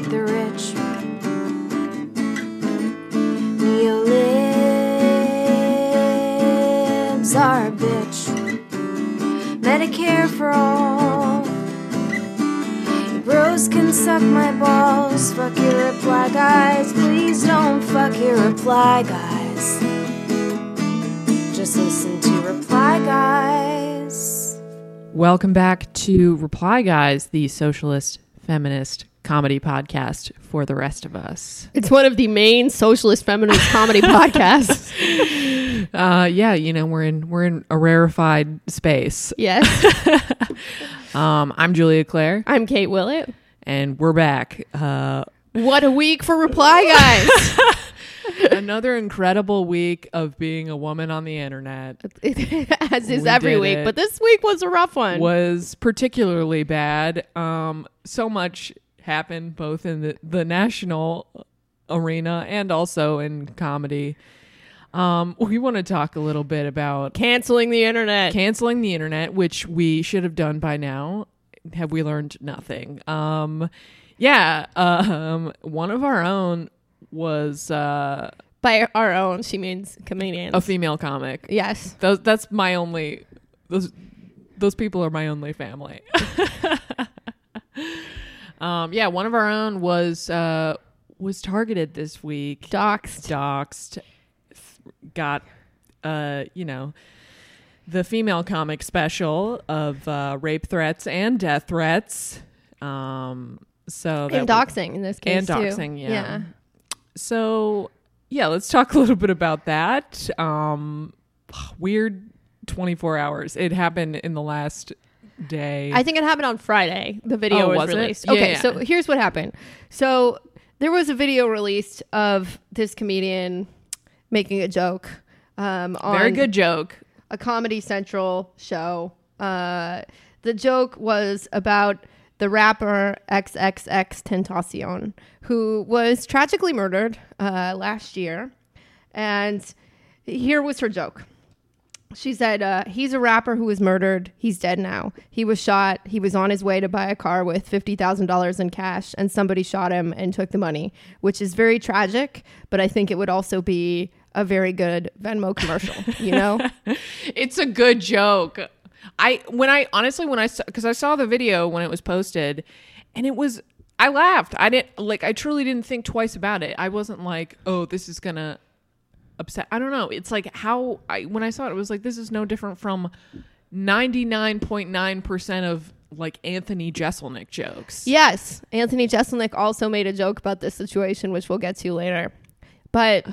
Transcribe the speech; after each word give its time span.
hate 0.00 0.10
the 0.10 0.22
rich. 0.22 0.74
Neolibs 3.60 4.10
are 7.38 7.66
a 7.66 7.72
bitch. 7.72 8.28
Medicare 9.60 10.28
for 10.28 10.50
all. 10.50 11.42
Bros 13.24 13.68
can 13.68 13.92
suck 13.92 14.22
my 14.22 14.52
balls. 14.52 15.32
Fuck 15.34 15.56
your 15.58 15.92
reply 15.92 16.28
guys. 16.30 16.92
Please 16.92 17.46
don't 17.46 17.82
fuck 17.82 18.16
your 18.18 18.36
reply 18.48 19.02
guys. 19.02 19.80
Just 21.56 21.76
listen 21.76 22.20
to 22.20 22.30
reply 22.42 22.98
guys. 23.04 24.56
Welcome 25.12 25.52
back 25.52 25.92
to 25.92 26.36
Reply 26.36 26.82
Guys, 26.82 27.26
the 27.26 27.48
socialist 27.48 28.20
feminist 28.38 29.04
comedy 29.22 29.60
podcast 29.60 30.32
for 30.40 30.64
the 30.66 30.74
rest 30.74 31.04
of 31.04 31.14
us. 31.14 31.68
It's 31.74 31.90
one 31.90 32.06
of 32.06 32.16
the 32.16 32.26
main 32.28 32.70
socialist 32.70 33.24
feminist 33.24 33.60
comedy 33.70 34.00
podcasts. 34.02 34.92
Uh, 35.94 36.24
yeah, 36.26 36.54
you 36.54 36.72
know 36.72 36.86
we're 36.86 37.04
in 37.04 37.28
we're 37.28 37.44
in 37.44 37.64
a 37.70 37.76
rarefied 37.78 38.60
space. 38.68 39.32
Yes. 39.38 39.66
Um, 41.12 41.52
I'm 41.56 41.74
Julia 41.74 42.04
Claire, 42.04 42.44
I'm 42.46 42.66
Kate 42.66 42.86
Willett. 42.86 43.34
and 43.64 43.98
we're 43.98 44.12
back. 44.12 44.64
Uh, 44.72 45.24
What 45.54 45.82
a 45.82 45.90
week 45.90 46.22
for 46.22 46.36
reply 46.36 46.84
guys. 48.38 48.52
another 48.52 48.96
incredible 48.96 49.64
week 49.64 50.08
of 50.12 50.38
being 50.38 50.68
a 50.70 50.76
woman 50.76 51.10
on 51.10 51.24
the 51.24 51.36
internet 51.36 52.00
As 52.92 53.10
is 53.10 53.24
We 53.24 53.28
every 53.28 53.58
week, 53.58 53.82
but 53.84 53.96
this 53.96 54.20
week 54.20 54.44
was 54.44 54.62
a 54.62 54.68
rough 54.68 54.94
one. 54.94 55.18
was 55.18 55.74
particularly 55.74 56.62
bad. 56.62 57.26
Um, 57.34 57.88
so 58.04 58.30
much 58.30 58.72
happened 59.02 59.56
both 59.56 59.84
in 59.86 60.00
the, 60.02 60.16
the 60.22 60.44
national 60.44 61.26
arena 61.88 62.44
and 62.48 62.70
also 62.70 63.18
in 63.18 63.46
comedy. 63.48 64.16
Um, 64.92 65.36
we 65.38 65.58
want 65.58 65.76
to 65.76 65.82
talk 65.82 66.16
a 66.16 66.20
little 66.20 66.42
bit 66.44 66.66
about 66.66 67.14
Canceling 67.14 67.70
the 67.70 67.84
internet. 67.84 68.32
canceling 68.32 68.80
the 68.80 68.92
internet, 68.94 69.34
which 69.34 69.66
we 69.66 70.02
should 70.02 70.24
have 70.24 70.34
done 70.34 70.58
by 70.58 70.76
now. 70.76 71.28
Have 71.74 71.92
we 71.92 72.02
learned 72.02 72.36
nothing? 72.40 73.00
Um, 73.06 73.70
yeah, 74.18 74.66
um, 74.76 75.52
one 75.62 75.90
of 75.90 76.02
our 76.04 76.22
own 76.24 76.70
was 77.12 77.70
uh, 77.70 78.30
By 78.62 78.88
our 78.94 79.12
own, 79.12 79.42
she 79.42 79.58
means 79.58 79.96
comedians. 80.06 80.54
a 80.54 80.60
female 80.60 80.98
comic. 80.98 81.46
yes. 81.48 81.94
Those, 82.00 82.20
that's 82.20 82.50
my 82.50 82.74
only. 82.74 83.24
Those 83.68 83.92
those 84.58 84.74
people 84.74 85.02
are 85.04 85.10
my 85.10 85.28
only 85.28 85.52
family. 85.54 86.00
um, 88.60 88.92
yeah, 88.92 89.06
one 89.08 89.26
of 89.26 89.34
our 89.34 89.48
own 89.48 89.80
was 89.80 90.28
uh, 90.30 90.76
was 91.18 91.40
targeted 91.42 91.94
this 91.94 92.22
week. 92.22 92.68
Doxed. 92.70 93.28
doxed, 93.28 93.98
got, 95.14 95.42
uh, 96.04 96.44
you 96.54 96.64
know, 96.64 96.92
the 97.86 98.04
female 98.04 98.44
comic 98.44 98.82
special 98.82 99.62
of 99.68 100.06
uh, 100.06 100.38
rape 100.40 100.66
threats 100.66 101.06
and 101.06 101.38
death 101.38 101.64
threats. 101.68 102.40
Um, 102.80 103.60
so 103.88 104.28
And 104.30 104.48
doxing 104.48 104.94
in 104.94 105.02
this 105.02 105.18
case. 105.18 105.38
and 105.38 105.46
too. 105.46 105.52
doxing, 105.52 106.00
yeah. 106.00 106.40
So 107.16 107.90
yeah, 108.28 108.46
let's 108.46 108.68
talk 108.68 108.94
a 108.94 108.98
little 108.98 109.16
bit 109.16 109.30
about 109.30 109.64
that. 109.66 110.28
Um, 110.38 111.12
weird 111.78 112.30
twenty 112.66 112.94
four 112.94 113.18
hours. 113.18 113.56
It 113.56 113.72
happened 113.72 114.16
in 114.16 114.34
the 114.34 114.42
last 114.42 114.92
day. 115.48 115.90
I 115.94 116.02
think 116.02 116.16
it 116.18 116.24
happened 116.24 116.46
on 116.46 116.58
Friday. 116.58 117.20
The 117.24 117.36
video 117.36 117.66
Oh, 117.66 117.68
was, 117.70 117.76
was 117.78 117.90
it? 117.90 117.96
released. 117.96 118.24
Yeah, 118.26 118.32
okay, 118.32 118.52
yeah. 118.52 118.60
so 118.60 118.78
here's 118.78 119.08
what 119.08 119.18
happened. 119.18 119.52
So 119.88 120.38
there 120.78 120.90
was 120.92 121.08
a 121.08 121.14
video 121.14 121.46
released 121.46 122.02
of 122.12 122.58
this 122.72 122.94
comedian 122.94 123.66
making 124.30 124.62
a 124.62 124.68
joke 124.68 125.08
um, 125.58 125.96
on 126.00 126.18
Very 126.18 126.30
good 126.32 126.52
joke. 126.52 126.98
a 127.30 127.36
Comedy 127.38 127.80
Central 127.80 128.52
show. 128.56 129.12
Uh, 129.38 130.02
the 130.42 130.54
joke 130.54 130.96
was 130.98 131.48
about 131.52 132.04
the 132.38 132.48
rapper 132.48 133.16
XXX 133.30 134.22
Tentacion, 134.22 135.12
who 135.42 135.84
was 135.86 136.26
tragically 136.26 136.72
murdered 136.72 137.18
uh, 137.38 137.74
last 137.76 138.16
year. 138.16 138.50
And 139.12 139.62
here 140.24 140.62
was 140.62 140.80
her 140.80 140.88
joke. 140.88 141.24
She 142.14 142.34
said, 142.34 142.62
uh, 142.62 142.84
He's 142.86 143.12
a 143.12 143.20
rapper 143.20 143.56
who 143.56 143.64
was 143.64 143.80
murdered. 143.80 144.32
He's 144.36 144.58
dead 144.58 144.78
now. 144.78 145.12
He 145.30 145.44
was 145.44 145.60
shot. 145.60 146.00
He 146.06 146.18
was 146.18 146.34
on 146.34 146.50
his 146.50 146.64
way 146.64 146.80
to 146.80 146.88
buy 146.88 147.08
a 147.08 147.16
car 147.16 147.44
with 147.44 147.70
$50,000 147.70 148.60
in 148.60 148.70
cash, 148.70 149.14
and 149.16 149.30
somebody 149.30 149.62
shot 149.62 149.92
him 149.92 150.12
and 150.16 150.34
took 150.34 150.50
the 150.50 150.58
money, 150.58 150.92
which 151.20 151.40
is 151.40 151.54
very 151.54 151.78
tragic. 151.78 152.44
But 152.68 152.80
I 152.80 152.88
think 152.88 153.10
it 153.10 153.18
would 153.18 153.28
also 153.28 153.62
be 153.62 154.10
a 154.34 154.44
very 154.44 154.72
good 154.72 155.10
Venmo 155.20 155.54
commercial, 155.54 155.94
you 156.18 156.32
know? 156.32 156.58
It's 157.36 157.58
a 157.58 157.66
good 157.66 158.00
joke. 158.00 158.58
I 159.18 159.40
when 159.48 159.70
I 159.70 159.86
honestly 159.92 160.26
when 160.26 160.38
I 160.38 160.46
saw 160.46 160.64
because 160.66 160.84
I 160.84 160.92
saw 160.92 161.16
the 161.16 161.26
video 161.26 161.66
when 161.68 161.82
it 161.82 161.90
was 161.90 162.00
posted, 162.00 162.64
and 163.14 163.26
it 163.26 163.36
was 163.36 163.62
I 163.98 164.08
laughed. 164.08 164.54
I 164.58 164.68
didn't 164.68 164.98
like 164.98 165.24
I 165.24 165.32
truly 165.32 165.64
didn't 165.64 165.86
think 165.86 166.04
twice 166.04 166.36
about 166.36 166.62
it. 166.62 166.74
I 166.78 166.88
wasn't 166.88 167.22
like, 167.22 167.56
oh, 167.66 167.84
this 167.84 168.08
is 168.08 168.20
gonna 168.20 168.58
upset. 169.40 169.66
I 169.72 169.78
don't 169.78 169.90
know. 169.90 170.08
It's 170.08 170.30
like 170.30 170.54
how 170.54 171.00
I 171.08 171.22
when 171.22 171.42
I 171.42 171.50
saw 171.50 171.66
it, 171.66 171.70
it 171.70 171.74
was 171.74 171.90
like 171.90 172.02
this 172.02 172.18
is 172.18 172.30
no 172.30 172.44
different 172.44 172.78
from 172.78 173.10
ninety 173.72 174.24
nine 174.24 174.60
point 174.60 174.90
nine 174.90 175.22
percent 175.22 175.66
of 175.66 175.92
like 176.16 176.38
Anthony 176.44 176.92
Jeselnik 176.92 177.50
jokes. 177.50 178.06
Yes, 178.06 178.62
Anthony 178.72 179.08
Jeselnik 179.08 179.54
also 179.54 179.88
made 179.88 180.06
a 180.06 180.12
joke 180.12 180.38
about 180.38 180.60
this 180.60 180.74
situation, 180.74 181.32
which 181.32 181.48
we'll 181.48 181.58
get 181.58 181.76
to 181.78 181.92
later. 181.92 182.32
But 182.92 183.26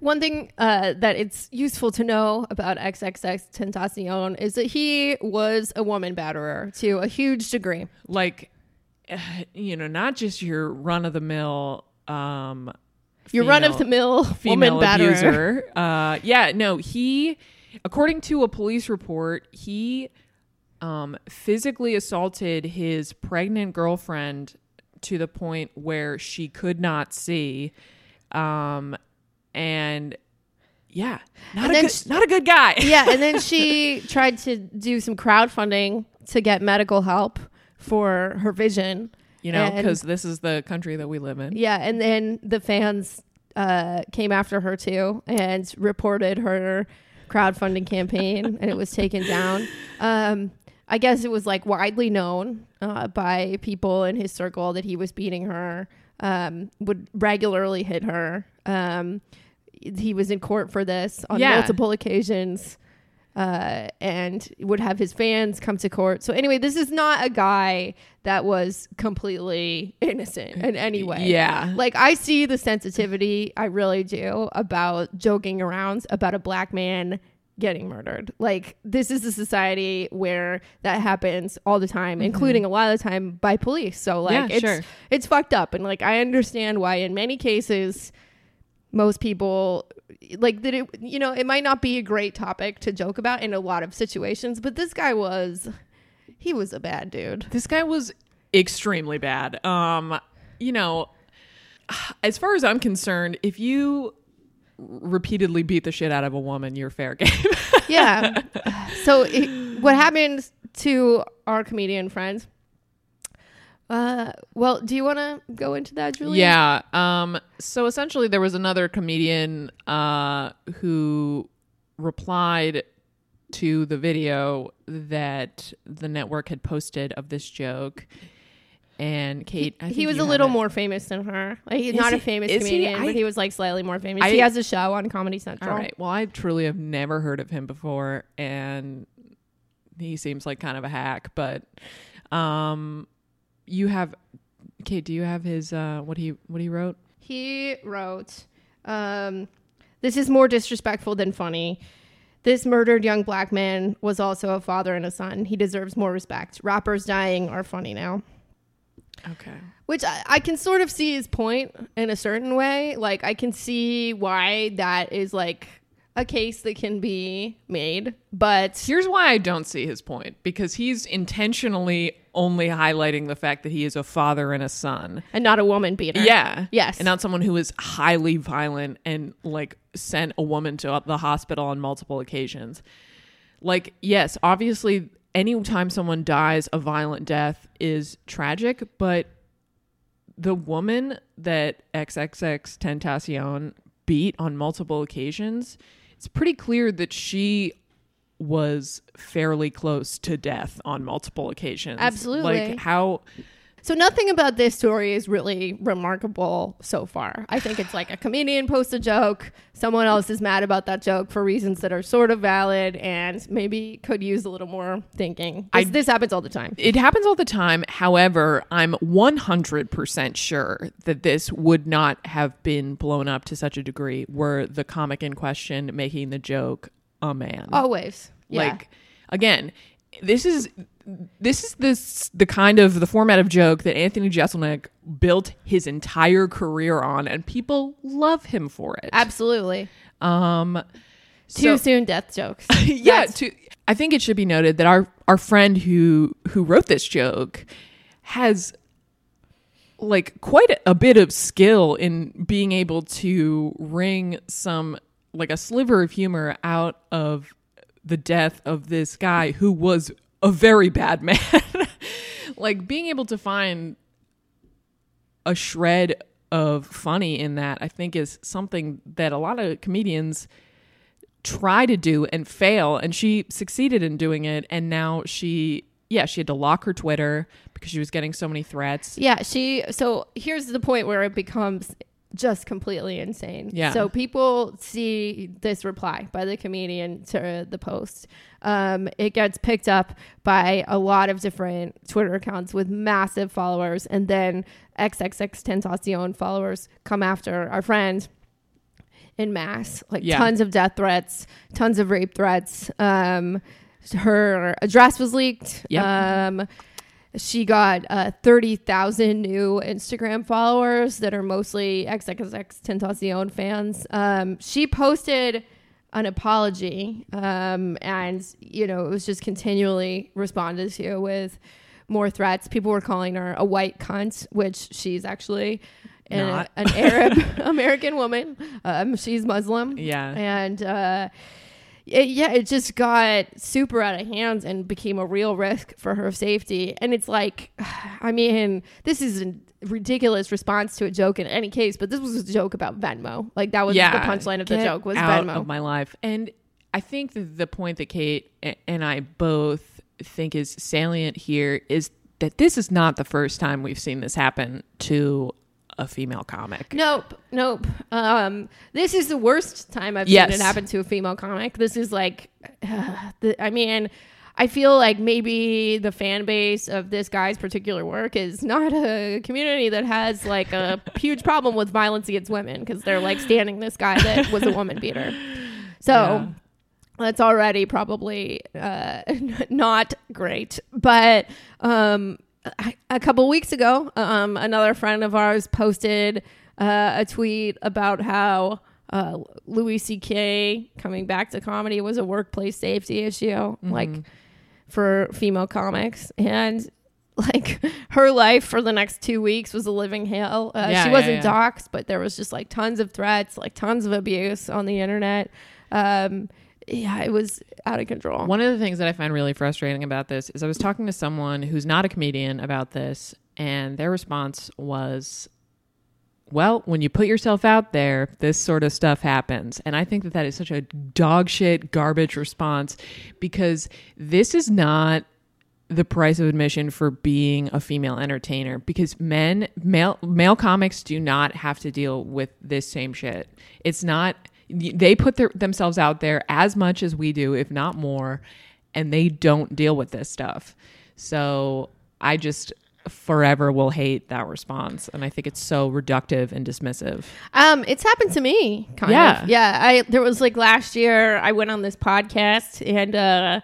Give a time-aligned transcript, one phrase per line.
[0.00, 5.72] one thing uh, that it's useful to know about XXX Tentacion is that he was
[5.76, 7.86] a woman batterer to a huge degree.
[8.08, 8.50] Like,
[9.08, 9.18] uh,
[9.52, 11.84] you know, not just your run of the mill.
[12.08, 12.72] Um,
[13.32, 15.62] Your run of the mill female woman batterer.
[15.76, 17.38] Uh, yeah, no, he,
[17.84, 20.10] according to a police report, he
[20.80, 24.54] um, physically assaulted his pregnant girlfriend
[25.02, 27.72] to the point where she could not see.
[28.32, 28.96] Um,
[29.54, 30.16] and
[30.88, 31.20] yeah,
[31.54, 32.74] not, And a good, sh- not a good guy.
[32.80, 37.38] yeah, and then she tried to do some crowdfunding to get medical help
[37.76, 39.10] for her vision.
[39.42, 41.56] You know, because this is the country that we live in.
[41.56, 43.22] Yeah, and then the fans
[43.56, 46.86] uh, came after her too and reported her
[47.28, 49.66] crowdfunding campaign, and it was taken down.
[50.00, 50.50] Um,
[50.88, 54.96] I guess it was like widely known uh, by people in his circle that he
[54.96, 55.88] was beating her,
[56.20, 58.46] um, would regularly hit her.
[58.64, 59.20] Um,
[59.82, 61.56] he was in court for this on Yeah.
[61.58, 62.78] multiple occasions.
[63.36, 66.22] Uh, and would have his fans come to court.
[66.22, 67.94] So anyway, this is not a guy
[68.24, 71.26] that was completely innocent in any way.
[71.28, 71.72] Yeah.
[71.76, 77.20] Like I see the sensitivity, I really do, about joking around about a black man
[77.58, 78.32] getting murdered.
[78.38, 82.98] Like this is a society where that happens all the time, including a lot of
[82.98, 84.00] the time by police.
[84.00, 84.50] So like Mm-hmm.
[84.50, 84.80] Yeah, it's sure.
[85.10, 88.12] it's fucked up and like I understand why in many cases
[88.92, 89.86] most people
[90.38, 93.42] like that it you know, it might not be a great topic to joke about
[93.42, 95.68] in a lot of situations, but this guy was
[96.38, 97.46] he was a bad dude.
[97.50, 98.12] This guy was
[98.52, 99.64] extremely bad.
[99.64, 100.18] Um,
[100.58, 101.10] you know,
[102.22, 104.14] as far as I'm concerned, if you
[104.78, 107.28] repeatedly beat the shit out of a woman, you're fair game.
[107.88, 108.42] yeah.
[109.04, 112.46] So it, what happened to our comedian friends
[113.90, 116.38] Uh, well, do you want to go into that, Julie?
[116.38, 116.82] Yeah.
[116.92, 117.38] Um.
[117.58, 121.50] So essentially, there was another comedian uh, who
[121.98, 122.84] replied
[123.52, 128.06] to the video that the network had posted of this joke,
[129.00, 129.74] and Kate.
[129.80, 130.50] I He was a little it.
[130.50, 131.58] more famous than her.
[131.68, 132.68] Like, he's Is not a famous is he?
[132.70, 134.22] comedian, I- but he was like slightly more famous.
[134.22, 135.68] I- he has a show on Comedy Central.
[135.68, 135.92] All right.
[135.98, 139.08] Well, I truly have never heard of him before, and
[139.98, 141.32] he seems like kind of a hack.
[141.34, 141.64] But,
[142.30, 143.08] um,
[143.66, 144.14] you have,
[144.84, 145.04] Kate.
[145.04, 146.96] Do you have his uh what he what he wrote?
[147.18, 148.46] He wrote,
[148.84, 149.48] um,
[150.00, 151.80] "This is more disrespectful than funny."
[152.42, 155.44] This murdered young black man was also a father and a son.
[155.44, 156.60] He deserves more respect.
[156.62, 158.22] Rappers dying are funny now.
[159.32, 159.58] Okay.
[159.86, 162.96] Which I, I can sort of see his point in a certain way.
[162.96, 165.68] Like I can see why that is like
[166.16, 170.74] a case that can be made, but Here's why I don't see his point because
[170.74, 175.22] he's intentionally only highlighting the fact that he is a father and a son.
[175.32, 176.20] and not a woman beater.
[176.20, 176.66] Yeah.
[176.70, 176.98] Yes.
[176.98, 181.66] And not someone who is highly violent and like sent a woman to the hospital
[181.66, 182.82] on multiple occasions.
[183.60, 189.26] Like, yes, obviously, anytime someone dies a violent death is tragic, but
[190.38, 193.74] the woman that XXX Tentacion
[194.06, 195.76] beat on multiple occasions,
[196.20, 197.72] it's pretty clear that she
[198.38, 201.96] was fairly close to death on multiple occasions.
[201.98, 202.68] Absolutely.
[202.68, 203.22] Like how
[203.82, 207.46] So nothing about this story is really remarkable so far.
[207.48, 211.02] I think it's like a comedian posts a joke, someone else is mad about that
[211.02, 215.02] joke for reasons that are sort of valid and maybe could use a little more
[215.16, 215.68] thinking.
[215.72, 216.74] This, I- this happens all the time.
[216.76, 217.84] It happens all the time.
[217.88, 223.82] However, I'm 100% sure that this would not have been blown up to such a
[223.82, 226.90] degree were the comic in question making the joke
[227.22, 227.68] a man.
[227.72, 228.30] Always.
[228.48, 228.62] Yeah.
[228.70, 228.88] Like
[229.28, 229.72] again,
[230.22, 230.68] this is
[231.40, 234.86] this is this the kind of the format of joke that Anthony Jeselnik
[235.18, 239.10] built his entire career on and people love him for it.
[239.12, 239.88] absolutely.
[240.20, 240.82] Um
[241.48, 242.66] Too so- soon death jokes.
[242.84, 243.50] yeah That's- to,
[243.88, 247.64] i think it should be noted that our our friend who who wrote this joke
[248.22, 248.72] has
[249.98, 254.96] like quite a bit of skill in being able to wring some
[255.32, 257.52] like a sliver of humor out of
[258.04, 260.10] the death of this guy who was
[260.42, 261.38] a very bad man
[262.56, 263.96] like being able to find
[265.46, 266.22] a shred
[266.52, 270.48] of funny in that i think is something that a lot of comedians
[271.42, 276.26] try to do and fail and she succeeded in doing it and now she yeah
[276.26, 279.84] she had to lock her twitter because she was getting so many threats Yeah, she.
[279.90, 281.94] So here's the point where it becomes
[282.34, 283.70] just completely insane.
[283.72, 283.92] Yeah.
[283.92, 288.28] So people see this reply by the comedian to the post.
[288.62, 294.06] Um, it gets picked up by a lot of different Twitter accounts with massive followers,
[294.06, 294.64] and then
[294.98, 298.28] XXX Tentacion followers come after our friend
[299.38, 300.36] in mass, like Yeah.
[300.38, 302.90] tons of death threats, tons of rape threats.
[302.98, 303.62] Um,
[304.18, 305.84] her address was leaked.
[305.88, 306.04] Yep.
[306.04, 306.68] Um,
[307.36, 314.06] she got uh, 30,000 new Instagram followers that are mostly XXX Tentacion fans.
[314.10, 315.64] Um, she posted
[316.12, 321.58] an apology um, and, you know, it was just continually responded to with
[322.08, 322.66] more threats.
[322.66, 325.80] People were calling her a white cunt, which she's actually
[326.26, 328.56] an, an Arab American woman.
[328.84, 329.96] Um, she's Muslim.
[329.98, 331.28] yeah And uh,
[332.10, 336.14] it, yeah, it just got super out of hands and became a real risk for
[336.14, 336.94] her safety.
[336.98, 337.70] And it's like,
[338.20, 342.20] I mean, this is a ridiculous response to a joke in any case, but this
[342.20, 343.50] was a joke about Venmo.
[343.56, 345.56] Like that was yeah the punchline of the joke was out Venmo.
[345.56, 346.50] of my life and
[346.94, 348.52] i think the point that kate
[348.86, 353.82] and i both think is salient here is that this is not the first time
[353.82, 355.52] we've seen this happen to
[356.00, 357.86] a female comic Nope, nope.
[358.10, 360.50] Um, this is the worst time I've Yes.
[360.50, 361.76] seen it happen to a female comic.
[361.76, 362.48] This is like,
[363.40, 364.08] the, I mean,
[364.56, 369.40] I feel like maybe the fan base of this guy's particular work is not a
[369.44, 373.78] community that has like a huge problem with violence against women because they're like standing
[373.80, 375.32] this guy that was a woman beater.
[376.02, 376.12] So.
[376.12, 376.46] Yeah.
[377.18, 379.20] That's already probably uh,
[379.68, 381.44] not great, but
[381.80, 382.38] um,
[383.10, 386.42] a- couple weeks ago, um, another friend of ours posted
[386.78, 388.80] uh, a tweet about how
[389.12, 390.90] uh, Louis C.K.
[390.98, 394.10] coming back to comedy was a workplace safety issue, like
[394.88, 396.88] for female comics, and
[397.36, 400.72] like her life for the next two weeks was a living hell.
[400.74, 401.70] Uh, Yeah, she wasn't yeah.
[401.70, 405.00] doxxed, but there was just like tons of threats, like tons of abuse on the
[405.00, 405.50] internet.
[405.92, 406.48] Um,
[406.90, 408.46] yeah, it was out of control.
[408.46, 411.06] One of the things that I find really frustrating about this is I was talking
[411.06, 415.48] to someone who's not a comedian about this, and their response was
[416.52, 419.80] well, when you put yourself out there, this sort of stuff happens.
[419.84, 422.96] And I think that that is such a dog shit garbage response
[423.38, 425.24] because this is not
[425.88, 431.18] the price of admission for being a female entertainer because men male male comics do
[431.18, 433.48] not have to deal with this same shit.
[433.84, 434.36] It's not
[434.72, 438.40] they put their, themselves out there as much as we do if not more
[438.94, 440.74] and they don't deal with this stuff.
[441.16, 442.72] So I just
[443.08, 447.24] forever will hate that response and I think it's so reductive and dismissive.
[447.54, 448.88] Um, it's happened to me.
[448.96, 449.42] Kind Yeah.
[449.42, 449.48] of.
[449.48, 449.78] yeah.
[449.82, 453.60] I there was like last year I went on this podcast and uh,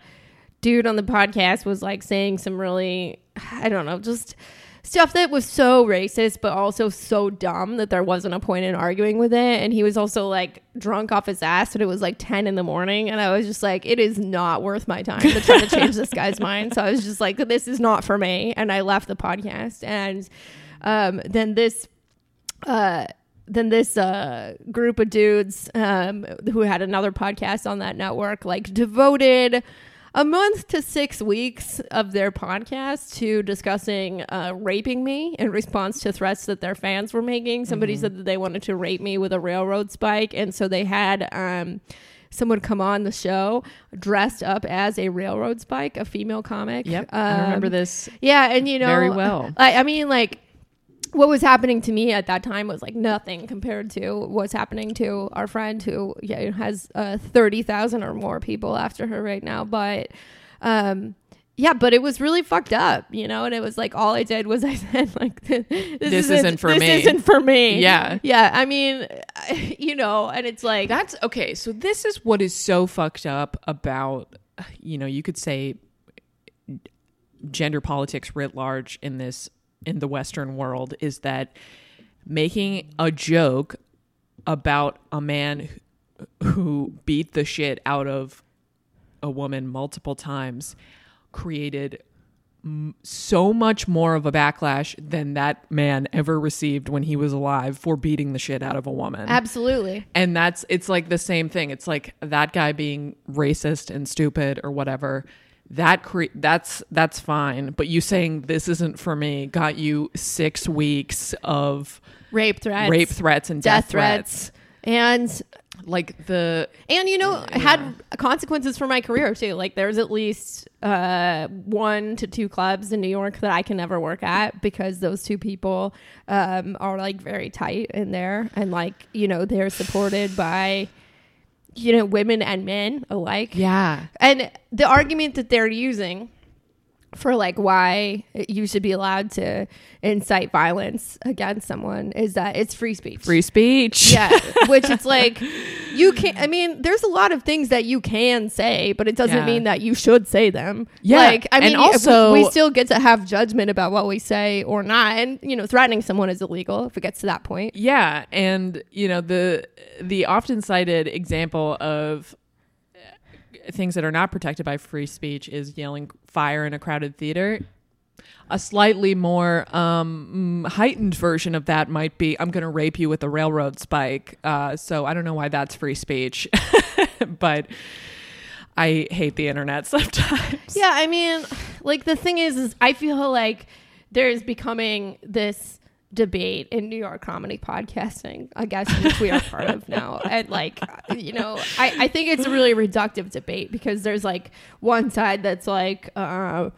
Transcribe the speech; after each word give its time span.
dude 0.62 0.86
on 0.86 0.96
the 0.96 1.02
podcast 1.02 1.64
was 1.64 1.82
like 1.82 2.02
saying 2.02 2.38
some 2.38 2.58
really 2.58 3.18
I 3.52 3.68
don't 3.68 3.84
know 3.86 3.98
just 3.98 4.36
stuff 4.87 5.12
that 5.14 5.31
was 5.31 5.45
so 5.45 5.85
racist 5.85 6.40
but 6.40 6.52
also 6.52 6.88
so 6.88 7.28
dumb 7.28 7.76
that 7.76 7.90
there 7.90 8.05
wasn't 8.05 8.33
a 8.33 8.40
point 8.40 8.64
in 8.64 8.75
arguing 8.75 9.19
with 9.19 9.33
it. 9.33 9.62
And 9.62 9.73
he 9.73 9.83
was 9.83 9.97
also 9.97 10.28
like 10.28 10.62
drunk 10.78 11.11
off 11.11 11.26
his 11.26 11.43
ass 11.43 11.75
and 11.75 11.83
it 11.83 11.87
was 11.87 12.00
like 12.00 12.16
10 12.19 12.47
in 12.47 12.55
the 12.55 12.62
morning. 12.62 13.11
And 13.11 13.21
i 13.21 13.37
was 13.37 13.47
just 13.47 13.62
like 13.62 13.85
it 13.85 13.99
is 13.99 14.19
not 14.19 14.62
worth 14.62 14.87
my 14.87 15.02
time 15.02 15.21
to 15.21 15.40
try 15.40 15.59
to 15.59 15.66
change 15.66 15.97
this 15.97 16.11
guy's 16.11 16.38
mind. 16.50 16.75
So 16.75 16.83
i 16.83 16.90
was 16.90 17.05
just 17.05 17.21
like 17.21 17.37
this 17.37 17.66
is 17.66 17.81
not 17.81 18.05
for 18.05 18.16
me. 18.16 18.55
And 18.57 18.71
i 18.71 18.81
left 18.81 19.09
the 19.09 19.16
podcast. 19.16 19.83
And 19.83 20.28
um, 20.83 21.21
then 21.25 21.55
this 21.55 21.88
uh, 22.66 23.07
then 23.49 23.69
this 23.69 23.97
uh, 23.97 24.55
group 24.71 24.99
of 24.99 25.11
dudes 25.11 25.71
um, 25.75 26.25
who 26.52 26.61
had 26.61 26.83
another 26.83 27.12
podcast 27.12 27.69
on 27.69 27.78
that 27.81 27.97
network 27.97 28.45
like 28.45 28.73
devoted 28.73 29.62
a 30.16 30.25
month 30.25 30.66
to 30.68 30.82
six 30.82 31.20
weeks 31.23 31.78
of 31.92 32.11
their 32.12 32.32
podcast 32.32 33.14
to 33.16 33.42
discussing 33.42 34.23
uh, 34.30 34.52
raping 34.56 35.04
me 35.04 35.37
in 35.38 35.50
response 35.50 36.00
to 36.00 36.11
threats 36.12 36.46
that 36.46 36.61
their 36.61 36.75
fans 36.75 37.12
were 37.12 37.23
making. 37.23 37.66
Somebody 37.66 37.96
said 37.96 38.16
that 38.16 38.25
they 38.25 38.37
wanted 38.38 38.62
to 38.62 38.75
rape 38.75 39.00
me 39.00 39.18
with 39.18 39.32
a 39.32 39.38
railroad 39.38 39.92
spike, 39.92 40.32
and 40.35 40.54
so 40.54 40.66
they 40.66 40.85
had. 40.85 41.28
Um, 41.32 41.80
Someone 42.28 42.61
come 42.61 42.80
on 42.82 43.04
the 43.04 43.12
show 43.12 43.62
dressed 43.99 44.42
up 44.42 44.64
as 44.66 44.99
a 44.99 45.08
railroad 45.08 45.61
spike, 45.61 45.96
a 45.96 46.04
female 46.04 46.42
comic. 46.42 46.85
Yep. 46.85 47.08
I 47.12 47.42
remember 47.44 47.68
Um, 47.68 47.73
this 47.73 48.11
Yeah, 48.20 48.50
and 48.50 48.68
you 48.68 48.78
know 48.80 48.87
very 48.88 49.08
well. 49.08 49.52
I, 49.56 49.76
I 49.76 49.82
mean, 49.85 50.08
like, 50.11 50.40
what 51.12 51.28
was 51.28 51.42
happening 51.42 51.80
to 51.82 51.92
me 51.92 52.12
at 52.12 52.26
that 52.26 52.42
time 52.42 52.68
was 52.68 52.82
like 52.82 52.94
nothing 52.94 53.46
compared 53.46 53.90
to 53.90 54.20
what's 54.26 54.52
happening 54.52 54.94
to 54.94 55.28
our 55.32 55.46
friend 55.46 55.82
who 55.82 56.14
yeah, 56.22 56.50
has 56.50 56.88
uh, 56.94 57.18
30,000 57.18 58.02
or 58.02 58.14
more 58.14 58.40
people 58.40 58.76
after 58.76 59.06
her 59.06 59.22
right 59.22 59.42
now. 59.42 59.64
But, 59.64 60.08
um, 60.60 61.14
yeah, 61.56 61.72
but 61.72 61.94
it 61.94 62.02
was 62.02 62.20
really 62.20 62.42
fucked 62.42 62.72
up, 62.72 63.06
you 63.10 63.26
know, 63.26 63.44
and 63.44 63.54
it 63.54 63.60
was 63.60 63.78
like 63.78 63.94
all 63.94 64.14
I 64.14 64.22
did 64.22 64.46
was 64.46 64.62
I 64.62 64.75
said 64.92 65.18
like, 65.18 65.40
this, 65.42 65.64
This 65.68 66.30
isn't 66.30 66.58
for 66.58 66.70
this 66.70 66.80
me. 66.80 66.86
This 66.86 67.06
isn't 67.06 67.20
for 67.20 67.40
me. 67.40 67.80
Yeah. 67.80 68.18
yeah. 68.22 68.50
I 68.52 68.64
mean, 68.66 69.06
you 69.78 69.94
know, 69.94 70.28
and 70.28 70.46
it's 70.46 70.62
like 70.62 70.88
That's 70.88 71.16
okay. 71.22 71.54
So 71.54 71.72
this 71.72 72.04
is 72.04 72.25
what 72.25 72.42
is 72.42 72.54
so 72.54 72.86
fucked 72.86 73.26
up 73.26 73.56
about, 73.66 74.36
you 74.80 74.98
know, 74.98 75.06
you 75.06 75.22
could 75.22 75.38
say 75.38 75.76
gender 77.50 77.80
politics 77.80 78.34
writ 78.34 78.54
large 78.54 78.98
in 79.02 79.18
this 79.18 79.48
in 79.85 79.99
the 79.99 80.09
Western 80.09 80.56
world 80.56 80.95
is 81.00 81.21
that 81.21 81.54
making 82.26 82.88
a 82.99 83.11
joke 83.11 83.76
about 84.47 84.99
a 85.12 85.21
man 85.21 85.68
who- 86.42 86.95
beat 87.04 87.35
the 87.35 87.45
shit 87.45 87.80
out 87.85 88.06
of 88.06 88.42
a 89.23 89.30
woman 89.30 89.66
multiple 89.66 90.14
times 90.14 90.75
created 91.33 92.02
m- 92.64 92.95
so 93.02 93.52
much 93.52 93.87
more 93.87 94.14
of 94.14 94.25
a 94.25 94.33
backlash 94.33 94.95
than 94.99 95.35
that 95.35 95.71
man 95.71 96.09
ever 96.12 96.40
received 96.40 96.88
when 96.88 97.02
he 97.02 97.14
was 97.16 97.33
alive 97.33 97.76
for 97.76 97.97
beating 97.97 98.33
the 98.33 98.38
shit 98.38 98.62
out 98.62 98.76
of 98.76 98.87
a 98.87 98.90
woman. 98.90 99.28
Absolutely. 99.28 100.06
and 100.14 100.35
that's 100.37 100.64
it's 100.68 100.88
like 100.88 101.09
the 101.11 101.18
same 101.18 101.49
thing. 101.49 101.71
It's 101.71 101.87
like 101.87 102.14
that 102.21 102.52
guy 102.52 102.73
being 102.73 103.14
racist 103.30 103.95
and 103.95 104.09
stupid 104.09 104.59
or 104.64 104.71
whatever 104.71 105.25
that 105.70 106.02
cre- 106.02 106.25
that's 106.35 106.82
that's 106.90 107.18
fine 107.18 107.70
but 107.70 107.88
you 107.88 108.00
saying 108.00 108.42
this 108.42 108.68
isn't 108.68 108.99
for 108.99 109.16
me 109.16 109.46
got 109.46 109.76
you 109.76 110.11
six 110.14 110.68
weeks 110.68 111.35
of 111.42 112.00
Rape 112.32 112.61
threats, 112.61 112.90
rape 112.90 113.08
threats 113.08 113.50
and 113.50 113.62
death 113.62 113.85
death, 113.85 113.90
threats. 113.90 114.50
threats. 114.50 114.52
And 114.85 115.42
like 115.85 116.26
the 116.26 116.68
and 116.88 117.08
you 117.08 117.18
know 117.18 117.44
had 117.52 117.94
consequences 118.18 118.78
for 118.78 118.87
my 118.87 119.00
career 119.00 119.35
too 119.35 119.54
like 119.54 119.75
there's 119.75 119.99
at 119.99 120.11
least 120.11 120.68
uh 120.82 121.46
one 121.49 122.16
to 122.16 122.26
two 122.26 122.49
clubs 122.49 122.92
in 122.92 123.00
new 123.00 123.08
york 123.08 123.38
that 123.40 123.50
i 123.50 123.62
can 123.62 123.76
never 123.76 124.00
work 124.00 124.23
at 124.23 124.61
because 124.62 125.00
those 125.00 125.23
two 125.23 125.37
people 125.37 125.94
um 126.28 126.76
are 126.80 126.96
like 126.96 127.20
very 127.20 127.50
tight 127.50 127.90
in 127.92 128.11
there 128.11 128.50
and 128.54 128.70
like 128.70 129.06
you 129.12 129.28
know 129.28 129.44
they're 129.44 129.70
supported 129.70 130.35
by 130.37 130.88
you 131.76 131.92
know 131.92 132.04
women 132.04 132.42
and 132.42 132.64
men 132.64 133.04
alike. 133.11 133.54
Yeah. 133.54 134.06
And 134.21 134.50
the 134.73 134.85
argument 134.85 135.35
that 135.37 135.50
they're 135.50 135.66
using 135.66 136.30
for 137.16 137.35
like 137.37 137.58
why 137.58 138.25
you 138.49 138.66
should 138.66 138.82
be 138.82 138.92
allowed 138.92 139.30
to 139.32 139.66
incite 140.02 140.52
violence 140.52 141.18
against 141.23 141.66
someone 141.66 142.12
is 142.12 142.35
that 142.35 142.54
it's 142.56 142.75
free 142.75 142.94
speech 142.94 143.23
free 143.25 143.42
speech 143.42 144.12
yeah, 144.12 144.30
which 144.68 144.88
it's 144.88 145.04
like 145.04 145.40
you 145.94 146.12
can't. 146.12 146.38
I 146.38 146.46
mean, 146.46 146.82
there's 146.82 147.02
a 147.02 147.08
lot 147.08 147.32
of 147.32 147.42
things 147.42 147.70
that 147.70 147.85
you 147.87 148.00
can 148.02 148.50
say, 148.50 148.92
but 148.92 149.08
it 149.08 149.16
doesn't 149.16 149.37
Yeah. 149.37 149.46
mean 149.46 149.64
that 149.64 149.80
you 149.80 149.94
should 149.94 150.28
say 150.28 150.50
them. 150.50 150.87
Yeah, 151.02 151.18
Like 151.18 151.46
I 151.52 151.56
and 151.58 151.64
mean, 151.66 151.76
also- 151.76 152.32
we, 152.35 152.44
we 152.44 152.50
still 152.50 152.70
get 152.70 152.87
to 152.88 152.99
have 152.99 153.25
judgment 153.26 153.70
about 153.70 153.92
what 153.92 154.06
we 154.06 154.18
say 154.18 154.62
or 154.64 154.82
not. 154.82 155.16
And 155.16 155.38
you 155.42 155.56
know, 155.56 155.66
threatening 155.66 156.02
someone 156.02 156.28
is 156.28 156.42
illegal 156.42 156.85
if 156.87 156.96
it 156.96 157.00
gets 157.00 157.20
to 157.20 157.26
that 157.26 157.44
point. 157.44 157.75
Yeah, 157.75 158.26
and 158.30 158.82
you 158.90 159.08
know 159.08 159.20
the 159.23 159.66
the 160.00 160.26
often 160.26 160.61
cited 160.61 161.08
example 161.08 161.76
of 161.80 162.35
things 163.70 163.94
that 163.94 164.04
are 164.04 164.12
not 164.12 164.32
protected 164.32 164.64
by 164.64 164.76
free 164.76 165.06
speech 165.06 165.49
is 165.49 165.76
yelling 165.76 166.11
fire 166.26 166.64
in 166.66 166.75
a 166.75 166.78
crowded 166.78 167.16
theater. 167.16 167.61
A 168.49 168.58
slightly 168.58 169.14
more 169.14 169.66
um, 169.76 170.62
mm, 170.64 170.68
heightened 170.68 171.14
version 171.14 171.54
of 171.54 171.66
that 171.66 171.88
might 171.88 172.16
be 172.16 172.38
I'm 172.38 172.50
going 172.50 172.62
to 172.62 172.68
rape 172.68 172.99
you 172.99 173.08
with 173.08 173.23
a 173.23 173.28
railroad 173.28 173.78
spike. 173.80 174.38
Uh, 174.44 174.76
so 174.76 175.04
I 175.04 175.14
don't 175.14 175.25
know 175.25 175.35
why 175.35 175.49
that's 175.49 175.75
free 175.75 175.96
speech, 175.96 176.49
but 177.38 177.66
I 178.76 179.08
hate 179.11 179.37
the 179.37 179.49
internet 179.49 179.87
sometimes. 179.87 180.76
Yeah, 180.76 180.90
I 180.92 181.06
mean, 181.06 181.44
like 181.82 182.04
the 182.04 182.16
thing 182.16 182.38
is, 182.38 182.56
is 182.56 182.76
I 182.80 182.92
feel 182.92 183.30
like 183.30 183.66
there's 184.12 184.42
becoming 184.42 185.18
this 185.23 185.80
debate 186.12 186.68
in 186.70 186.88
New 186.88 186.96
York 186.96 187.20
comedy 187.20 187.58
podcasting, 187.58 188.48
I 188.56 188.66
guess, 188.66 188.90
which 189.02 189.20
we 189.20 189.30
are 189.30 189.40
part 189.40 189.64
of 189.64 189.88
now. 189.88 190.20
And 190.28 190.48
like, 190.48 190.80
you 191.14 191.32
know, 191.32 191.58
I, 191.78 192.04
I 192.04 192.08
think 192.08 192.28
it's 192.28 192.46
a 192.46 192.50
really 192.50 192.75
reductive 192.75 193.30
debate 193.30 193.72
because 193.72 194.02
there's 194.02 194.25
like 194.25 194.50
one 194.80 195.10
side 195.10 195.42
that's 195.42 195.66
like, 195.66 196.10
uh, 196.16 196.70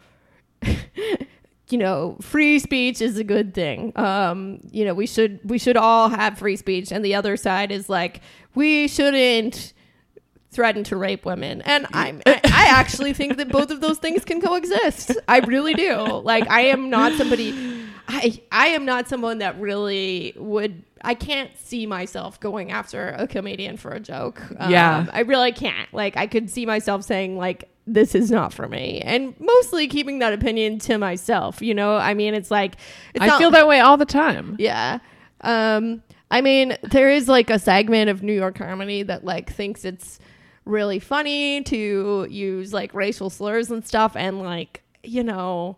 you 1.69 1.77
know, 1.77 2.17
free 2.21 2.59
speech 2.59 3.01
is 3.01 3.17
a 3.17 3.23
good 3.23 3.53
thing. 3.53 3.93
Um, 3.95 4.59
you 4.71 4.83
know, 4.85 4.93
we 4.93 5.07
should 5.07 5.39
we 5.43 5.57
should 5.57 5.77
all 5.77 6.09
have 6.09 6.37
free 6.37 6.55
speech, 6.55 6.91
and 6.91 7.05
the 7.05 7.15
other 7.15 7.37
side 7.37 7.71
is 7.71 7.89
like, 7.89 8.21
we 8.55 8.87
shouldn't 8.87 9.73
threaten 10.51 10.83
to 10.83 10.97
rape 10.97 11.25
women. 11.25 11.61
And 11.61 11.85
i'm 11.93 12.23
I, 12.25 12.41
I 12.43 12.67
actually 12.71 13.13
think 13.13 13.37
that 13.37 13.49
both 13.49 13.69
of 13.69 13.81
those 13.81 13.99
things 13.99 14.25
can 14.25 14.41
coexist. 14.41 15.11
I 15.27 15.39
really 15.39 15.75
do. 15.75 15.95
Like 15.95 16.49
i 16.49 16.61
am 16.61 16.89
not 16.89 17.13
somebody 17.13 17.78
i 18.09 18.41
i 18.51 18.67
am 18.67 18.83
not 18.85 19.07
someone 19.07 19.37
that 19.37 19.57
really 19.59 20.33
would 20.35 20.83
i 21.03 21.13
can't 21.13 21.55
see 21.57 21.85
myself 21.85 22.39
going 22.39 22.71
after 22.71 23.09
a 23.17 23.27
comedian 23.27 23.77
for 23.77 23.91
a 23.91 23.99
joke 23.99 24.41
Um, 24.57 24.71
Yeah. 24.71 25.05
i 25.13 25.21
really 25.21 25.51
can't 25.51 25.93
like 25.93 26.17
i 26.17 26.25
could 26.27 26.49
see 26.49 26.65
myself 26.65 27.03
saying 27.03 27.37
like 27.37 27.69
this 27.87 28.13
is 28.15 28.29
not 28.31 28.53
for 28.53 28.67
me 28.67 29.01
and 29.01 29.33
mostly 29.39 29.87
keeping 29.87 30.19
that 30.19 30.33
opinion 30.33 30.79
to 30.79 30.97
myself 30.97 31.61
you 31.61 31.73
know 31.73 31.95
i 31.97 32.13
mean 32.13 32.33
it's 32.33 32.51
like 32.51 32.75
it's 33.13 33.23
I 33.23 33.27
not- 33.27 33.39
feel 33.39 33.51
that 33.51 33.67
way 33.67 33.79
all 33.79 33.95
the 33.97 34.05
time. 34.05 34.55
yeah. 34.59 34.99
Um, 35.41 36.03
I 36.31 36.41
mean, 36.41 36.77
there 36.83 37.09
is 37.09 37.27
like 37.29 37.49
a 37.49 37.57
segment 37.57 38.09
of 38.09 38.21
New 38.21 38.33
York 38.33 38.55
comedy 38.55 39.03
that 39.03 39.23
like 39.23 39.49
thinks 39.51 39.85
it's 39.85 40.19
really 40.65 40.99
funny 40.99 41.63
to 41.63 42.27
use 42.29 42.73
like 42.73 42.93
racial 42.93 43.29
slurs 43.29 43.71
and 43.71 43.87
stuff, 43.87 44.15
and 44.17 44.39
like 44.41 44.83
you 45.01 45.23
know, 45.23 45.77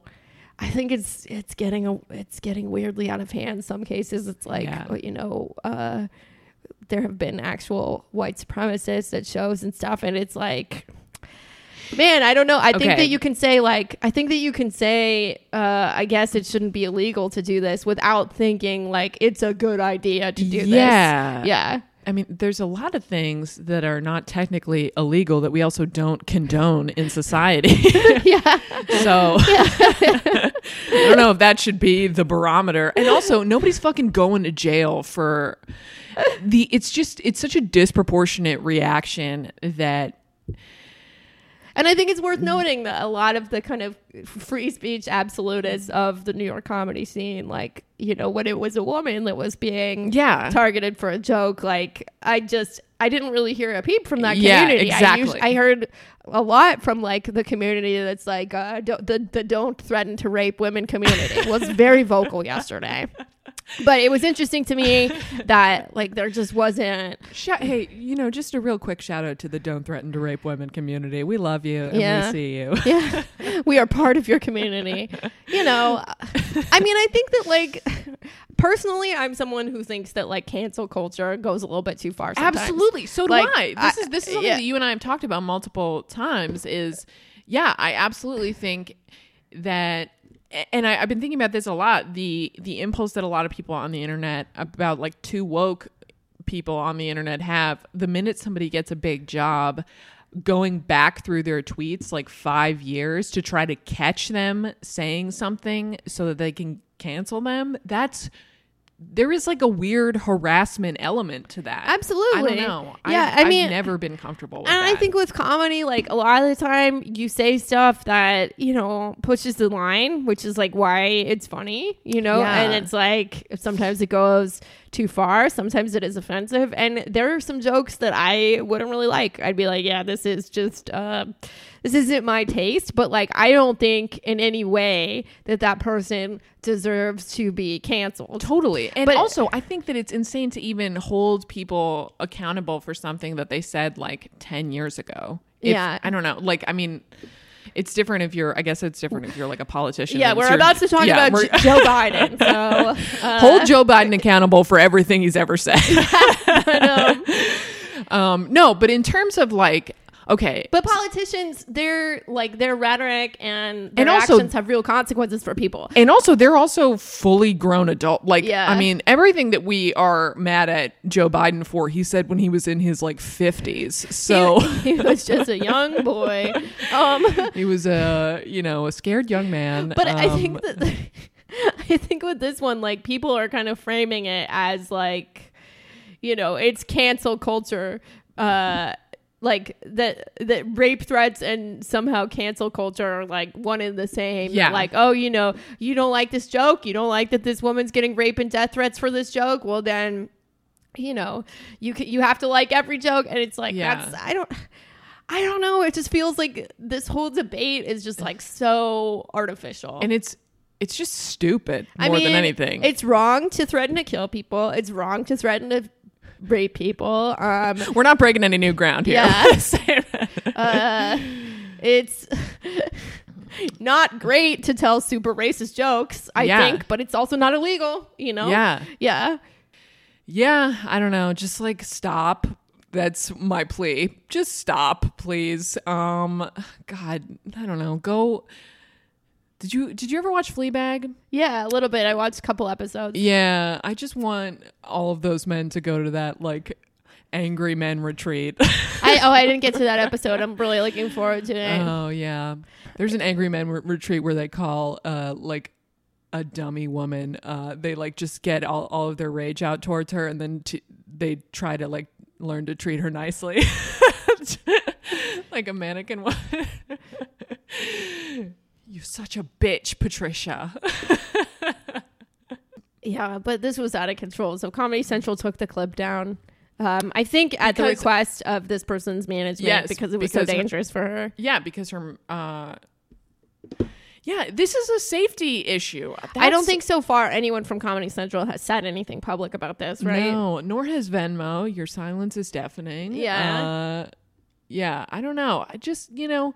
I 0.62 0.70
think 0.70 0.92
it's 0.92 1.26
it's 1.26 1.56
getting 1.56 1.88
a, 1.88 1.98
it's 2.12 2.40
getting 2.40 2.70
weirdly 2.72 3.10
out 3.10 3.20
of 3.20 3.32
hand. 3.32 3.66
Some 3.66 3.84
cases, 3.84 4.28
it's 4.28 4.46
like 4.46 4.66
Yeah. 4.66 4.94
you 5.04 5.12
know, 5.12 5.54
uh, 5.64 6.08
there 6.88 7.02
have 7.02 7.18
been 7.18 7.40
actual 7.40 8.06
white 8.12 8.38
supremacists 8.38 9.14
at 9.18 9.26
shows 9.26 9.64
and 9.64 9.74
stuff, 9.76 10.04
and 10.04 10.16
it's 10.16 10.36
like. 10.36 10.88
Man, 11.98 12.24
I 12.24 12.34
don't 12.34 12.48
know. 12.48 12.58
I 12.58 12.72
think 12.72 12.96
that 12.96 13.10
you 13.10 13.20
can 13.20 13.36
say 13.36 13.60
like 13.60 13.98
I 14.02 14.12
think 14.12 14.30
that 14.30 14.38
you 14.38 14.54
can 14.54 14.72
say 14.72 15.46
uh 15.52 15.92
I 15.94 16.06
guess 16.06 16.36
it 16.36 16.46
shouldn't 16.46 16.72
be 16.72 16.86
illegal 16.86 17.30
to 17.32 17.42
do 17.42 17.60
this 17.60 17.86
without 17.86 18.32
thinking 18.34 18.90
like 18.90 19.18
it's 19.20 19.44
a 19.44 19.54
good 19.54 19.82
idea 19.82 20.32
to 20.32 20.42
do 20.42 20.58
Yeah. 20.58 20.62
this. 20.64 20.70
Yeah, 20.70 21.44
yeah. 21.44 21.82
I 22.06 22.12
mean, 22.12 22.26
there's 22.30 22.60
a 22.60 22.66
lot 22.66 22.96
of 22.96 23.04
things 23.04 23.58
that 23.58 23.84
are 23.84 24.02
not 24.02 24.26
technically 24.26 24.92
illegal 24.98 25.42
that 25.42 25.52
we 25.52 25.62
also 25.62 25.86
don't 25.86 26.26
condone 26.26 26.90
in 26.90 27.10
society. 27.10 27.78
Yeah. 28.24 28.60
so 29.02 29.38
I 29.40 30.52
don't 30.90 31.18
know 31.18 31.32
if 31.32 31.40
that 31.40 31.60
should 31.60 31.80
be 31.80 32.08
the 32.08 32.24
barometer. 32.26 32.94
And 32.96 33.08
also, 33.08 33.44
nobody's 33.44 33.80
fucking 33.80 34.10
going 34.10 34.44
to 34.44 34.52
jail 34.52 35.04
for 35.04 35.58
the. 36.42 36.64
It's 36.72 36.92
just 36.92 37.20
it's 37.24 37.40
such 37.40 37.56
a 37.56 37.62
disproportionate 37.62 38.60
reaction 38.62 39.52
that 39.62 40.20
And 41.76 41.88
I 41.88 41.94
think 41.96 42.10
it's 42.10 42.22
worth 42.22 42.40
noting 42.42 42.84
that 42.84 43.02
a 43.02 43.08
lot 43.08 43.36
of 43.36 43.50
the 43.50 43.62
kind 43.62 43.82
of 43.82 43.96
free 44.26 44.70
speech 44.70 45.08
absolutists 45.08 45.90
of 45.90 46.26
the 46.26 46.34
New 46.34 46.44
York 46.44 46.66
comedy 46.66 47.06
scene, 47.06 47.48
like, 47.48 47.84
you 47.98 48.16
know, 48.16 48.30
when 48.30 48.48
it 48.48 48.60
was 48.60 48.76
a 48.76 48.84
woman 48.84 49.24
that 49.26 49.38
was 49.38 49.56
being 49.56 50.12
Yeah. 50.12 50.50
targeted 50.52 50.98
for 50.98 51.10
a 51.10 51.18
joke, 51.18 51.64
like, 51.64 52.10
I 52.24 52.40
just, 52.42 52.82
I 53.02 53.10
didn't 53.10 53.32
really 53.32 53.54
hear 53.54 53.74
a 53.76 53.82
peep 53.82 54.08
from 54.08 54.22
that 54.22 54.38
Yeah, 54.38 54.62
community. 54.62 54.92
I, 54.92 54.96
exactly. 54.96 55.42
I 55.42 55.54
heard 55.54 55.88
a 56.26 56.42
lot 56.42 56.82
from 56.84 57.02
like 57.02 57.34
the 57.34 57.44
community 57.44 57.98
that's 58.02 58.28
like, 58.28 58.54
uh, 58.54 58.82
don't, 58.82 59.06
the, 59.06 59.28
the 59.32 59.44
don't 59.44 59.80
threaten 59.82 60.16
to 60.18 60.30
rape 60.30 60.60
women 60.60 60.86
community 60.88 61.50
was 61.50 61.68
very 61.70 62.04
vocal 62.04 62.46
yesterday. 62.46 63.08
But 63.86 64.02
it 64.02 64.12
was 64.12 64.24
interesting 64.24 64.66
to 64.66 64.76
me 64.76 65.12
that 65.46 65.96
like 65.96 66.14
there 66.14 66.30
just 66.30 66.54
wasn't 66.54 67.18
hey, 67.34 67.88
you 67.92 68.16
know, 68.16 68.30
just 68.30 68.54
a 68.54 68.60
real 68.60 68.78
quick 68.78 69.02
shout 69.02 69.24
out 69.26 69.40
to 69.40 69.48
the 69.50 69.60
"Don't 69.60 69.86
Threaten 69.86 70.12
to 70.12 70.20
Rape 70.20 70.44
Women" 70.44 70.70
community. 70.70 71.24
We 71.24 71.38
love 71.38 71.66
you 71.66 71.86
and 71.86 72.00
Yeah. 72.00 72.26
we 72.28 72.32
see 72.32 72.56
you. 72.58 72.76
yeah 72.86 73.24
we 73.66 73.80
are 73.80 73.88
part 73.88 74.18
of 74.18 74.28
your 74.28 74.40
community 74.40 75.10
you 75.48 75.64
know 75.64 76.04
i 76.72 76.80
mean 76.80 76.96
i 76.98 77.08
think 77.12 77.32
that 77.32 77.44
like 77.48 77.84
personally 78.62 79.14
i'm 79.14 79.34
someone 79.34 79.68
who 79.68 79.84
thinks 79.84 80.14
that 80.14 80.28
like 80.30 80.46
cancel 80.46 80.88
culture 80.88 81.36
goes 81.38 81.64
a 81.64 81.68
little 81.68 81.82
bit 81.82 81.98
too 81.98 82.12
far 82.12 82.34
sometimes. 82.36 82.58
Absolutely. 82.58 83.06
So 83.06 83.28
do 83.28 83.32
Like, 83.32 83.50
I. 83.56 83.74
This 83.74 83.98
I- 83.98 84.02
is 84.02 84.10
this 84.10 84.24
is 84.28 84.30
uh, 84.30 84.34
something 84.34 84.50
yeah. 84.50 84.58
that 84.58 84.64
you 84.64 84.76
and 84.76 84.84
I 84.84 84.90
have 84.90 85.00
talked 85.00 85.24
about 85.24 85.44
multiple 85.44 86.04
times. 86.04 86.66
Is 86.66 87.06
yeah, 87.46 87.76
I 87.78 87.94
absolutely 87.94 88.54
think 88.54 88.96
that. 89.56 90.12
And 90.74 90.86
I, 90.86 91.02
I've 91.02 91.08
been 91.08 91.22
thinking 91.22 91.38
about 91.38 91.54
this 91.54 91.66
a 91.66 91.74
lot. 91.74 92.14
The 92.14 92.52
the 92.60 92.82
impulse 92.82 93.14
that 93.14 93.24
a 93.24 93.28
lot 93.28 93.46
of 93.46 93.52
people 93.52 93.74
on 93.74 93.92
the 93.92 94.04
internet 94.04 94.48
about 94.56 95.00
like 95.00 95.22
too 95.22 95.46
woke 95.46 95.88
people 96.46 96.76
on 96.76 96.98
the 96.98 97.10
internet 97.10 97.42
have 97.42 97.86
the 97.94 98.08
minute 98.08 98.38
somebody 98.38 98.70
gets 98.70 98.92
a 98.92 98.96
big 98.96 99.28
job 99.28 99.84
going 100.44 100.80
back 100.80 101.24
through 101.26 101.44
their 101.44 101.62
tweets 101.62 102.12
like 102.12 102.28
five 102.30 102.82
years 102.82 103.32
to 103.32 103.42
try 103.42 103.66
to 103.66 103.76
catch 103.76 104.30
them 104.30 104.74
saying 104.82 105.32
something 105.32 105.98
so 106.06 106.26
that 106.26 106.38
they 106.38 106.52
can 106.52 106.82
cancel 106.98 107.42
them 107.42 107.78
that's 107.86 108.30
there 109.14 109.32
is 109.32 109.48
like 109.48 109.62
a 109.62 109.68
weird 109.68 110.16
harassment 110.16 110.98
element 111.00 111.50
to 111.50 111.62
that. 111.64 111.84
Absolutely. 111.88 112.40
i 112.40 112.44
don't 112.44 112.58
know. 112.58 112.96
Yeah, 113.08 113.34
I've, 113.36 113.46
I 113.46 113.50
mean- 113.50 113.66
I've 113.66 113.72
never 113.72 113.98
been 113.98 114.16
comfortable 114.18 114.62
with 114.62 114.70
and 114.72 114.86
i 114.86 114.96
think 114.96 115.16
with 115.16 115.34
comedy 115.34 115.84
like 115.84 116.08
a 116.10 116.16
lot 116.16 116.44
of 116.44 116.50
the 116.50 116.56
time 116.56 117.02
you 117.06 117.28
say 117.28 117.58
stuff 117.58 118.06
that 118.06 118.58
you 118.60 118.74
know 118.74 119.16
pushes 119.22 119.56
the 119.56 119.70
line 119.70 120.26
which 120.26 120.46
is 120.46 120.58
like 120.58 120.76
why 120.76 121.06
it's 121.06 121.48
funny 121.48 122.00
you 122.04 122.22
know? 122.22 122.40
Yeah. 122.40 122.62
and 122.62 122.74
it's 122.74 122.94
like 122.94 123.48
sometimes 123.56 124.02
it 124.02 124.10
goes 124.10 124.62
too 124.92 125.08
far 125.08 125.50
sometimes 125.50 125.96
it 125.96 126.04
is 126.04 126.18
offensive. 126.18 126.74
And 126.76 127.04
there 127.08 127.34
are 127.34 127.40
some 127.40 127.62
jokes 127.62 127.98
that 127.98 128.14
i 128.14 128.60
wouldn't 128.62 128.90
really 128.90 129.08
like. 129.08 129.40
I'd 129.40 129.56
be 129.56 129.68
like 129.68 129.84
yeah 129.86 130.04
this 130.04 130.26
is 130.26 130.50
just 130.50 130.90
uh 130.92 131.26
this 131.84 131.94
isn't 131.94 132.24
my 132.24 132.44
taste 132.44 132.94
but 132.96 133.10
like 133.12 133.30
i 133.36 133.52
don't 133.52 133.80
think 133.80 134.18
in 134.20 134.40
any 134.40 134.64
way 134.64 135.24
that 135.46 135.60
that 135.60 135.80
person 135.80 136.40
deserves 136.62 137.34
to 137.34 137.52
be 137.52 137.80
canceled 137.80 138.40
Totally. 138.42 138.92
And 138.96 139.08
But- 139.08 139.18
also, 139.18 139.50
I 139.52 139.60
think 139.62 139.86
that 139.88 139.96
it's 139.96 140.12
insane 140.12 140.52
to 140.52 140.62
even 140.62 140.96
hold 140.96 141.48
people 141.48 142.14
accountable 142.20 142.80
for 142.82 142.94
something 142.94 143.36
that 143.38 143.50
they 143.50 143.62
said 143.62 143.98
like 143.98 144.30
10 144.38 144.72
years 144.72 145.00
ago. 145.00 145.40
If- 145.62 145.74
Yeah. 145.74 145.98
I 146.04 146.10
don't 146.12 146.22
know. 146.22 146.38
Like, 146.40 146.64
I 146.68 146.74
mean, 146.74 147.02
it's 147.74 147.96
different 147.96 148.24
if 148.24 148.36
you're, 148.36 148.56
I 148.56 148.62
guess 148.62 148.84
it's 148.84 149.00
different 149.00 149.26
if 149.26 149.36
you're 149.38 149.48
like 149.48 149.60
a 149.60 149.66
politician. 149.66 150.20
yeah 150.20 150.34
we're 150.34 150.54
about 150.54 150.78
to 150.78 150.88
talk 150.88 151.08
yeah, 151.08 151.26
about 151.28 151.42
joe 151.62 151.80
biden 151.80 152.38
so 152.38 152.48
uh, 153.28 153.40
hold 153.40 153.66
Joe 153.66 153.84
Biden 153.84 154.14
accountable 154.14 154.64
for 154.64 154.78
everything 154.78 155.22
he's 155.24 155.36
ever 155.36 155.58
said. 155.58 155.80
um, 158.12 158.48
no, 158.52 158.74
but 158.76 158.90
in 158.90 159.04
terms 159.04 159.38
of 159.38 159.52
like, 159.52 159.96
okay, 160.30 160.68
But 160.72 160.84
politicians, 160.84 161.66
their 161.68 162.22
like 162.28 162.58
their 162.58 162.76
rhetoric 162.76 163.38
and 163.40 163.92
their 163.96 164.04
And 164.04 164.10
also- 164.10 164.36
actions 164.36 164.54
have 164.54 164.68
real 164.68 164.84
consequences 164.84 165.44
for 165.44 165.56
people. 165.56 165.90
and 165.96 166.10
also 166.10 166.36
they're 166.36 166.56
also 166.58 166.98
fully 166.98 167.54
grown 167.54 167.90
adult. 167.90 168.26
Like, 168.26 168.44
Yeah. 168.44 168.70
I 168.70 168.78
mean, 168.78 169.02
everything 169.08 169.52
that 169.52 169.64
we 169.64 169.94
are 169.96 170.34
mad 170.36 170.70
at 170.70 170.94
Joe 171.08 171.30
Biden 171.30 171.66
for, 171.66 171.90
he 171.90 172.04
said 172.04 172.30
when 172.30 172.40
he 172.40 172.50
was 172.50 172.68
in 172.68 172.80
his 172.80 173.02
like 173.02 173.18
50s. 173.20 174.12
So. 174.12 174.60
he 174.84 174.94
was 174.94 175.26
just 175.26 175.50
a 175.50 175.58
young 175.58 176.04
boy. 176.04 176.52
Um, 176.94 177.26
He 177.54 177.66
was 177.66 177.86
a 177.86 178.44
you 178.46 178.62
know 178.64 178.86
a 178.88 178.92
scared 178.92 179.30
young 179.30 179.50
man. 179.52 179.94
but 179.96 180.08
I 180.08 180.28
Um, 180.28 180.40
think 180.40 180.62
that 180.62 180.84
I 181.90 181.98
think 181.98 182.24
with 182.24 182.40
this 182.40 182.62
one, 182.62 182.80
like 182.82 183.04
people 183.04 183.32
are 183.38 183.50
kind 183.50 183.68
of 183.68 183.78
framing 183.80 184.26
it 184.26 184.48
as 184.50 184.90
like, 184.90 185.52
you 186.22 186.36
know, 186.36 186.56
it's 186.56 186.84
cancel 186.84 187.38
culture. 187.38 188.00
Uh, 188.38 188.94
like 189.42 189.76
that 189.86 190.32
that 190.40 190.66
rape 190.78 191.04
threats 191.04 191.42
and 191.42 191.84
somehow 191.84 192.28
cancel 192.28 192.70
culture 192.70 193.22
are 193.22 193.26
like 193.26 193.52
one 193.54 193.82
and 193.82 193.98
the 193.98 194.08
same. 194.08 194.52
Yeah. 194.52 194.70
Like, 194.70 194.92
oh, 194.94 195.12
you 195.12 195.30
know, 195.30 195.56
you 195.80 195.96
don't 195.96 196.12
like 196.12 196.30
this 196.32 196.48
joke. 196.48 196.86
You 196.86 196.94
don't 196.94 197.10
like 197.10 197.32
that 197.32 197.44
this 197.44 197.62
woman's 197.62 197.92
getting 197.92 198.16
rape 198.16 198.38
and 198.40 198.52
death 198.52 198.74
threats 198.74 199.00
for 199.00 199.10
this 199.10 199.32
joke. 199.32 199.66
Well, 199.66 199.82
then, 199.82 200.30
you 200.96 201.14
know, 201.14 201.44
you 201.80 201.94
you 201.98 202.22
have 202.22 202.40
to 202.40 202.48
like 202.48 202.72
every 202.72 202.98
joke, 203.00 203.26
and 203.30 203.40
it's 203.40 203.58
like 203.58 203.74
Yeah. 203.76 203.96
that's 203.96 204.24
I 204.24 204.34
don't. 204.34 204.52
I 205.34 205.42
don't 205.42 205.62
know. 205.62 205.82
It 205.82 205.94
just 205.94 206.12
feels 206.12 206.38
like 206.38 206.72
this 206.78 207.08
whole 207.08 207.30
debate 207.30 207.86
is 207.86 208.04
just 208.04 208.20
like 208.20 208.42
so 208.42 209.30
artificial. 209.34 210.00
and 210.02 210.12
it's 210.12 210.36
it's 210.82 210.96
just 210.98 211.14
stupid 211.14 211.88
more 211.98 212.08
I 212.08 212.10
mean, 212.10 212.24
than 212.26 212.34
anything. 212.34 212.84
It's 212.84 213.04
wrong 213.04 213.50
to 213.52 213.66
threaten 213.66 213.96
to 213.96 214.04
kill 214.04 214.28
people. 214.28 214.72
It's 214.72 214.92
wrong 214.92 215.24
to 215.26 215.38
threaten 215.38 215.70
to 215.70 215.84
rape 216.48 216.74
people. 216.74 217.36
Um, 217.38 217.82
We're 217.94 218.04
not 218.04 218.18
breaking 218.20 218.44
any 218.44 218.58
new 218.58 218.74
ground 218.74 219.06
here. 219.06 219.16
Yeah. 219.16 219.46
uh, 220.56 221.18
it's 221.82 222.28
not 223.80 224.20
great 224.20 224.64
to 224.64 224.74
tell 224.74 225.02
super 225.02 225.34
racist 225.36 225.76
jokes, 225.76 226.30
I 226.36 226.44
Yeah. 226.44 226.60
think, 226.60 226.88
but 226.88 227.02
it's 227.02 227.14
also 227.16 227.36
not 227.36 227.54
illegal, 227.54 228.10
you 228.18 228.34
know? 228.34 228.50
yeah, 228.50 228.84
Yeah. 229.00 229.38
yeah. 230.26 230.76
I 230.88 231.00
don't 231.00 231.12
know. 231.12 231.34
Just 231.34 231.60
like 231.60 231.84
stop. 231.84 232.48
That's 232.92 233.34
my 233.38 233.64
plea. 233.64 234.18
Just 234.28 234.54
stop, 234.58 235.18
please. 235.18 235.78
Um, 235.88 236.50
God, 236.88 237.24
I 237.56 237.66
don't 237.66 237.80
know. 237.80 237.96
Go. 237.98 238.46
Did 239.62 239.76
you 239.76 239.94
did 239.94 240.10
you 240.10 240.18
ever 240.18 240.32
watch 240.32 240.56
Fleabag? 240.56 241.14
Yeah, 241.30 241.68
a 241.68 241.70
little 241.70 241.88
bit. 241.88 242.08
I 242.08 242.16
watched 242.16 242.40
a 242.40 242.42
couple 242.42 242.68
episodes. 242.68 243.18
Yeah, 243.20 243.80
I 243.84 243.94
just 243.94 244.16
want 244.16 244.64
all 244.84 245.12
of 245.12 245.22
those 245.22 245.46
men 245.46 245.70
to 245.70 245.82
go 245.82 246.02
to 246.02 246.10
that 246.12 246.42
like 246.42 246.80
angry 247.32 247.76
men 247.76 248.00
retreat. 248.00 248.58
I 248.60 249.20
oh, 249.22 249.30
I 249.30 249.46
didn't 249.46 249.60
get 249.60 249.76
to 249.76 249.84
that 249.84 250.00
episode. 250.08 250.42
I'm 250.42 250.56
really 250.56 250.82
looking 250.82 251.12
forward 251.12 251.46
to 251.46 251.56
it. 251.56 251.80
Oh 251.80 252.10
yeah, 252.10 252.56
there's 252.98 253.14
an 253.14 253.22
angry 253.22 253.50
men 253.50 253.70
re- 253.70 253.82
retreat 253.84 254.24
where 254.24 254.34
they 254.34 254.48
call 254.48 255.00
uh 255.06 255.36
like 255.38 255.74
a 256.34 256.44
dummy 256.44 256.88
woman. 256.88 257.38
Uh, 257.44 257.76
they 257.78 257.94
like 257.94 258.16
just 258.16 258.42
get 258.42 258.64
all, 258.64 258.86
all 258.86 259.10
of 259.10 259.18
their 259.18 259.30
rage 259.30 259.62
out 259.62 259.84
towards 259.84 260.12
her, 260.12 260.28
and 260.28 260.42
then 260.42 260.62
t- 260.62 260.82
they 261.08 261.36
try 261.52 261.78
to 261.78 261.88
like 261.88 262.08
learn 262.40 262.66
to 262.66 262.74
treat 262.74 263.00
her 263.00 263.12
nicely, 263.12 263.62
like 265.52 265.68
a 265.68 265.74
mannequin 265.74 266.24
woman. 266.24 266.68
You 268.92 269.02
such 269.02 269.38
a 269.38 269.44
bitch, 269.44 270.00
Patricia. 270.00 270.74
Yeah, 273.04 273.40
but 273.40 273.64
this 273.64 273.80
was 273.80 273.96
out 273.96 274.10
of 274.10 274.18
control. 274.18 274.60
So 274.60 274.70
Comedy 274.70 275.02
Central 275.02 275.36
took 275.36 275.58
the 275.58 275.66
clip 275.66 275.96
down. 275.96 276.38
Um, 276.80 277.12
I 277.16 277.24
think 277.24 277.56
at 277.60 277.76
the 277.76 277.82
request 277.84 278.44
of 278.44 278.68
this 278.68 278.84
person's 278.84 279.28
management 279.28 279.66
Yes, 279.68 279.88
because 279.88 280.14
it 280.14 280.20
was 280.20 280.32
because 280.32 280.48
so 280.48 280.54
her- 280.54 280.58
dangerous 280.60 280.92
for 280.92 281.00
her. 281.02 281.34
yeah, 281.36 281.58
because 281.60 281.90
her. 281.90 282.18
Uh, 282.30 282.76
yeah, 284.24 284.52
this 284.54 284.76
is 284.76 284.88
a 284.90 285.00
safety 285.00 285.66
issue. 285.66 286.14
I 286.36 286.52
don't 286.52 286.64
think 286.64 286.84
so 286.84 287.02
far 287.02 287.26
anyone 287.26 287.64
from 287.64 287.80
Comedy 287.80 288.08
Central 288.08 288.46
has 288.46 288.62
said 288.62 288.86
anything 288.86 289.20
public 289.20 289.56
about 289.56 289.80
this, 289.80 290.04
right? 290.04 290.32
No, 290.32 290.60
nor 290.60 290.86
has 290.86 291.10
Venmo. 291.10 291.76
Your 291.76 291.88
silence 291.88 292.38
is 292.38 292.52
deafening. 292.52 293.14
Yeah. 293.14 294.06
Uh, 294.06 294.10
yeah, 294.68 295.06
I 295.10 295.22
don't 295.22 295.36
know. 295.36 295.66
I 295.68 295.78
just, 295.78 296.12
you 296.16 296.28
know, 296.28 296.54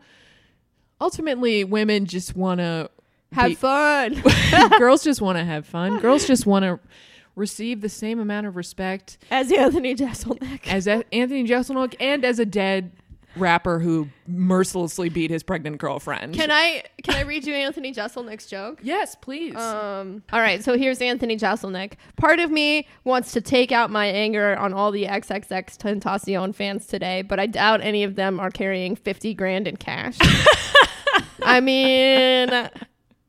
ultimately 1.01 1.63
women 1.63 2.05
just 2.05 2.35
want 2.35 2.59
to 2.59 2.89
Have 3.33 3.57
fun. 3.57 4.21
girls 4.77 5.03
just 5.03 5.21
want 5.21 5.37
to 5.37 5.43
have 5.43 5.65
fun. 5.65 5.99
Girls 5.99 6.25
just 6.25 6.45
want 6.45 6.63
to 6.63 6.79
receive 7.35 7.81
the 7.81 7.89
same 7.89 8.19
amount 8.19 8.47
of 8.47 8.55
respect 8.55 9.17
As 9.29 9.51
Anthony 9.51 9.93
Jeselnik. 9.93 10.65
as 10.67 10.87
A- 10.87 11.03
Anthony 11.13 11.45
Jeselnik 11.45 11.95
and 11.99 12.23
as 12.23 12.39
a 12.39 12.45
dead 12.45 12.91
rapper 13.35 13.79
who 13.79 14.09
mercilessly 14.27 15.09
beat 15.09 15.29
his 15.29 15.43
pregnant 15.43 15.77
girlfriend. 15.77 16.33
Can 16.33 16.51
I 16.51 16.83
can 17.03 17.15
I 17.15 17.21
read 17.21 17.45
you 17.45 17.53
Anthony 17.53 17.93
Jeselnik's 17.93 18.47
joke? 18.47 18.79
yes, 18.81 19.15
please. 19.15 19.55
Um, 19.55 20.23
all 20.31 20.39
right, 20.39 20.63
so 20.63 20.77
here's 20.77 21.01
Anthony 21.01 21.37
Jeselnik. 21.37 21.93
Part 22.17 22.39
of 22.39 22.51
me 22.51 22.87
wants 23.03 23.31
to 23.33 23.41
take 23.41 23.71
out 23.71 23.89
my 23.89 24.05
anger 24.05 24.55
on 24.57 24.73
all 24.73 24.91
the 24.91 25.05
XXX 25.05 25.77
Tentacion 25.77 26.53
fans 26.53 26.85
today, 26.87 27.21
but 27.21 27.39
I 27.39 27.45
doubt 27.45 27.81
any 27.81 28.03
of 28.03 28.15
them 28.15 28.39
are 28.39 28.49
carrying 28.49 28.95
50 28.95 29.33
grand 29.33 29.67
in 29.67 29.77
cash. 29.77 30.17
I 31.43 31.59
mean, 31.59 32.69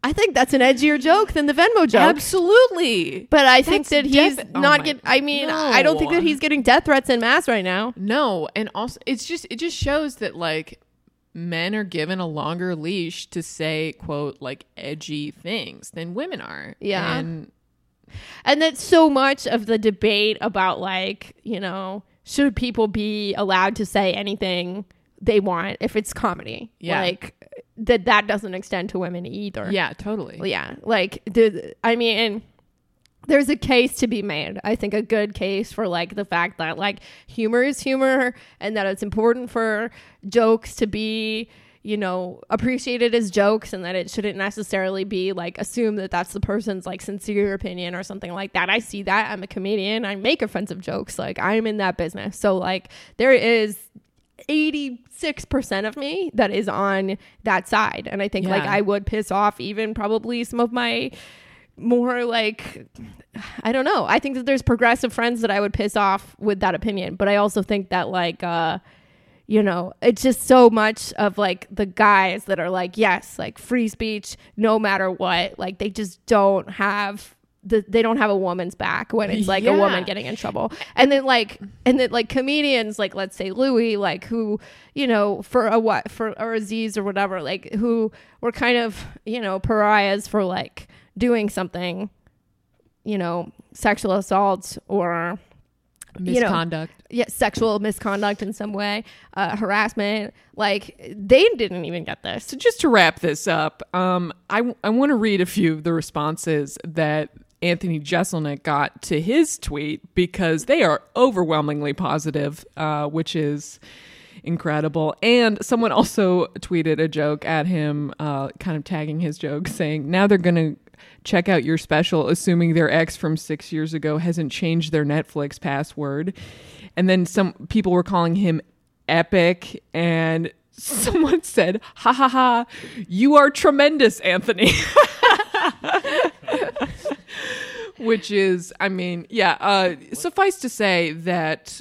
I 0.09 0.13
think 0.13 0.35
that's 0.35 0.53
an 0.55 0.61
edgier 0.61 1.01
joke 1.01 1.33
than 1.33 1.47
the 1.47 1.53
Venmo 1.53 1.89
joke. 1.89 2.01
Absolutely. 2.17 3.27
But 3.29 3.45
I 3.47 3.61
think 3.63 3.89
That's 3.89 4.05
that 4.05 4.07
he's 4.07 4.39
oh 4.55 4.61
not 4.61 4.79
my- 4.81 4.85
get. 4.85 5.01
I 5.05 5.21
mean, 5.21 5.51
I 5.51 5.83
don't 5.83 5.99
think 5.99 6.13
No. 6.13 6.19
that 6.19 6.23
he's 6.23 6.39
getting 6.39 6.63
death 6.63 6.85
threats 6.85 7.11
in 7.11 7.19
mass 7.21 7.49
right 7.49 7.65
now. 7.65 7.93
No, 7.97 8.49
and 8.55 8.71
also 8.75 9.01
it's 9.05 9.25
just 9.25 9.47
it 9.51 9.57
just 9.57 9.77
shows 9.77 10.17
that 10.17 10.37
like 10.37 10.81
men 11.35 11.75
are 11.75 11.85
given 11.85 12.21
a 12.21 12.27
longer 12.27 12.77
leash 12.77 13.27
to 13.31 13.43
say 13.43 13.95
quote 13.99 14.37
like 14.41 14.67
edgy 14.77 15.33
things 15.33 15.91
than 15.91 16.15
women 16.15 16.41
are. 16.41 16.77
Yeah. 16.81 17.19
And 17.19 17.51
and 18.45 18.63
that 18.63 18.79
so 18.79 19.11
much 19.11 19.47
of 19.47 19.67
the 19.67 19.77
debate 19.77 20.39
about 20.41 20.79
like 20.79 21.37
you 21.43 21.59
know 21.59 22.05
should 22.23 22.55
people 22.55 22.87
be 22.87 23.35
allowed 23.35 23.75
to 23.77 23.85
say 23.85 24.13
anything 24.13 24.85
they 25.21 25.41
want 25.41 25.79
if 25.81 25.97
it's 25.97 26.13
comedy. 26.13 26.71
Yeah. 26.81 27.01
like 27.01 27.35
that 27.79 28.05
that 28.07 28.27
doesn't 28.27 28.55
extend 28.55 28.91
to 28.91 28.99
women 28.99 29.27
either. 29.27 29.69
Yeah, 29.71 29.93
totally. 29.93 30.41
yeah. 30.51 30.77
Like 30.83 31.23
the 31.27 31.75
i 31.85 31.97
mean 31.97 32.43
there's 33.27 33.49
a 33.49 33.57
case 33.57 33.97
to 33.97 34.07
be 34.07 34.23
made. 34.23 34.61
I 34.63 34.77
think 34.77 34.95
a 34.95 35.03
good 35.03 35.35
case 35.35 35.73
for 35.73 35.89
like 35.89 36.15
the 36.15 36.25
fact 36.25 36.59
that 36.59 36.79
like 36.79 37.01
humor 37.27 37.63
is 37.63 37.81
humor 37.81 38.35
and 38.61 38.77
that 38.77 38.87
it's 38.87 39.03
important 39.03 39.51
for 39.51 39.91
jokes 40.29 40.77
to 40.77 40.87
be 40.87 41.51
you 41.83 41.97
know 41.97 42.41
appreciated 42.51 43.15
as 43.15 43.31
jokes 43.31 43.73
and 43.73 43.85
that 43.85 43.95
it 43.95 44.11
shouldn't 44.11 44.37
necessarily 44.37 45.05
be 45.05 45.33
like 45.33 45.57
assume 45.59 45.95
that 45.97 46.11
that's 46.11 46.33
the 46.33 46.41
person's 46.41 46.85
like 46.85 47.01
sincere 47.01 47.55
opinion 47.55 47.95
or 47.95 48.03
something 48.03 48.33
like 48.33 48.53
that. 48.53 48.71
I 48.71 48.79
see 48.79 49.03
that. 49.05 49.31
I'm 49.31 49.43
a 49.43 49.47
comedian. 49.47 50.05
I 50.05 50.15
make 50.15 50.43
offensive 50.43 50.81
jokes. 50.81 51.19
Like 51.19 51.39
i'm 51.39 51.67
in 51.67 51.77
that 51.79 51.97
business. 51.97 52.39
So 52.39 52.57
like 52.57 52.91
there 53.19 53.33
is 53.33 53.79
86% 54.49 55.89
of 55.89 55.97
me 55.97 56.31
that 56.35 56.51
is 56.51 56.69
on 56.69 57.17
that 57.45 57.69
side 57.69 58.07
and 58.11 58.23
i 58.23 58.29
think 58.29 58.47
like 58.47 58.65
i 58.65 58.81
would 58.83 59.07
piss 59.07 59.31
off 59.31 59.61
even 59.61 59.95
probably 59.95 60.45
some 60.45 60.61
of 60.61 60.73
my 60.73 61.11
more 61.77 62.25
like 62.25 62.87
I 63.63 63.73
don't 63.73 63.85
know. 63.85 64.05
I 64.07 64.19
think 64.19 64.35
that 64.37 64.47
there's 64.47 64.63
progressive 64.63 65.13
friends 65.13 65.41
that 65.43 65.51
I 65.51 65.61
would 65.61 65.73
piss 65.73 65.97
off 65.97 66.35
with 66.39 66.61
that 66.61 66.75
opinion, 66.75 67.17
but 67.17 67.29
I 67.29 67.37
also 67.37 67.63
think 67.63 67.91
that 67.91 68.09
like 68.09 68.43
uh 68.43 68.79
you 69.49 69.63
know, 69.63 69.93
it's 70.03 70.23
just 70.23 70.43
so 70.43 70.69
much 70.69 71.13
of 71.13 71.39
like 71.39 71.69
the 71.71 71.87
guys 71.87 72.47
that 72.47 72.59
are 72.59 72.71
like 72.71 72.97
yes, 72.97 73.39
like 73.39 73.59
free 73.59 73.89
speech 73.89 74.37
no 74.57 74.79
matter 74.79 75.11
what. 75.11 75.59
Like 75.59 75.79
they 75.79 75.91
just 75.91 76.25
don't 76.27 76.69
have 76.71 77.36
the, 77.67 77.85
they 77.89 78.01
don't 78.01 78.17
have 78.17 78.31
a 78.31 78.37
woman's 78.37 78.75
back 78.75 79.13
when 79.13 79.31
it's 79.31 79.49
like 79.49 79.65
a 79.65 79.77
woman 79.77 80.05
getting 80.05 80.27
in 80.27 80.37
trouble. 80.37 80.73
And 80.95 81.11
then 81.11 81.25
like 81.25 81.61
and 81.85 81.99
then 81.99 82.11
like 82.11 82.29
comedians 82.29 82.99
like 82.99 83.15
let's 83.15 83.37
say 83.37 83.51
Louis 83.51 83.97
like 83.97 84.25
who, 84.25 84.61
you 84.95 85.07
know, 85.07 85.43
for 85.43 85.67
a 85.67 85.79
what 85.79 86.11
for 86.11 86.39
or 86.41 86.55
Aziz 86.55 86.97
or 86.97 87.03
whatever, 87.03 87.43
like 87.43 87.73
who 87.75 88.13
were 88.41 88.53
kind 88.53 88.79
of, 88.79 89.05
you 89.25 89.41
know, 89.41 89.59
pariahs 89.59 90.29
for 90.29 90.45
like 90.45 90.89
doing 91.19 91.51
something, 91.51 92.09
you 93.05 93.19
know, 93.19 93.51
sexual 93.73 94.13
assault 94.13 94.79
or 94.89 95.39
you 96.19 96.41
know, 96.41 96.49
Misconduct. 96.49 96.93
yeah, 97.11 97.27
sexual 97.29 97.79
misconduct 97.79 98.41
in 98.41 98.53
some 98.55 98.73
way, 98.73 99.05
uh, 99.35 99.55
harassment. 99.57 100.33
Like 100.55 100.97
they 101.15 101.47
didn't 101.57 101.85
even 101.85 102.05
get 102.05 102.23
this. 102.23 102.47
So 102.47 102.57
just 102.57 102.81
to 102.81 102.89
wrap 102.89 103.21
this 103.21 103.47
up, 103.47 103.83
um, 103.93 104.33
I, 104.49 104.75
I 104.83 104.89
want 104.89 105.11
to 105.11 105.15
read 105.15 105.43
a 105.43 105.47
few 105.47 105.75
of 105.75 105.85
the 105.85 105.93
responses 105.93 106.79
that 106.85 107.31
Anthony 107.63 108.01
Jeselnik 108.01 108.63
got 108.63 109.03
to 109.03 109.21
his 109.21 109.59
tweet 109.59 110.15
because 110.15 110.67
they 110.67 110.83
are 110.83 111.03
overwhelmingly 111.15 111.93
positive, 111.93 112.65
uh, 112.77 113.07
which 113.07 113.35
is 113.35 113.81
incredible. 114.45 115.15
And 115.23 115.65
someone 115.65 115.93
also 116.01 116.47
tweeted 116.61 117.01
a 117.01 117.09
joke 117.09 117.45
at 117.45 117.67
him, 117.67 118.13
uh, 118.19 118.49
kind 118.61 118.77
of 118.77 118.85
tagging 118.85 119.21
his 119.21 119.39
joke, 119.39 119.69
saying, 119.69 120.11
"Now 120.11 120.27
they're 120.27 120.39
gonna." 120.39 120.77
Check 121.25 121.49
out 121.49 121.65
your 121.65 121.77
special, 121.77 122.29
assuming 122.29 122.75
their 122.75 122.91
ex 122.91 123.17
from 123.17 123.37
six 123.37 123.73
years 123.73 123.93
ago 123.93 124.17
hasn't 124.17 124.53
changed 124.53 124.93
their 124.93 125.05
Netflix 125.05 125.61
password. 125.61 126.33
And 126.97 127.11
then 127.11 127.27
some 127.27 127.53
people 127.69 127.93
were 127.93 128.05
calling 128.05 128.37
him 128.37 128.63
epic, 129.09 129.83
and 129.93 130.53
someone 130.71 131.43
said, 131.43 131.81
"Ha 131.97 132.13
ha 132.13 132.29
ha, 132.29 132.67
you 133.09 133.35
are 133.35 133.51
tremendous, 133.51 134.21
Anthony." 134.21 134.71
Which 137.99 138.31
is, 138.31 138.75
I 138.79 138.89
mean, 138.91 139.27
yeah. 139.31 139.57
Uh, 139.59 139.95
suffice 140.13 140.57
to 140.57 140.69
say 140.69 141.13
that 141.13 141.81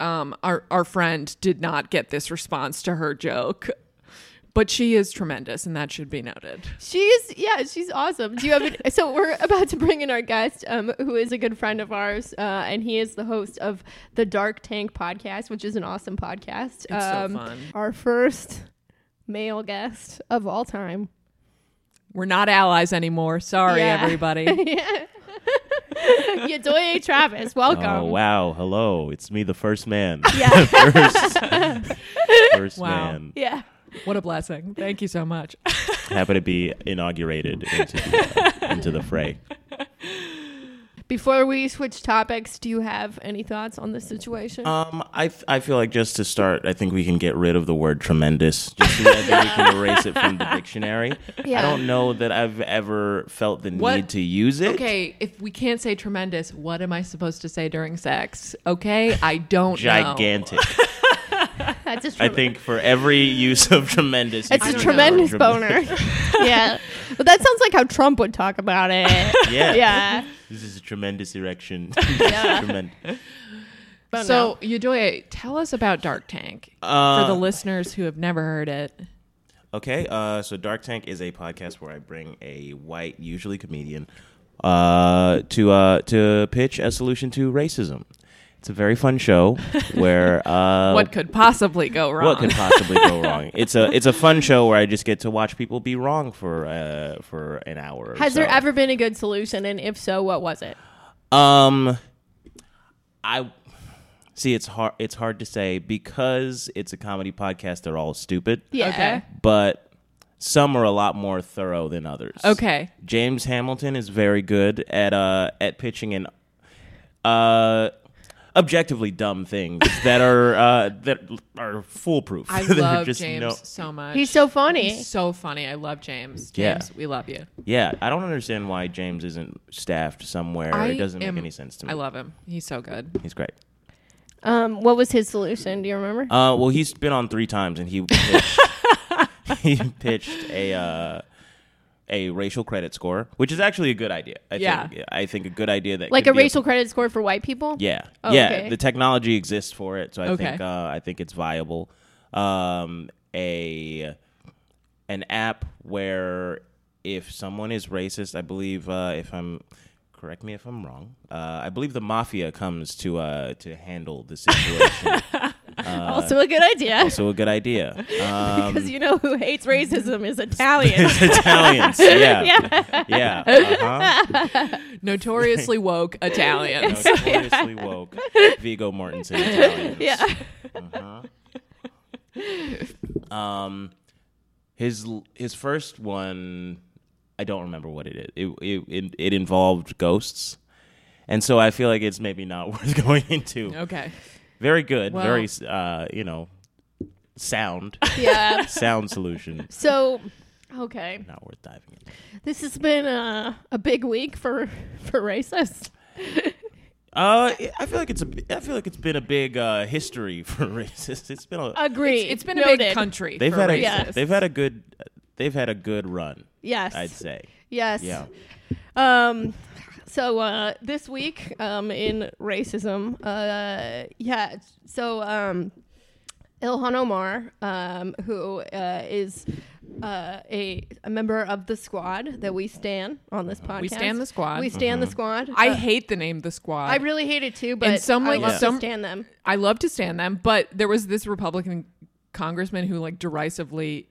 um, 0.00 0.34
our 0.42 0.64
our 0.70 0.84
friend 0.84 1.34
did 1.40 1.60
not 1.60 1.90
get 1.90 2.08
this 2.10 2.30
response 2.30 2.82
to 2.82 2.96
her 2.96 3.14
joke, 3.14 3.70
but 4.54 4.68
she 4.68 4.94
is 4.94 5.12
tremendous, 5.12 5.64
and 5.66 5.76
that 5.76 5.92
should 5.92 6.10
be 6.10 6.22
noted. 6.22 6.62
She's 6.78 7.36
yeah, 7.36 7.62
she's 7.64 7.90
awesome. 7.90 8.36
Do 8.36 8.46
you 8.46 8.52
have? 8.52 8.76
So 8.92 9.12
we're 9.12 9.36
about 9.40 9.68
to 9.68 9.76
bring 9.76 10.00
in 10.00 10.10
our 10.10 10.22
guest, 10.22 10.64
um, 10.68 10.92
who 10.98 11.14
is 11.14 11.32
a 11.32 11.38
good 11.38 11.56
friend 11.56 11.80
of 11.80 11.92
ours, 11.92 12.34
uh, 12.36 12.40
and 12.40 12.82
he 12.82 12.98
is 12.98 13.14
the 13.14 13.24
host 13.24 13.58
of 13.58 13.84
the 14.14 14.26
Dark 14.26 14.60
Tank 14.60 14.92
podcast, 14.92 15.50
which 15.50 15.64
is 15.64 15.76
an 15.76 15.84
awesome 15.84 16.16
podcast. 16.16 16.86
It's 16.90 17.04
so 17.04 17.24
um, 17.24 17.34
fun. 17.34 17.58
Our 17.74 17.92
first 17.92 18.64
male 19.26 19.62
guest 19.62 20.20
of 20.30 20.46
all 20.46 20.64
time. 20.64 21.08
We're 22.14 22.24
not 22.26 22.48
allies 22.48 22.92
anymore. 22.92 23.40
Sorry, 23.40 23.80
Yeah. 23.80 24.00
everybody. 24.02 24.46
Yedoye 25.96 27.02
Travis, 27.04 27.54
welcome. 27.56 27.84
Oh 27.84 28.04
wow! 28.04 28.52
Hello, 28.54 29.10
it's 29.10 29.30
me, 29.30 29.42
the 29.44 29.54
first 29.54 29.86
man. 29.86 30.22
Yeah, 30.36 30.64
first, 30.66 31.38
first 32.54 32.78
Wow. 32.78 33.12
man. 33.12 33.32
yeah. 33.36 33.62
What 34.04 34.16
a 34.16 34.22
blessing. 34.22 34.74
Thank 34.74 35.02
you 35.02 35.08
so 35.08 35.24
much. 35.26 35.54
Happy 36.08 36.32
to 36.34 36.40
be 36.40 36.72
inaugurated 36.86 37.62
into 37.64 37.96
the, 37.98 38.52
uh, 38.62 38.72
into 38.72 38.90
the 38.90 39.02
fray. 39.02 39.38
Before 41.12 41.44
we 41.44 41.68
switch 41.68 42.02
topics, 42.02 42.58
do 42.58 42.70
you 42.70 42.80
have 42.80 43.18
any 43.20 43.42
thoughts 43.42 43.78
on 43.78 43.92
this 43.92 44.08
situation? 44.08 44.66
Um, 44.66 45.06
I 45.12 45.28
th- 45.28 45.44
I 45.46 45.60
feel 45.60 45.76
like 45.76 45.90
just 45.90 46.16
to 46.16 46.24
start, 46.24 46.64
I 46.64 46.72
think 46.72 46.94
we 46.94 47.04
can 47.04 47.18
get 47.18 47.36
rid 47.36 47.54
of 47.54 47.66
the 47.66 47.74
word 47.74 48.00
tremendous. 48.00 48.70
Just 48.72 48.96
so 48.96 49.02
that 49.02 49.30
I 49.30 49.42
we 49.42 49.48
can 49.50 49.76
erase 49.76 50.06
it 50.06 50.14
from 50.14 50.38
the 50.38 50.46
dictionary. 50.46 51.12
Yeah. 51.44 51.58
I 51.58 51.62
don't 51.70 51.86
know 51.86 52.14
that 52.14 52.32
I've 52.32 52.62
ever 52.62 53.26
felt 53.28 53.62
the 53.62 53.72
What- 53.72 53.96
need 53.96 54.08
to 54.08 54.22
use 54.22 54.62
it. 54.62 54.76
Okay, 54.76 55.14
if 55.20 55.38
we 55.38 55.50
can't 55.50 55.82
say 55.82 55.94
tremendous, 55.94 56.54
what 56.54 56.80
am 56.80 56.94
I 56.94 57.02
supposed 57.02 57.42
to 57.42 57.48
say 57.50 57.68
during 57.68 57.98
sex? 57.98 58.56
Okay, 58.66 59.14
I 59.22 59.36
don't 59.36 59.72
know. 59.72 59.76
Gigantic. 59.76 60.60
That's 61.92 62.04
just 62.04 62.20
I 62.22 62.30
think 62.30 62.56
for 62.58 62.78
every 62.78 63.20
use 63.20 63.70
of 63.70 63.90
tremendous, 63.90 64.50
It's 64.50 64.66
a 64.66 64.72
tremendous 64.72 65.30
the 65.30 65.38
boner. 65.38 65.80
yeah. 66.40 66.78
But 67.18 67.26
that 67.26 67.38
sounds 67.42 67.60
like 67.60 67.74
how 67.74 67.84
Trump 67.84 68.18
would 68.18 68.32
talk 68.32 68.56
about 68.58 68.90
it. 68.90 69.34
Yeah. 69.50 69.74
yeah. 69.74 70.24
This 70.48 70.62
is 70.62 70.78
a 70.78 70.80
tremendous 70.80 71.34
erection. 71.34 71.92
Yeah. 72.18 72.60
Tremendous. 72.64 73.18
But 74.10 74.24
So, 74.24 74.56
Yedoye, 74.62 75.24
tell 75.28 75.58
us 75.58 75.74
about 75.74 76.00
Dark 76.00 76.26
Tank 76.26 76.74
Uh, 76.80 77.22
for 77.22 77.28
the 77.34 77.38
listeners 77.38 77.92
who 77.92 78.04
have 78.04 78.16
never 78.16 78.40
heard 78.40 78.68
it. 78.70 78.98
Okay, 79.74 80.06
uh, 80.08 80.40
so 80.40 80.56
Dark 80.56 80.82
Tank 80.82 81.04
is 81.08 81.20
a 81.20 81.32
podcast 81.32 81.74
where 81.74 81.92
I 81.92 81.98
bring 81.98 82.36
a 82.40 82.70
white, 82.70 83.20
usually 83.20 83.58
comedian, 83.58 84.06
uh, 84.64 85.42
to 85.50 85.70
uh, 85.70 86.00
to 86.02 86.46
pitch 86.50 86.78
a 86.78 86.90
solution 86.90 87.30
to 87.32 87.52
racism. 87.52 88.04
It's 88.62 88.70
a 88.70 88.72
very 88.72 88.94
fun 88.94 89.18
show 89.18 89.56
where 89.92 90.40
uh, 90.46 90.92
what 90.92 91.10
could 91.10 91.32
possibly 91.32 91.88
go 91.88 92.12
wrong? 92.12 92.24
what 92.26 92.38
could 92.38 92.52
possibly 92.52 92.94
go 92.94 93.20
wrong? 93.24 93.50
It's 93.54 93.74
a 93.74 93.90
it's 93.90 94.06
a 94.06 94.12
fun 94.12 94.40
show 94.40 94.68
where 94.68 94.76
I 94.78 94.86
just 94.86 95.04
get 95.04 95.18
to 95.20 95.32
watch 95.32 95.56
people 95.56 95.80
be 95.80 95.96
wrong 95.96 96.30
for 96.30 96.64
uh, 96.66 97.16
for 97.22 97.56
an 97.66 97.76
hour. 97.76 98.12
or 98.12 98.14
Has 98.14 98.34
there 98.34 98.46
ever 98.46 98.70
been 98.70 98.88
a 98.88 98.94
good 98.94 99.16
solution? 99.16 99.66
And 99.66 99.80
if 99.80 99.96
so, 99.96 100.22
what 100.22 100.42
was 100.42 100.62
it? 100.62 100.76
Um, 101.32 101.98
I 103.24 103.50
see. 104.34 104.54
It's 104.54 104.68
hard. 104.68 104.92
It's 105.00 105.16
hard 105.16 105.40
to 105.40 105.44
say 105.44 105.80
because 105.80 106.70
it's 106.76 106.92
a 106.92 106.96
comedy 106.96 107.32
podcast. 107.32 107.82
They're 107.82 107.98
all 107.98 108.14
stupid. 108.14 108.62
Yeah. 108.70 108.90
Okay. 108.90 109.22
but 109.42 109.90
some 110.38 110.76
are 110.76 110.84
a 110.84 110.92
lot 110.92 111.16
more 111.16 111.42
thorough 111.42 111.88
than 111.88 112.06
others. 112.06 112.38
Okay. 112.44 112.90
James 113.04 113.42
Hamilton 113.42 113.96
is 113.96 114.08
very 114.08 114.40
good 114.40 114.84
at 114.88 115.12
uh 115.12 115.50
at 115.60 115.78
pitching 115.78 116.14
an 116.14 116.28
uh 117.24 117.90
objectively 118.54 119.10
dumb 119.10 119.44
things 119.44 119.80
that 120.04 120.20
are 120.20 120.54
uh 120.54 120.90
that 121.02 121.20
are 121.58 121.82
foolproof. 121.82 122.46
I 122.50 122.62
They're 122.66 122.76
love 122.76 123.06
just 123.06 123.20
James 123.20 123.40
no- 123.40 123.50
so 123.62 123.92
much. 123.92 124.14
He's 124.16 124.30
so 124.30 124.48
funny. 124.48 124.90
He's 124.90 125.06
so 125.06 125.32
funny. 125.32 125.66
I 125.66 125.74
love 125.74 126.00
James. 126.00 126.52
Yeah. 126.54 126.74
James, 126.74 126.94
we 126.94 127.06
love 127.06 127.28
you. 127.28 127.46
yeah, 127.64 127.92
I 128.00 128.10
don't 128.10 128.24
understand 128.24 128.68
why 128.68 128.86
James 128.88 129.24
isn't 129.24 129.60
staffed 129.70 130.22
somewhere. 130.24 130.74
I 130.74 130.88
it 130.88 130.98
doesn't 130.98 131.22
am- 131.22 131.34
make 131.36 131.42
any 131.42 131.50
sense 131.50 131.76
to 131.78 131.86
me. 131.86 131.92
I 131.92 131.94
love 131.94 132.14
him. 132.14 132.34
He's 132.46 132.64
so 132.66 132.80
good. 132.80 133.10
He's 133.22 133.34
great. 133.34 133.52
Um, 134.44 134.80
what 134.80 134.96
was 134.96 135.12
his 135.12 135.28
solution? 135.28 135.82
Do 135.82 135.88
you 135.88 135.94
remember? 135.96 136.22
Uh, 136.22 136.56
well, 136.56 136.68
he's 136.68 136.92
been 136.92 137.12
on 137.12 137.28
three 137.28 137.46
times, 137.46 137.78
and 137.78 137.88
he 137.88 138.02
pitched, 138.08 138.60
he 139.58 139.76
pitched 140.00 140.50
a 140.50 140.74
uh, 140.74 141.20
a 142.12 142.30
racial 142.30 142.62
credit 142.62 142.92
score, 142.94 143.26
which 143.38 143.50
is 143.50 143.58
actually 143.58 143.90
a 143.90 143.94
good 143.94 144.10
idea. 144.12 144.36
I 144.50 144.56
Yeah. 144.56 144.86
think, 144.88 145.02
I 145.10 145.26
think 145.26 145.46
a 145.46 145.50
good 145.50 145.68
idea 145.70 145.96
that 145.98 146.12
like 146.12 146.26
a 146.28 146.32
racial 146.32 146.62
credit 146.62 146.88
score 146.90 147.08
for 147.08 147.20
white 147.22 147.42
people? 147.42 147.76
yeah, 147.80 148.02
Oh, 148.22 148.32
yeah. 148.32 148.46
okay. 148.52 148.68
The 148.68 148.76
technology 148.76 149.34
exists 149.34 149.72
for 149.72 149.98
it, 149.98 150.14
so 150.14 150.22
I 150.22 150.28
Okay. 150.28 150.44
think 150.44 150.60
uh, 150.60 150.84
I 150.96 151.00
think 151.00 151.20
it's 151.20 151.32
viable. 151.32 151.90
Um, 152.34 153.08
a 153.34 154.14
an 155.08 155.24
app 155.30 155.64
where 155.82 156.60
if 157.02 157.32
someone 157.32 157.72
is 157.72 157.86
racist, 157.88 158.34
I 158.36 158.42
believe 158.42 158.88
uh, 158.88 159.14
if 159.16 159.32
I'm 159.34 159.60
correct 160.12 160.44
me 160.44 160.52
if 160.54 160.66
I'm 160.66 160.86
wrong, 160.86 161.16
uh, 161.30 161.62
I 161.64 161.68
believe 161.70 161.94
the 161.94 162.00
mafia 162.00 162.52
comes 162.52 162.94
to 162.96 163.18
uh, 163.18 163.54
to 163.54 163.74
handle 163.74 164.22
the 164.22 164.36
situation. 164.36 165.20
also 166.00 166.38
a 166.38 166.46
good 166.46 166.62
idea. 166.62 166.98
also 166.98 167.28
a 167.28 167.34
good 167.34 167.48
idea. 167.48 167.94
Um, 168.22 168.72
Because 168.74 168.88
you 168.90 168.98
know 168.98 169.18
who 169.18 169.36
hates 169.36 169.66
racism 169.66 170.26
is 170.26 170.38
Italian. 170.48 170.94
it's 170.96 171.20
Italians. 171.22 171.98
Yeah. 172.00 173.04
Yeah. 173.08 173.42
Uh-huh. 173.46 174.78
Notoriously 175.02 175.78
woke 175.78 176.16
Italians. 176.22 177.04
Notoriously 177.04 177.74
woke. 177.74 178.14
Viggo 178.60 178.92
Mortensen 178.92 179.38
Italians. 179.40 179.96
yeah. 180.00 180.26
Uh-huh. 180.74 181.22
Um, 183.30 183.90
his 184.74 185.06
his 185.34 185.54
first 185.54 185.98
one, 186.00 186.78
I 187.38 187.44
don't 187.44 187.62
remember 187.62 187.88
what 187.88 188.06
it 188.06 188.16
is. 188.16 188.28
It 188.36 188.48
it 188.62 188.84
it, 188.88 189.14
it 189.18 189.32
involved 189.32 189.98
ghosts, 189.98 190.58
and 191.28 191.42
so 191.44 191.58
I 191.58 191.70
feel 191.70 191.88
like 191.88 192.02
it's 192.02 192.20
maybe 192.20 192.44
not 192.44 192.72
worth 192.72 192.94
going 193.04 193.24
into. 193.28 193.72
Okay. 193.76 194.12
Very 194.62 194.82
good. 194.84 195.12
Well- 195.12 195.24
very 195.24 195.48
uh, 195.68 196.06
you 196.12 196.24
know, 196.24 196.48
sound 197.36 197.98
Yeah. 198.18 198.64
sound 198.66 199.10
solution. 199.10 199.66
So, 199.70 200.20
okay. 200.78 201.24
Not 201.26 201.44
worth 201.44 201.60
diving 201.62 201.98
into. 202.00 202.12
This 202.44 202.60
has 202.62 202.78
been 202.78 203.06
a, 203.06 203.58
a 203.70 203.78
big 203.78 204.04
week 204.04 204.36
for 204.36 204.68
for 205.04 205.20
racists. 205.20 205.90
Uh, 207.14 207.52
I 207.78 207.84
feel 207.84 207.98
like 207.98 208.08
it's 208.08 208.22
a. 208.22 208.56
I 208.56 208.60
feel 208.60 208.74
like 208.74 208.86
it's 208.86 208.96
been 208.96 209.16
a 209.16 209.20
big 209.20 209.58
uh, 209.58 209.84
history 209.84 210.42
for 210.44 210.64
racists. 210.66 211.30
It's 211.30 211.44
been 211.44 211.60
a. 211.60 211.74
Agreed. 211.76 212.30
It's 212.30 212.42
been 212.42 212.58
a 212.58 212.64
big 212.64 212.94
country. 212.94 213.36
They've 213.36 213.52
for 213.52 213.60
had 213.60 213.68
a. 213.68 213.78
Yes. 213.78 214.14
They've 214.14 214.26
had 214.30 214.42
a 214.42 214.48
good. 214.48 214.82
They've 215.36 215.52
had 215.52 215.68
a 215.68 215.74
good 215.74 216.08
run. 216.08 216.44
Yes. 216.62 216.94
I'd 216.94 217.10
say. 217.10 217.42
Yes. 217.68 218.02
Yeah. 218.02 218.24
Um, 218.96 219.52
so 220.12 220.38
uh, 220.38 220.74
this 220.82 221.08
week 221.08 221.54
um, 221.60 221.90
in 221.90 222.30
racism, 222.40 223.16
uh, 223.22 224.06
yeah. 224.18 224.56
So 224.86 225.22
um, 225.22 225.72
Ilhan 226.62 226.94
Omar, 226.94 227.52
um, 227.62 228.14
who 228.24 228.60
uh, 228.60 229.04
is 229.08 229.44
uh, 230.02 230.40
a, 230.50 230.86
a 231.04 231.10
member 231.10 231.42
of 231.42 231.66
the 231.66 231.76
squad 231.76 232.40
that 232.40 232.54
we 232.54 232.68
stand 232.68 233.18
on 233.32 233.46
this 233.46 233.60
podcast. 233.60 233.80
We 233.80 233.88
stand 233.88 234.18
the 234.20 234.26
squad. 234.26 234.60
We 234.60 234.68
stand 234.68 235.02
the 235.02 235.06
squad. 235.06 235.50
I 235.56 235.70
Uh, 235.70 235.74
hate 235.74 236.08
the 236.08 236.16
name 236.16 236.40
the 236.40 236.50
squad. 236.50 236.90
I 236.90 236.96
really 236.96 237.26
hate 237.26 237.42
it 237.42 237.56
too, 237.56 237.76
but 237.76 237.88
And 237.88 238.00
some, 238.00 238.26
I 238.26 238.30
like, 238.36 238.40
love 238.42 238.58
some- 238.60 238.74
to 238.74 238.78
stand 238.78 239.04
them. 239.04 239.26
I 239.44 239.56
love 239.56 239.78
to 239.80 239.88
stand 239.88 240.20
them, 240.20 240.40
but 240.42 240.68
there 240.72 240.88
was 240.88 241.08
this 241.08 241.26
Republican 241.26 241.84
congressman 242.32 242.86
who 242.86 242.98
like 242.98 243.18
derisively 243.18 244.08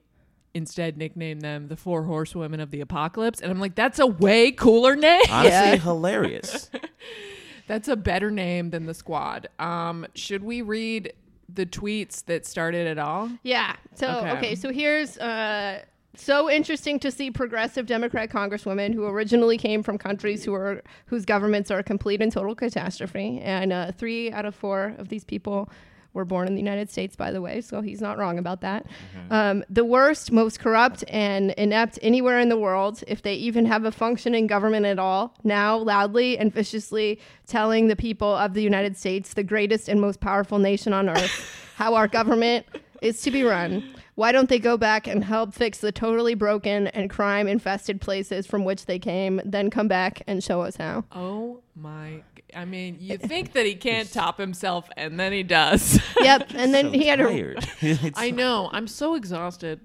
instead 0.54 0.96
nickname 0.98 1.40
them 1.40 1.68
the 1.68 1.76
four 1.76 2.02
horsewomen 2.04 2.60
of 2.60 2.70
the 2.70 2.80
apocalypse 2.80 3.40
and 3.40 3.50
i'm 3.50 3.58
like 3.60 3.74
that's 3.74 3.98
a 3.98 4.06
way 4.06 4.50
cooler 4.52 4.94
name 4.96 5.20
Honestly, 5.30 5.50
Yeah. 5.50 5.76
hilarious. 5.76 6.70
that's 7.66 7.88
a 7.88 7.96
better 7.96 8.30
name 8.30 8.70
than 8.70 8.86
the 8.86 8.94
squad 8.94 9.48
um 9.58 10.06
should 10.14 10.42
we 10.44 10.60
read 10.62 11.12
the 11.52 11.66
tweets 11.66 12.24
that 12.26 12.46
started 12.46 12.86
it 12.86 12.98
all 12.98 13.30
Yeah. 13.42 13.76
So 13.94 14.08
Okay. 14.18 14.30
okay, 14.32 14.54
so 14.54 14.72
here's 14.72 15.18
uh 15.18 15.82
so 16.14 16.50
interesting 16.50 16.98
to 17.00 17.10
see 17.10 17.30
progressive 17.30 17.86
Democrat 17.86 18.28
congresswomen 18.30 18.92
who 18.92 19.06
originally 19.06 19.56
came 19.56 19.82
from 19.82 19.96
countries 19.96 20.44
who 20.44 20.52
are 20.54 20.82
whose 21.06 21.24
governments 21.24 21.70
are 21.70 21.78
a 21.78 21.82
complete 21.82 22.20
and 22.20 22.30
total 22.30 22.54
catastrophe, 22.54 23.40
and 23.42 23.72
uh, 23.72 23.92
three 23.92 24.30
out 24.30 24.44
of 24.44 24.54
four 24.54 24.94
of 24.98 25.08
these 25.08 25.24
people 25.24 25.70
were 26.14 26.24
born 26.24 26.46
in 26.46 26.54
the 26.54 26.60
United 26.60 26.90
States, 26.90 27.16
by 27.16 27.30
the 27.30 27.40
way. 27.40 27.60
So 27.60 27.80
he's 27.80 28.00
not 28.00 28.18
wrong 28.18 28.38
about 28.38 28.60
that. 28.60 28.86
Um, 29.30 29.64
the 29.70 29.84
worst, 29.84 30.30
most 30.30 30.60
corrupt, 30.60 31.04
and 31.08 31.52
inept 31.52 31.98
anywhere 32.02 32.38
in 32.38 32.48
the 32.48 32.56
world, 32.58 33.02
if 33.06 33.22
they 33.22 33.34
even 33.34 33.64
have 33.66 33.84
a 33.84 33.92
functioning 33.92 34.46
government 34.46 34.86
at 34.86 34.98
all. 34.98 35.34
Now, 35.42 35.78
loudly 35.78 36.36
and 36.38 36.52
viciously 36.52 37.18
telling 37.46 37.88
the 37.88 37.96
people 37.96 38.34
of 38.34 38.54
the 38.54 38.62
United 38.62 38.96
States, 38.96 39.34
the 39.34 39.42
greatest 39.42 39.88
and 39.88 40.00
most 40.00 40.20
powerful 40.20 40.58
nation 40.58 40.92
on 40.92 41.08
earth, 41.08 41.72
how 41.76 41.94
our 41.94 42.08
government 42.08 42.66
is 43.00 43.20
to 43.22 43.30
be 43.30 43.42
run. 43.42 43.94
Why 44.14 44.30
don't 44.32 44.48
they 44.50 44.58
go 44.58 44.76
back 44.76 45.06
and 45.06 45.24
help 45.24 45.54
fix 45.54 45.78
the 45.78 45.90
totally 45.90 46.34
broken 46.34 46.86
and 46.88 47.08
crime 47.08 47.48
infested 47.48 48.00
places 48.00 48.46
from 48.46 48.64
which 48.64 48.84
they 48.86 48.98
came, 48.98 49.40
then 49.44 49.70
come 49.70 49.88
back 49.88 50.22
and 50.26 50.44
show 50.44 50.60
us 50.62 50.76
how? 50.76 51.04
oh 51.12 51.60
my 51.74 52.22
i 52.54 52.66
mean 52.66 52.98
you 53.00 53.16
think 53.32 53.52
that 53.54 53.64
he 53.64 53.74
can't 53.74 54.12
top 54.12 54.36
himself 54.38 54.90
and 54.98 55.18
then 55.18 55.32
he 55.32 55.42
does 55.42 55.98
Yep. 56.20 56.50
And 56.54 56.74
then 56.74 56.86
So 56.86 56.90
he 56.92 57.06
had 57.06 57.20
a 57.20 57.24
tired. 57.26 57.58
It's- 57.80 58.12
i 58.16 58.30
know 58.30 58.68
i'm 58.72 58.86
so 58.86 59.14
exhausted 59.14 59.80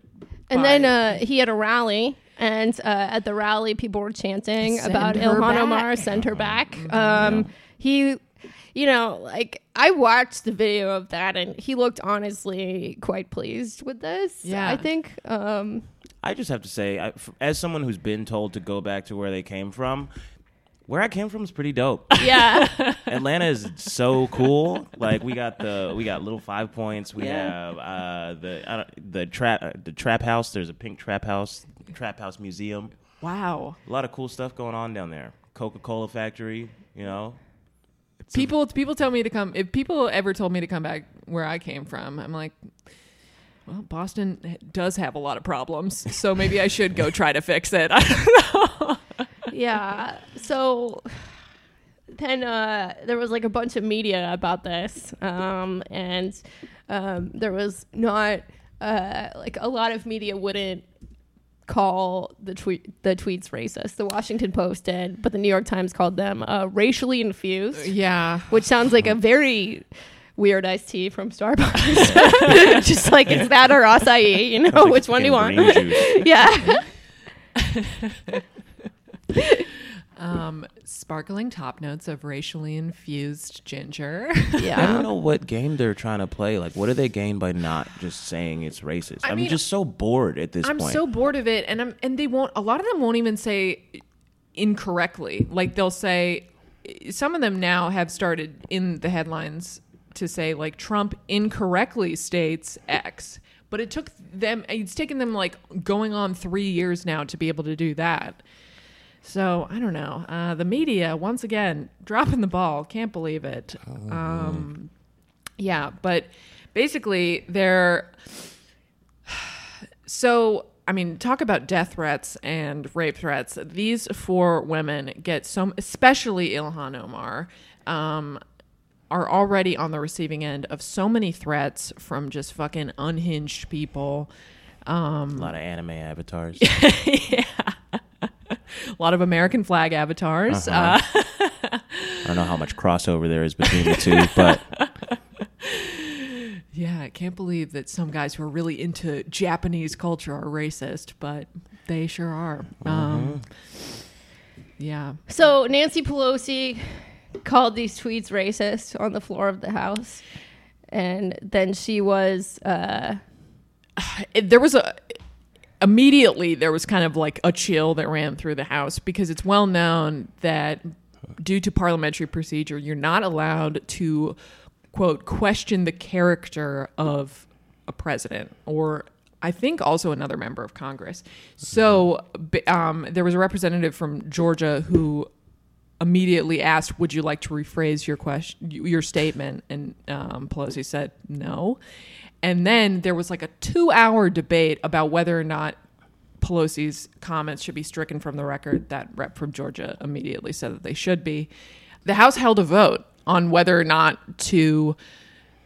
and 0.49 0.63
then 0.65 0.83
uh, 0.85 1.17
he 1.17 1.39
had 1.39 1.49
a 1.49 1.53
rally, 1.53 2.17
and 2.37 2.77
uh, 2.79 2.83
at 3.11 3.25
the 3.25 3.33
rally, 3.33 3.75
people 3.75 3.99
were 3.99 4.13
chanting 4.13 4.77
Send 4.77 4.89
about 4.91 5.15
Ilhan 5.15 5.41
back. 5.41 5.57
Omar, 5.59 5.95
send 5.97 6.23
her 6.23 6.35
back. 6.35 6.77
Um, 6.93 7.47
He, 7.77 8.15
you 8.77 8.85
know, 8.85 9.17
like 9.23 9.61
I 9.75 9.89
watched 9.91 10.43
the 10.45 10.51
video 10.51 10.89
of 10.95 11.09
that, 11.09 11.35
and 11.35 11.59
he 11.59 11.73
looked 11.73 11.99
honestly 12.01 12.97
quite 13.01 13.31
pleased 13.31 13.81
with 13.81 14.01
this. 14.01 14.45
Yeah. 14.45 14.69
I 14.69 14.77
think. 14.77 15.13
Um, 15.25 15.81
I 16.23 16.33
just 16.35 16.49
have 16.49 16.61
to 16.61 16.67
say, 16.67 16.99
I, 16.99 17.07
f- 17.07 17.29
as 17.41 17.57
someone 17.57 17.83
who's 17.83 17.97
been 17.97 18.25
told 18.25 18.53
to 18.53 18.59
go 18.59 18.81
back 18.81 19.05
to 19.05 19.15
where 19.15 19.31
they 19.31 19.41
came 19.43 19.71
from, 19.71 20.09
where 20.85 21.01
I 21.01 21.07
came 21.07 21.29
from 21.29 21.43
is 21.43 21.51
pretty 21.51 21.71
dope. 21.73 22.05
yeah, 22.21 22.93
Atlanta 23.07 23.45
is 23.45 23.67
so 23.77 24.27
cool. 24.27 24.87
Like 24.97 25.23
we 25.23 25.33
got 25.33 25.57
the 25.57 25.93
we 25.97 26.03
got 26.03 26.21
little 26.21 26.39
five 26.39 26.71
points. 26.71 27.15
We 27.15 27.23
Yeah. 27.25 27.67
have 27.69 27.77
uh, 27.77 28.39
the 28.39 28.63
I 28.71 28.75
don't, 28.77 29.11
the 29.11 29.25
trap 29.25 29.63
uh, 29.63 29.71
the 29.83 29.91
trap 29.91 30.21
house. 30.21 30.53
There's 30.53 30.69
a 30.69 30.73
pink 30.73 30.99
trap 30.99 31.25
house, 31.25 31.65
trap 31.93 32.19
house 32.19 32.39
museum. 32.39 32.91
wow 33.21 33.75
A 33.87 33.91
lot 33.91 34.05
of 34.05 34.11
cool 34.11 34.27
stuff 34.27 34.55
going 34.55 34.75
on 34.75 34.93
down 34.93 35.09
there. 35.09 35.33
Coca 35.55 35.79
Cola 35.79 36.07
factory. 36.07 36.69
You 36.95 37.03
know, 37.05 37.33
people 38.33 38.67
people 38.67 38.95
tell 38.95 39.11
me 39.11 39.23
to 39.23 39.29
come 39.29 39.51
if 39.55 39.71
people 39.71 40.09
ever 40.09 40.33
told 40.33 40.51
me 40.51 40.59
to 40.59 40.67
come 40.67 40.83
back 40.83 41.05
where 41.25 41.45
i 41.45 41.57
came 41.57 41.85
from 41.85 42.19
i'm 42.19 42.33
like 42.33 42.51
well 43.65 43.81
boston 43.83 44.57
does 44.71 44.95
have 44.97 45.15
a 45.15 45.19
lot 45.19 45.37
of 45.37 45.43
problems 45.43 46.13
so 46.15 46.35
maybe 46.35 46.59
i 46.59 46.67
should 46.67 46.95
go 46.95 47.09
try 47.09 47.31
to 47.31 47.41
fix 47.41 47.71
it 47.73 47.91
i 47.93 47.99
don't 47.99 48.53
know 48.53 48.97
yeah. 49.57 50.19
So 50.35 51.01
then 52.07 52.43
uh, 52.43 52.93
there 53.05 53.17
was 53.17 53.31
like 53.31 53.43
a 53.43 53.49
bunch 53.49 53.75
of 53.75 53.83
media 53.83 54.31
about 54.33 54.63
this, 54.63 55.13
um, 55.21 55.83
and 55.89 56.39
um, 56.89 57.31
there 57.33 57.51
was 57.51 57.85
not 57.93 58.41
uh, 58.81 59.29
like 59.35 59.57
a 59.59 59.67
lot 59.67 59.91
of 59.91 60.05
media 60.05 60.37
wouldn't 60.37 60.83
call 61.67 62.32
the 62.41 62.56
tweet 62.56 63.03
the 63.03 63.15
tweets 63.15 63.49
racist. 63.49 63.97
The 63.97 64.06
Washington 64.06 64.51
Post 64.51 64.86
did, 64.86 65.21
but 65.21 65.32
the 65.32 65.38
New 65.38 65.49
York 65.49 65.65
Times 65.65 65.93
called 65.93 66.17
them 66.17 66.43
uh, 66.43 66.65
racially 66.65 67.21
infused, 67.21 67.86
yeah 67.86 68.39
which 68.49 68.63
sounds 68.63 68.93
like 68.93 69.06
a 69.08 69.15
very 69.15 69.84
weird 70.38 70.65
iced 70.65 70.89
tea 70.89 71.10
from 71.10 71.32
Starbucks. 71.32 72.82
Just 72.84 73.12
like 73.12 73.30
it's 73.30 73.49
that 73.49 73.71
or 73.71 73.82
acai, 73.82 74.51
you 74.51 74.60
know, 74.60 74.84
like 74.84 74.93
which 74.93 75.10
one 75.10 75.21
do 75.21 75.25
you 75.27 75.34
want? 75.34 75.58
fucking 75.58 75.73
green 75.73 75.89
juice. 75.89 76.25
yeah. 76.25 76.82
Um 80.17 80.65
sparkling 80.84 81.49
top 81.49 81.80
notes 81.82 82.08
of 82.08 82.23
racially 82.23 82.75
infused 82.77 83.63
ginger 83.65 84.30
Yeah. 84.53 84.82
I 84.82 84.88
don't 84.88 85.03
know 85.10 85.13
what 85.13 85.45
game 85.47 85.77
they're 85.77 85.93
trying 85.93 86.19
to 86.19 86.27
play. 86.27 86.58
Like, 86.60 86.73
what 86.73 86.88
do 86.88 86.93
they 86.93 87.10
gain 87.10 87.38
by 87.39 87.51
not 87.51 87.88
just 87.99 88.25
saying 88.25 88.63
it's 88.63 88.82
racist? 88.82 89.19
I 89.23 89.30
I'm 89.32 89.38
mean, 89.38 89.49
just 89.49 89.67
so 89.67 89.86
bored 89.86 90.38
at 90.39 90.51
this 90.51 90.67
I'm 90.67 90.77
point. 90.80 90.93
so 90.93 91.06
bored 91.08 91.36
of 91.36 91.47
it, 91.47 91.65
and 91.67 91.82
I'm 91.82 91.95
and 92.01 92.17
they 92.17 92.27
won't. 92.27 92.51
A 92.56 92.62
lot 92.62 92.80
of 92.80 92.86
them 92.88 93.01
won't 93.01 93.17
even 93.17 93.38
say 93.38 93.82
incorrectly. 94.56 95.47
Like 95.49 95.75
they'll 95.75 95.91
say, 95.91 96.47
some 97.10 97.36
of 97.36 97.41
them 97.41 97.60
now 97.60 97.89
have 97.89 98.12
started 98.12 98.65
in 98.69 98.99
the 98.99 99.10
headlines 99.10 99.82
to 100.15 100.27
say 100.27 100.53
like 100.53 100.77
Trump 100.77 101.13
incorrectly 101.27 102.15
states 102.15 102.77
X, 102.88 103.39
but 103.69 103.80
it 103.80 103.91
took 103.91 104.10
them. 104.34 104.65
It's 104.69 104.95
taken 104.95 105.17
them 105.19 105.34
like 105.34 105.56
going 105.84 106.13
on 106.13 106.34
three 106.34 106.69
years 106.69 107.06
now 107.06 107.23
to 107.25 107.38
be 107.38 107.47
able 107.49 107.63
to 107.65 107.75
do 107.75 107.93
that. 107.95 108.41
So 109.27 109.67
I 109.69 109.79
don't 109.79 109.93
know. 109.93 110.25
Uh, 110.29 110.55
the 110.55 110.63
media 110.65 111.17
once 111.17 111.43
again 111.43 111.89
dropping 112.03 112.39
the 112.41 112.47
ball. 112.47 112.85
Can't 112.85 113.11
believe 113.11 113.43
it. 113.43 113.75
Um, 114.09 114.89
yeah, 115.57 115.91
but 116.01 116.25
basically 116.73 117.43
they're 117.49 118.09
so 120.05 120.67
I 120.87 120.93
mean, 120.93 121.17
talk 121.17 121.41
about 121.41 121.67
death 121.67 121.93
threats 121.95 122.37
and 122.37 122.89
rape 122.95 123.17
threats. 123.17 123.57
These 123.61 124.07
four 124.13 124.61
women 124.61 125.19
get 125.21 125.45
so, 125.45 125.73
especially 125.77 126.51
Ilhan 126.51 126.97
Omar. 127.01 127.49
Um, 127.85 128.39
are 129.09 129.29
already 129.29 129.77
on 129.77 129.91
the 129.91 129.99
receiving 130.01 130.43
end 130.43 130.65
of 130.65 130.81
so 130.81 131.07
many 131.07 131.31
threats 131.31 131.93
from 131.97 132.29
just 132.29 132.53
fucking 132.53 132.91
unhinged 132.97 133.69
people. 133.69 134.29
Um, 134.85 135.37
A 135.37 135.41
lot 135.41 135.55
of 135.55 135.61
anime 135.61 135.91
avatars. 135.91 136.57
yeah. 137.05 137.43
A 138.87 138.95
lot 138.99 139.13
of 139.13 139.21
American 139.21 139.63
flag 139.63 139.93
avatars. 139.93 140.67
Uh-huh. 140.67 140.99
Uh, 141.13 141.79
I 142.27 142.27
don't 142.27 142.35
know 142.35 142.43
how 142.43 142.57
much 142.57 142.75
crossover 142.75 143.27
there 143.27 143.43
is 143.43 143.53
between 143.53 143.85
the 143.85 143.95
two, 143.95 144.23
but 144.35 144.61
yeah, 146.73 147.01
I 147.01 147.09
can't 147.09 147.35
believe 147.35 147.71
that 147.73 147.89
some 147.89 148.11
guys 148.11 148.35
who 148.35 148.43
are 148.43 148.49
really 148.49 148.81
into 148.81 149.23
Japanese 149.23 149.95
culture 149.95 150.33
are 150.33 150.45
racist, 150.45 151.13
but 151.19 151.47
they 151.87 152.07
sure 152.07 152.29
are. 152.29 152.65
Um, 152.85 153.41
yeah. 154.77 155.13
So 155.27 155.67
Nancy 155.67 156.01
Pelosi 156.01 156.77
called 157.43 157.75
these 157.75 157.99
tweets 157.99 158.29
racist 158.29 158.99
on 158.99 159.13
the 159.13 159.21
floor 159.21 159.47
of 159.47 159.61
the 159.61 159.71
House, 159.71 160.21
and 160.89 161.37
then 161.41 161.73
she 161.73 162.01
was. 162.01 162.59
Uh, 162.63 163.15
there 164.43 164.59
was 164.59 164.75
a 164.75 164.95
immediately 165.81 166.55
there 166.55 166.71
was 166.71 166.85
kind 166.85 167.03
of 167.03 167.15
like 167.15 167.39
a 167.43 167.51
chill 167.51 167.93
that 167.95 168.07
ran 168.07 168.35
through 168.35 168.55
the 168.55 168.63
house 168.63 168.99
because 168.99 169.29
it's 169.29 169.45
well 169.45 169.67
known 169.67 170.27
that 170.41 170.81
due 171.41 171.59
to 171.59 171.71
parliamentary 171.71 172.25
procedure 172.25 172.77
you're 172.77 172.95
not 172.95 173.23
allowed 173.23 173.85
to 173.87 174.35
quote 174.91 175.25
question 175.25 175.83
the 175.83 175.91
character 175.91 176.89
of 176.97 177.45
a 177.87 177.91
president 177.91 178.55
or 178.65 179.05
I 179.41 179.51
think 179.51 179.81
also 179.81 180.11
another 180.11 180.35
member 180.35 180.63
of 180.63 180.73
Congress. 180.73 181.23
So 181.57 182.25
um, 182.65 183.07
there 183.11 183.23
was 183.23 183.35
a 183.35 183.37
representative 183.37 183.93
from 183.93 184.27
Georgia 184.31 184.81
who 184.81 185.29
immediately 185.99 186.62
asked, 186.62 186.99
"Would 186.99 187.13
you 187.13 187.21
like 187.21 187.41
to 187.41 187.49
rephrase 187.49 188.07
your 188.07 188.17
question, 188.17 188.71
your 188.71 189.01
statement?" 189.01 189.63
And 189.69 189.95
um, 190.07 190.47
Pelosi 190.47 190.86
said 190.86 191.12
no. 191.27 191.79
And 192.43 192.67
then 192.67 193.01
there 193.01 193.15
was 193.15 193.29
like 193.29 193.41
a 193.41 193.47
two-hour 193.62 194.29
debate 194.29 194.79
about 194.83 195.10
whether 195.10 195.39
or 195.39 195.43
not 195.43 195.75
Pelosi's 196.39 197.10
comments 197.19 197.63
should 197.63 197.75
be 197.75 197.83
stricken 197.83 198.19
from 198.19 198.36
the 198.36 198.45
record. 198.45 198.89
That 198.89 199.10
rep 199.15 199.38
from 199.38 199.51
Georgia 199.51 199.97
immediately 200.01 200.53
said 200.53 200.73
that 200.73 200.83
they 200.83 200.93
should 200.93 201.23
be. 201.23 201.49
The 202.05 202.13
House 202.13 202.38
held 202.38 202.60
a 202.60 202.63
vote 202.63 203.05
on 203.25 203.51
whether 203.51 203.77
or 203.77 203.83
not 203.83 204.38
to 204.38 204.95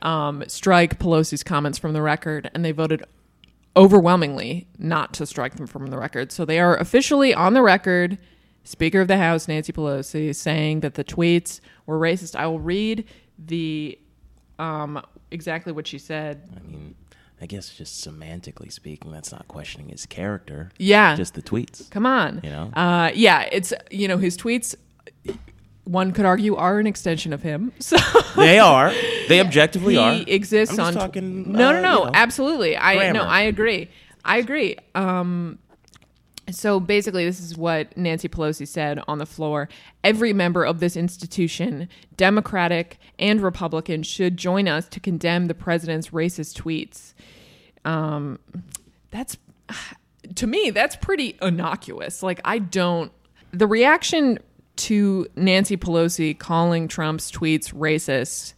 um, 0.02 0.44
strike 0.48 0.98
Pelosi's 0.98 1.44
comments 1.44 1.78
from 1.78 1.94
the 1.94 2.02
record, 2.02 2.50
and 2.54 2.66
they 2.66 2.72
voted 2.72 3.04
overwhelmingly 3.76 4.68
not 4.78 5.14
to 5.14 5.26
strike 5.26 5.56
them 5.56 5.68
from 5.68 5.88
the 5.88 5.98
record. 5.98 6.32
So 6.32 6.46
they 6.46 6.60
are 6.60 6.76
officially 6.76 7.34
on 7.34 7.54
the 7.54 7.62
record. 7.62 8.18
Speaker 8.64 9.02
of 9.02 9.08
the 9.08 9.18
House 9.18 9.48
Nancy 9.48 9.74
Pelosi 9.74 10.36
saying 10.36 10.82
that 10.82 10.94
the 10.94 11.04
tweets 11.04 11.60
were 11.86 12.00
racist. 12.00 12.36
I 12.36 12.46
will 12.48 12.60
read 12.60 13.06
the 13.40 13.98
um, 14.60 15.02
exactly 15.32 15.74
what 15.74 15.88
she 15.88 15.98
said. 15.98 16.48
I 16.56 16.62
mean, 16.70 16.96
I 17.42 17.48
guess 17.48 17.70
just 17.74 18.08
semantically 18.08 18.72
speaking, 18.72 19.12
that's 19.12 19.32
not 19.32 19.48
questioning 19.48 19.90
his 19.90 20.06
character. 20.06 20.70
Yeah, 20.78 21.16
Just 21.16 21.34
the 21.34 21.42
tweets. 21.42 21.90
come 21.90 22.06
on. 22.06 22.40
You 22.44 22.52
know? 22.52 22.72
Uh, 22.74 23.10
yeah, 23.16 23.50
it's 23.52 23.74
you 23.90 24.08
know 24.08 24.18
his 24.18 24.38
tweets. 24.38 24.76
One 25.86 26.12
could 26.12 26.26
argue 26.26 26.56
are 26.56 26.78
an 26.78 26.86
extension 26.86 27.34
of 27.34 27.42
him. 27.42 27.72
So 27.80 27.98
They 28.36 28.60
are. 28.60 28.94
They 29.28 29.40
objectively 29.40 29.94
he 29.96 30.00
are. 30.00 30.24
exists 30.28 30.78
I'm 30.78 30.86
just 30.86 30.98
on 30.98 31.02
talking, 31.02 31.52
no 31.54 31.70
uh, 31.70 31.72
no 31.74 31.82
no 31.82 32.00
you 32.00 32.06
know, 32.06 32.12
absolutely 32.14 32.76
i 32.76 33.12
no 33.14 33.24
i 33.24 33.42
agree 33.42 33.88
i 34.26 34.38
agree 34.38 34.76
um 34.94 35.58
so 36.52 36.80
basically 36.80 37.26
this 37.26 37.40
is 37.40 37.58
what 37.58 37.96
nancy 37.98 38.28
pelosi 38.28 38.68
said 38.68 39.00
on 39.08 39.18
the 39.18 39.26
floor. 39.26 39.70
Every 40.04 40.34
member 40.34 40.64
of 40.64 40.80
this 40.80 40.96
institution 40.96 41.90
democratic 42.16 43.00
and 43.20 43.42
republican 43.42 44.04
should 44.04 44.38
join 44.38 44.68
us 44.68 44.88
to 44.90 45.00
condemn 45.00 45.48
the 45.48 45.54
president's 45.54 46.10
racist 46.10 46.62
tweets. 46.62 47.14
Um 47.90 48.40
that's 49.12 49.38
to 50.36 50.48
me 50.48 50.70
that's 50.70 50.96
pretty 50.96 51.38
innocuous. 51.42 52.24
Like 52.24 52.42
i 52.46 52.60
don't 52.60 53.12
the 53.52 53.68
reaction 53.68 54.40
to 54.78 55.28
nancy 55.36 55.78
pelosi 55.78 56.38
calling 56.38 56.88
trump's 56.88 57.32
tweets 57.32 57.74
racist 57.74 58.54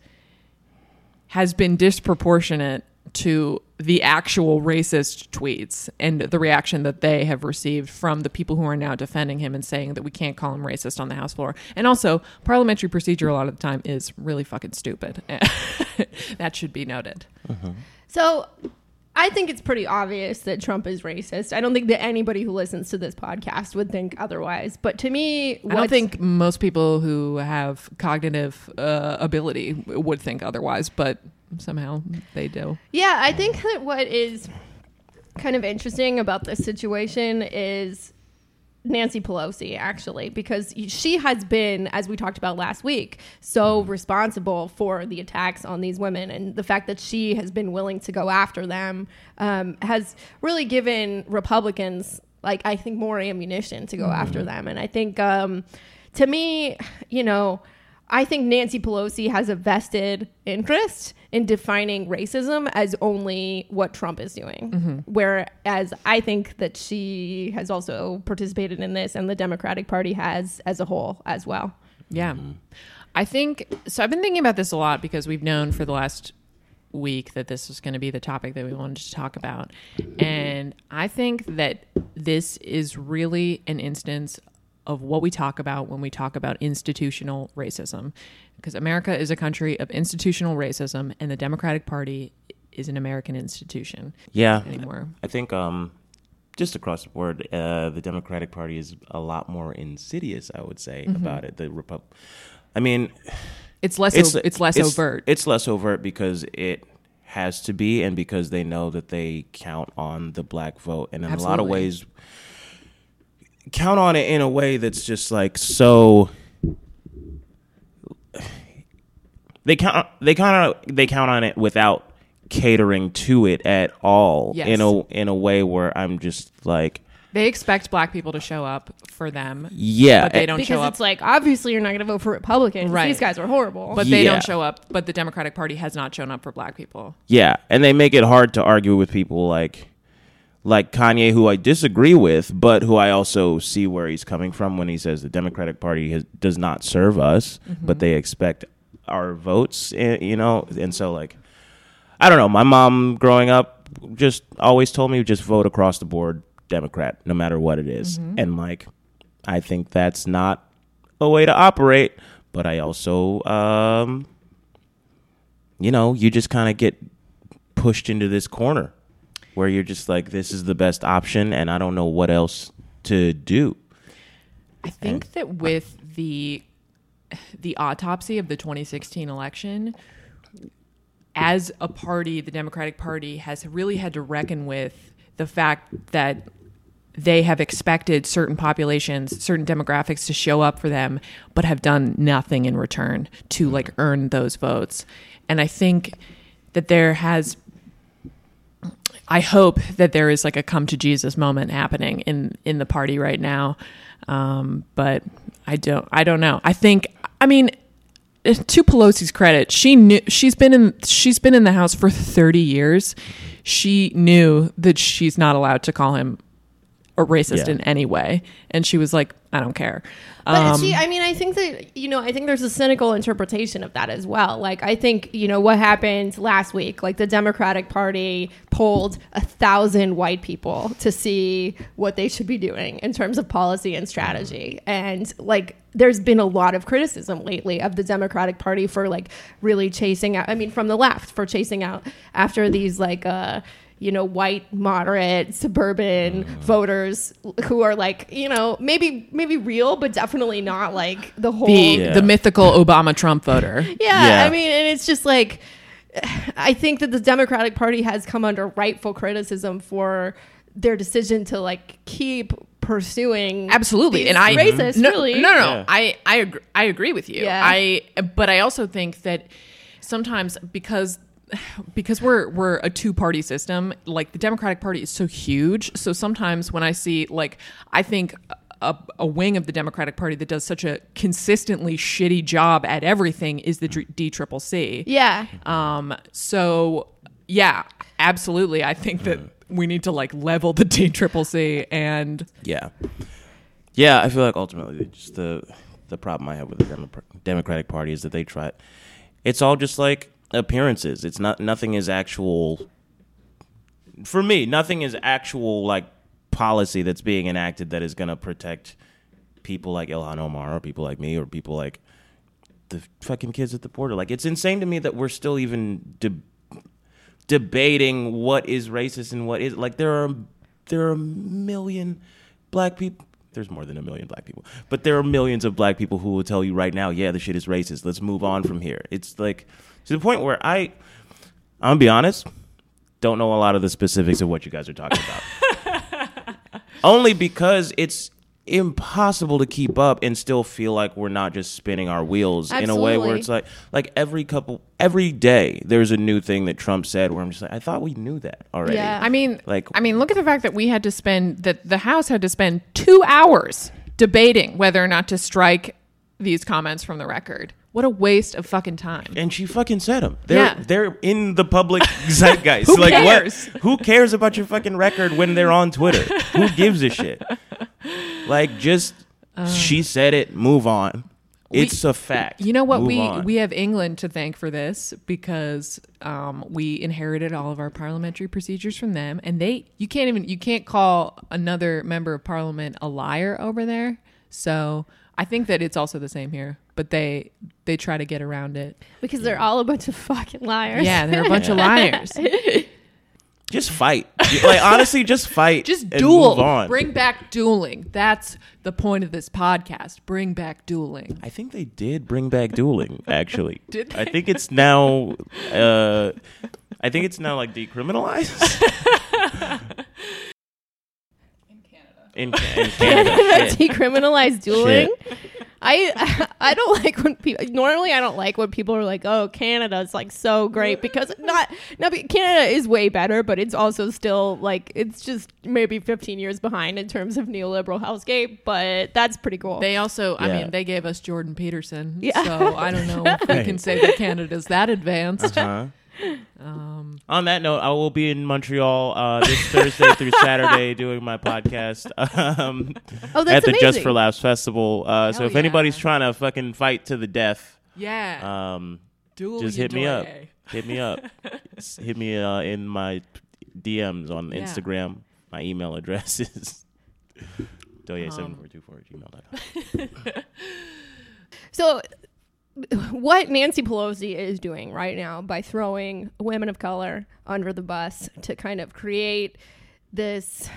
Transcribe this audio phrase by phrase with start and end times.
[1.27, 7.89] has been disproportionate to the actual racist tweets and the reaction that they have received
[7.89, 10.63] from the people who are now defending him and saying that we can't call him
[10.63, 11.53] racist on the House floor.
[11.75, 15.21] And also, parliamentary procedure a lot of the time is really fucking stupid.
[16.37, 17.25] that should be noted.
[18.07, 18.47] so
[19.15, 21.53] I think it's pretty obvious that Trump is racist.
[21.53, 24.77] I don't think that anybody who listens to this podcast would think otherwise.
[24.81, 30.41] But to me, I don't think most people who have cognitive uh, ability would think
[30.41, 31.19] otherwise, but
[31.59, 32.77] somehow they do.
[32.91, 34.47] Yeah, I think that what is
[35.37, 38.13] kind of interesting about this situation is
[38.85, 44.67] Nancy Pelosi, actually, because she has been, as we talked about last week, so responsible
[44.67, 46.29] for the attacks on these women.
[46.29, 50.65] And the fact that she has been willing to go after them um, has really
[50.65, 54.67] given Republicans, like, I think, more ammunition to go after them.
[54.67, 55.63] And I think, um,
[56.15, 56.77] to me,
[57.09, 57.61] you know,
[58.09, 64.19] I think Nancy Pelosi has a vested interest in defining racism as only what Trump
[64.19, 64.71] is doing.
[64.71, 64.97] Mm-hmm.
[65.11, 70.61] Whereas I think that she has also participated in this and the Democratic Party has
[70.67, 71.73] as a whole as well.
[72.09, 72.33] Yeah.
[72.33, 72.51] Mm-hmm.
[73.15, 74.03] I think so.
[74.03, 76.33] I've been thinking about this a lot because we've known for the last
[76.91, 79.71] week that this was going to be the topic that we wanted to talk about.
[80.19, 84.39] And I think that this is really an instance
[84.85, 88.11] of what we talk about when we talk about institutional racism.
[88.57, 92.33] Because America is a country of institutional racism, and the Democratic Party
[92.71, 94.61] is an American institution Yeah.
[94.65, 95.07] anymore.
[95.21, 95.91] I think um,
[96.57, 100.49] just across the board, uh, the Democratic Party is a lot more insidious.
[100.55, 101.15] I would say Mm-hmm.
[101.15, 101.57] about it.
[101.57, 102.03] The Repub-
[102.75, 103.11] I mean,
[103.81, 104.15] It's less.
[104.15, 105.23] It's, it's less overt.
[105.27, 106.83] It's less overt because it
[107.23, 111.25] has to be, and because they know that they count on the black vote, and
[111.25, 112.05] in a lot of ways,
[113.71, 116.30] count on it in a way that's just like so.
[119.65, 120.08] They count.
[120.19, 120.95] They kind of.
[120.95, 122.11] They count on it without
[122.49, 124.51] catering to it at all.
[124.55, 124.68] Yes.
[124.68, 127.01] In a in a way where I'm just like,
[127.32, 130.82] they expect black people to show up for them, yeah, but they don't Because show
[130.82, 130.88] up.
[130.88, 132.91] Because it's like, obviously, you're not going to vote for Republicans.
[132.91, 133.07] Right.
[133.07, 133.93] These guys are horrible.
[133.95, 134.32] But they Yeah.
[134.34, 134.82] don't show up.
[134.91, 137.16] But the Democratic Party has not shown up for black people.
[137.28, 139.88] Yeah, and they make it hard to argue with people like
[140.64, 144.78] like Kanye, who I disagree with, but who I also see where he's coming from
[144.78, 148.64] when he says the Democratic Party has, does not serve us, but they expect
[149.07, 149.93] our votes.
[149.95, 151.36] eh, You know, and so like
[152.20, 152.47] I don't know.
[152.49, 157.34] My mom growing up just always told me just vote across the board Democrat, no
[157.34, 158.18] matter what it is.
[158.38, 158.88] and like
[159.45, 160.64] I think that's not
[161.20, 162.14] a way to operate.
[162.53, 164.26] But I also um,
[165.80, 166.95] you know, you just kind of get
[167.76, 168.93] pushed into this corner
[169.56, 172.72] where you're just like, this is the best option, and I don't know what else
[173.04, 173.76] to do.
[174.84, 176.64] I think that with the
[177.60, 179.95] the autopsy of the 2016 election,
[181.36, 186.47] as a party, the Democratic Party has really had to reckon with the fact that
[187.16, 191.20] they have expected certain populations, certain demographics to show up for them,
[191.54, 195.06] but have done nothing in return to like earn those votes.
[195.47, 196.14] And I think
[196.74, 197.56] that there has
[199.28, 202.86] I hope that there is like a come to Jesus moment happening in in the
[202.86, 203.78] party right now.
[204.28, 205.24] Um, but
[205.67, 206.59] I don't I don't know.
[206.63, 207.07] I think
[207.41, 207.69] I mean
[208.43, 212.59] to Pelosi's credit, she knew she's been in she's been in the house for 30
[212.59, 213.15] years.
[213.63, 216.38] She knew that she's not allowed to call him
[217.17, 217.74] a racist Yeah.
[217.76, 220.04] in any way, and she was like, "I don't care."
[220.45, 223.14] But Um, she, I mean, I think that, you know, I think there's a cynical
[223.14, 224.58] interpretation of that as well.
[224.58, 229.39] Like, I think, you know, what happened last week, like the Democratic Party polled a
[229.39, 234.10] thousand white people to see what they should be doing in terms of policy and
[234.10, 234.82] strategy.
[234.86, 239.30] And, like, there's been a lot of criticism lately of the Democratic Party for, like,
[239.62, 243.62] really chasing out, I mean, from the left, for chasing out after these, like, uh,
[243.99, 246.47] you know, white, moderate, suburban mm.
[246.59, 247.33] voters
[247.65, 251.67] who are like, you know, maybe maybe real, but definitely not like the whole.
[251.67, 252.13] the Yeah.
[252.13, 253.81] the mythical Obama Trump voter.
[253.99, 254.45] yeah, Yeah.
[254.45, 255.59] I mean, and it's just like,
[256.57, 260.35] I think that the Democratic Party has come under rightful criticism for
[260.75, 265.59] their decision to like keep pursuing absolutely these and i racist no, really no no
[265.59, 265.85] Yeah.
[265.87, 267.61] i i agree, I agree with you Yeah.
[267.63, 268.01] i
[268.35, 269.47] but i also think that
[270.01, 271.17] sometimes because
[271.95, 276.14] because we're we're a two party system like the democratic party is so huge so
[276.14, 277.58] sometimes when i see like
[277.91, 278.36] i think
[278.82, 283.01] a, a wing of the Democratic Party that does such a consistently shitty job at
[283.01, 285.06] everything is the D Triple C.
[285.08, 287.08] yeah Um, so
[287.47, 287.84] yeah,
[288.20, 288.84] absolutely.
[288.84, 289.39] I think that
[289.70, 292.89] we need to like level the D Triple C and Yeah,
[293.93, 294.22] yeah.
[294.22, 295.64] I feel like ultimately, just the
[296.10, 297.10] the problem I have with the Demo-
[297.45, 298.74] Democratic Party is that they try.
[299.45, 301.26] It's all just like appearances.
[301.26, 301.60] It's not.
[301.60, 302.88] Nothing is actual.
[304.24, 306.06] For me, nothing is actual like
[306.51, 308.95] policy that's being enacted that is going to protect
[309.64, 311.99] people like Ilhan Omar or people like me or people like
[312.89, 314.16] the fucking kids at the border.
[314.16, 316.41] Like it's insane to me that we're still even de-
[317.47, 320.30] debating what is racist and what is like there are
[320.88, 322.22] there are a million
[322.72, 325.97] black people there's more than a million black people but there are millions of black
[325.97, 328.64] people who will tell you right now yeah the shit is racist let's move on
[328.64, 329.68] from here it's like
[330.06, 330.91] to the point where i i'm
[331.82, 332.47] gonna be honest
[333.22, 336.56] don't know a lot of the specifics of what you guys are talking about
[337.04, 338.30] only because it's
[338.66, 342.89] impossible to keep up and still feel like we're not just spinning our wheels in
[342.89, 346.78] a way where it's like like every couple every day there's a new thing that
[346.78, 348.93] Trump said where I'm just like I thought we knew that already.
[348.95, 349.20] Yeah.
[349.22, 351.88] I mean, Like- I mean, look at the fact that we had to spend that
[351.88, 355.97] the House had to spend two hours debating whether or not to strike
[356.39, 357.74] these comments from the record.
[357.93, 359.33] What a waste of fucking time.
[359.37, 360.37] And she fucking said them.
[360.47, 360.83] They're Yeah.
[360.85, 362.87] they're in the public zeitgeist.
[362.87, 363.67] Who like cares?
[363.67, 363.81] what?
[363.83, 366.23] Who cares about your fucking record when they're on Twitter?
[366.57, 367.41] Who gives a shit?
[368.47, 369.13] Like just
[369.67, 370.55] she said it.
[370.55, 371.23] Move on.
[371.69, 372.61] It's a fact.
[372.61, 372.99] You know what?
[372.99, 373.43] Move we on.
[373.45, 378.47] we have England to thank for this because um, we inherited all of our parliamentary
[378.47, 382.95] procedures from them, and they you can't even you can't call another member of parliament
[383.01, 384.17] a liar over there.
[384.51, 385.05] So
[385.38, 387.51] I think that it's also the same here, but they
[387.86, 389.03] they try to get around it.
[389.21, 392.31] because they're all a bunch of fucking liars Yeah, they're a bunch of liars.
[393.71, 394.27] just fight.
[394.63, 395.86] like honestly, just fight.
[395.86, 396.51] Just and duel.
[396.51, 396.88] Move on.
[396.88, 398.05] Bring back dueling.
[398.11, 400.19] That's the point of this podcast.
[400.27, 401.39] Bring back dueling.
[401.41, 403.23] I think they did bring back dueling.
[403.27, 405.36] Actually, Did I think it's now.
[405.71, 406.34] Uh,
[407.01, 408.53] I think it's now like decriminalized
[412.36, 412.81] in Canada.
[412.81, 413.75] In, Canada.
[413.75, 415.09] Decriminalize dueling.
[415.23, 415.38] Shit.
[415.84, 419.49] I I don't like when people normally I don't like when people are like, "Oh,
[419.49, 421.69] Canada's like so great" because not
[421.99, 422.09] now.
[422.09, 426.97] Canada is way better, but it's also still like it's just maybe 15 years behind
[426.97, 429.79] in terms of neoliberal hellscape, but that's pretty cool.
[429.81, 432.17] They also, I mean, they gave us Jordan Peterson.
[432.21, 432.43] Yeah.
[432.43, 435.57] So I don't know if we can say that Canada's that advanced.
[435.57, 435.88] Uh-huh.
[436.59, 441.24] Um, On that note, I will be in Montreal uh, this Thursday through Saturday doing
[441.24, 442.11] my podcast
[442.59, 442.93] um,
[443.34, 443.80] oh, that's at the amazing.
[443.80, 445.05] Just for Laughs festival.
[445.07, 448.74] Uh, so if anybody's trying to fucking fight to the death, yeah.
[448.76, 448.99] um,
[449.36, 450.28] just hit me up.
[450.70, 451.20] hit me up.
[451.78, 453.22] S- hit me uh, in my
[453.80, 454.61] DMs on Yeah.
[454.64, 455.22] Instagram.
[455.51, 456.86] My email address is
[458.05, 460.43] doye7424 at gmail.com.
[461.72, 462.01] So
[463.11, 468.30] what Nancy Pelosi is doing right now by throwing women of color under the bus
[468.41, 469.57] to kind of create
[470.11, 470.69] this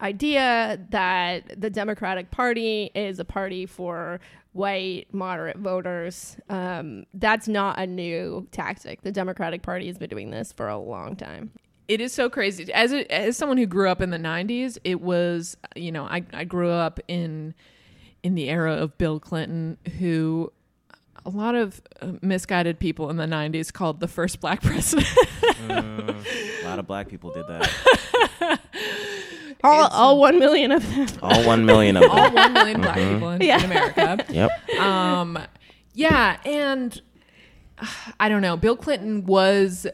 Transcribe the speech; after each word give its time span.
idea 0.00 0.78
that 0.90 1.60
the 1.60 1.70
Democratic 1.70 2.30
Party 2.30 2.90
is 2.94 3.18
a 3.18 3.24
party 3.24 3.66
for 3.66 4.20
white 4.52 5.06
moderate 5.12 5.58
voters. 5.58 6.36
Um, 6.48 7.04
that's 7.14 7.48
not 7.48 7.78
a 7.78 7.86
new 7.86 8.46
tactic. 8.50 9.02
The 9.02 9.12
Democratic 9.12 9.62
Party 9.62 9.86
has 9.88 9.98
been 9.98 10.10
doing 10.10 10.30
this 10.30 10.52
for 10.52 10.68
a 10.68 10.78
long 10.78 11.16
time. 11.16 11.50
it 11.88 12.00
is 12.00 12.12
so 12.12 12.30
crazy 12.30 12.72
as 12.72 12.92
a, 12.92 13.10
as 13.12 13.36
someone 13.36 13.58
who 13.58 13.66
grew 13.66 13.88
up 13.90 14.00
in 14.00 14.08
the 14.10 14.18
90s 14.18 14.78
it 14.84 15.00
was 15.02 15.56
you 15.76 15.92
know 15.92 16.04
I, 16.04 16.24
I 16.32 16.44
grew 16.44 16.70
up 16.70 16.98
in 17.08 17.54
in 18.22 18.34
the 18.34 18.48
era 18.48 18.72
of 18.74 18.96
bill 18.96 19.20
clinton 19.20 19.76
who 19.98 20.50
a 21.26 21.30
lot 21.30 21.54
of 21.54 21.80
uh, 22.02 22.12
misguided 22.22 22.78
people 22.78 23.08
in 23.10 23.16
the 23.16 23.24
90s 23.26 23.72
called 23.72 24.00
the 24.00 24.08
first 24.08 24.40
black 24.40 24.62
president 24.62 25.08
a 25.68 26.14
lot 26.64 26.78
of 26.78 26.86
black 26.86 27.08
people 27.08 27.32
did 27.32 27.46
that. 27.48 28.60
All, 29.62 29.86
all 29.88 30.20
one 30.20 30.38
million 30.38 30.72
of 30.72 30.86
them. 30.94 31.06
All 31.22 31.46
one 31.46 31.64
million 31.64 31.96
of 31.96 32.02
them. 32.02 32.10
all 32.10 32.30
them. 32.30 32.34
1 32.34 32.52
million 32.52 32.80
black 32.82 32.96
people 32.96 33.30
in, 33.30 33.40
Yeah. 33.40 33.58
in 33.58 33.64
america 33.64 34.24
Yep. 34.30 34.50
um 34.78 35.38
yeah 35.94 36.36
and 36.44 37.00
uh, 37.78 37.86
i 38.20 38.28
don't 38.28 38.42
know 38.42 38.56
bill 38.58 38.76
clinton 38.76 39.24
was 39.24 39.86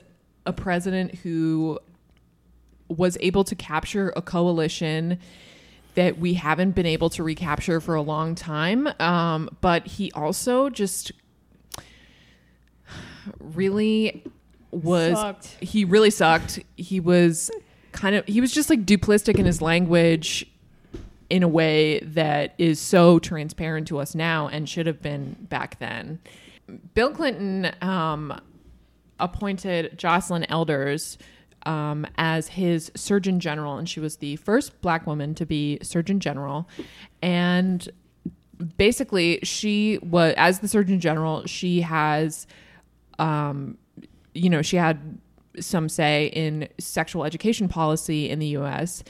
a 0.46 0.52
president 0.52 1.14
who 1.16 1.78
was 2.88 3.16
able 3.20 3.44
to 3.44 3.54
capture 3.54 4.12
a 4.16 4.22
coalition 4.22 5.20
that 5.94 6.18
we 6.18 6.34
haven't 6.34 6.72
been 6.72 6.86
able 6.86 7.10
to 7.10 7.22
recapture 7.22 7.80
for 7.80 7.94
a 7.94 8.02
long 8.02 8.34
time 8.34 8.88
um, 8.98 9.48
but 9.60 9.86
he 9.86 10.10
also 10.12 10.70
just 10.70 11.12
really 13.38 14.24
was 14.70 15.14
Sucked. 15.14 15.46
he 15.60 15.84
really 15.84 16.10
sucked 16.10 16.60
he 16.76 17.00
was 17.00 17.50
kind 17.92 18.14
of 18.14 18.24
he 18.26 18.40
was 18.40 18.52
just 18.52 18.70
like 18.70 18.86
duplistic 18.86 19.38
in 19.38 19.46
his 19.46 19.60
language 19.60 20.46
in 21.30 21.44
a 21.44 21.48
way 21.48 22.00
that 22.00 22.54
is 22.58 22.78
so 22.80 23.18
transparent 23.20 23.86
to 23.88 23.98
us 23.98 24.14
now 24.14 24.48
and 24.48 24.68
should 24.68 24.86
have 24.86 25.00
been 25.00 25.36
back 25.48 25.78
then. 25.78 26.18
Bill 26.94 27.10
Clinton 27.12 27.72
um, 27.80 28.38
appointed 29.20 29.96
Joycelyn 29.96 30.44
Elders 30.48 31.16
um, 31.66 32.06
as 32.16 32.48
his 32.48 32.90
Surgeon 32.94 33.40
General, 33.40 33.76
and 33.76 33.88
she 33.88 34.00
was 34.00 34.16
the 34.16 34.36
first 34.36 34.80
black 34.80 35.06
woman 35.06 35.34
to 35.34 35.46
be 35.46 35.78
Surgeon 35.82 36.20
General. 36.20 36.68
And 37.22 37.88
basically, 38.76 39.40
she 39.42 39.98
was, 40.02 40.34
as 40.36 40.60
the 40.60 40.68
Surgeon 40.68 41.00
General, 41.00 41.46
she 41.46 41.82
has, 41.82 42.46
um, 43.18 43.76
you 44.34 44.50
know, 44.50 44.62
she 44.62 44.76
had 44.76 45.18
some 45.58 45.88
say 45.88 46.26
in 46.26 46.68
sexual 46.78 47.24
education 47.24 47.68
policy 47.68 48.30
in 48.30 48.38
the 48.38 48.48
US. 48.58 49.02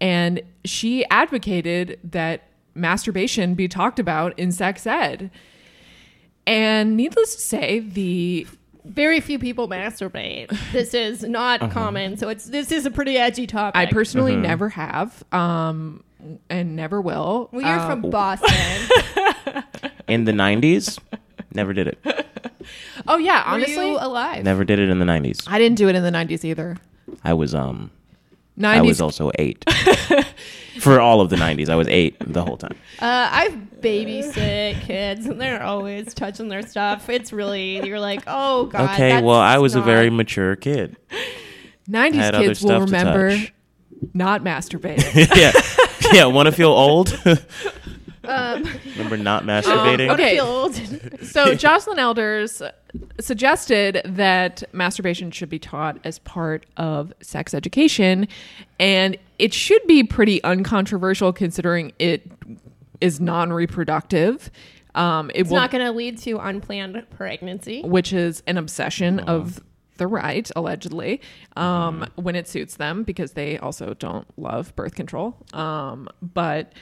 And 0.00 0.40
she 0.64 1.04
advocated 1.06 1.98
that 2.04 2.44
masturbation 2.74 3.54
be 3.54 3.68
talked 3.68 3.98
about 3.98 4.38
in 4.38 4.52
sex 4.52 4.86
ed. 4.86 5.30
And 6.46 6.96
needless 6.96 7.34
to 7.34 7.40
say, 7.42 7.80
the 7.80 8.46
Very 8.88 9.20
few 9.20 9.38
people 9.38 9.68
masturbate. 9.68 10.48
This 10.72 10.94
is 10.94 11.22
not 11.22 11.70
common, 11.70 12.16
so 12.16 12.28
it's 12.28 12.46
this 12.46 12.72
is 12.72 12.86
a 12.86 12.90
pretty 12.90 13.16
edgy 13.16 13.46
topic. 13.46 13.76
I 13.78 13.86
personally 13.86 14.34
never 14.36 14.68
have, 14.70 15.22
um, 15.32 16.02
and 16.50 16.74
never 16.76 17.00
will. 17.00 17.48
well, 17.52 17.62
you're 17.62 17.78
Uh, 17.78 17.86
from 17.88 18.02
Boston. 18.10 18.48
In 20.08 20.24
the 20.24 20.32
'90s, 20.32 20.98
never 21.54 21.72
did 21.74 21.88
it. 21.88 22.26
oh 23.06 23.18
yeah, 23.18 23.42
Were 23.46 23.54
honestly, 23.56 23.90
you 23.90 23.98
alive? 24.00 24.42
Never 24.44 24.64
did 24.64 24.78
it 24.78 24.88
in 24.88 24.98
the 24.98 25.04
'90s. 25.04 25.44
I 25.46 25.58
didn't 25.58 25.76
do 25.76 25.88
it 25.88 25.94
in 25.94 26.02
the 26.02 26.10
'90s 26.10 26.44
either. 26.44 26.76
I 27.24 27.34
was 27.34 27.54
um. 27.54 27.90
I 28.64 28.82
was 28.82 29.00
also 29.00 29.30
eight. 29.38 29.64
For 30.80 31.00
all 31.00 31.20
of 31.20 31.28
the 31.28 31.36
'90s, 31.36 31.68
I 31.68 31.74
was 31.74 31.88
eight 31.88 32.16
the 32.20 32.44
whole 32.44 32.56
time. 32.56 32.76
Uh, 33.00 33.28
I've 33.32 33.52
babysit 33.80 34.80
kids, 34.82 35.26
and 35.26 35.40
they're 35.40 35.62
always 35.62 36.14
touching 36.14 36.46
their 36.48 36.62
stuff. 36.62 37.08
It's 37.08 37.32
really 37.32 37.84
you're 37.84 37.98
like, 37.98 38.22
oh 38.28 38.66
god. 38.66 38.94
okay, 38.94 39.20
well, 39.20 39.40
I 39.40 39.58
was 39.58 39.74
a 39.74 39.80
very 39.80 40.08
mature 40.08 40.54
kid. 40.54 40.96
'90s 41.90 42.32
kids 42.32 42.62
will 42.62 42.68
stuff 42.68 42.90
to 42.90 42.96
remember 42.96 43.36
not 44.14 44.42
masturbating. 44.42 45.28
yeah, 45.36 45.52
yeah. 46.12 46.26
Want 46.26 46.46
to 46.46 46.52
feel 46.52 46.70
old? 46.70 47.08
Um, 48.28 48.64
Remember 48.96 49.16
not 49.16 49.42
masturbating? 49.44 50.10
okay. 50.12 50.34
feel 50.36 50.72
so 51.24 51.54
Joycelyn 51.54 51.98
Elders 51.98 52.62
suggested 53.20 54.00
that 54.04 54.62
masturbation 54.72 55.30
should 55.30 55.48
be 55.50 55.58
taught 55.58 55.98
as 56.04 56.18
part 56.20 56.66
of 56.76 57.12
sex 57.20 57.54
education, 57.54 58.28
and 58.78 59.16
it 59.38 59.52
should 59.54 59.84
be 59.86 60.02
pretty 60.04 60.42
uncontroversial 60.44 61.32
considering 61.32 61.92
it 61.98 62.30
is 63.00 63.20
non-reproductive. 63.20 64.50
Um, 64.94 65.30
it 65.30 65.40
It's 65.42 65.50
will, 65.50 65.56
not 65.58 65.70
going 65.70 65.84
to 65.84 65.92
lead 65.92 66.18
to 66.18 66.38
unplanned 66.38 67.06
pregnancy. 67.10 67.82
which 67.82 68.12
is 68.12 68.42
an 68.46 68.58
obsession 68.58 69.20
of 69.20 69.60
the 69.98 70.06
right, 70.06 70.50
allegedly, 70.56 71.20
um, 71.56 72.06
when 72.16 72.34
it 72.36 72.48
suits 72.48 72.76
them, 72.76 73.02
because 73.04 73.32
they 73.32 73.58
also 73.58 73.94
don't 73.94 74.26
love 74.38 74.74
birth 74.76 74.94
control. 74.94 75.36
Um, 75.52 76.08
but 76.22 76.72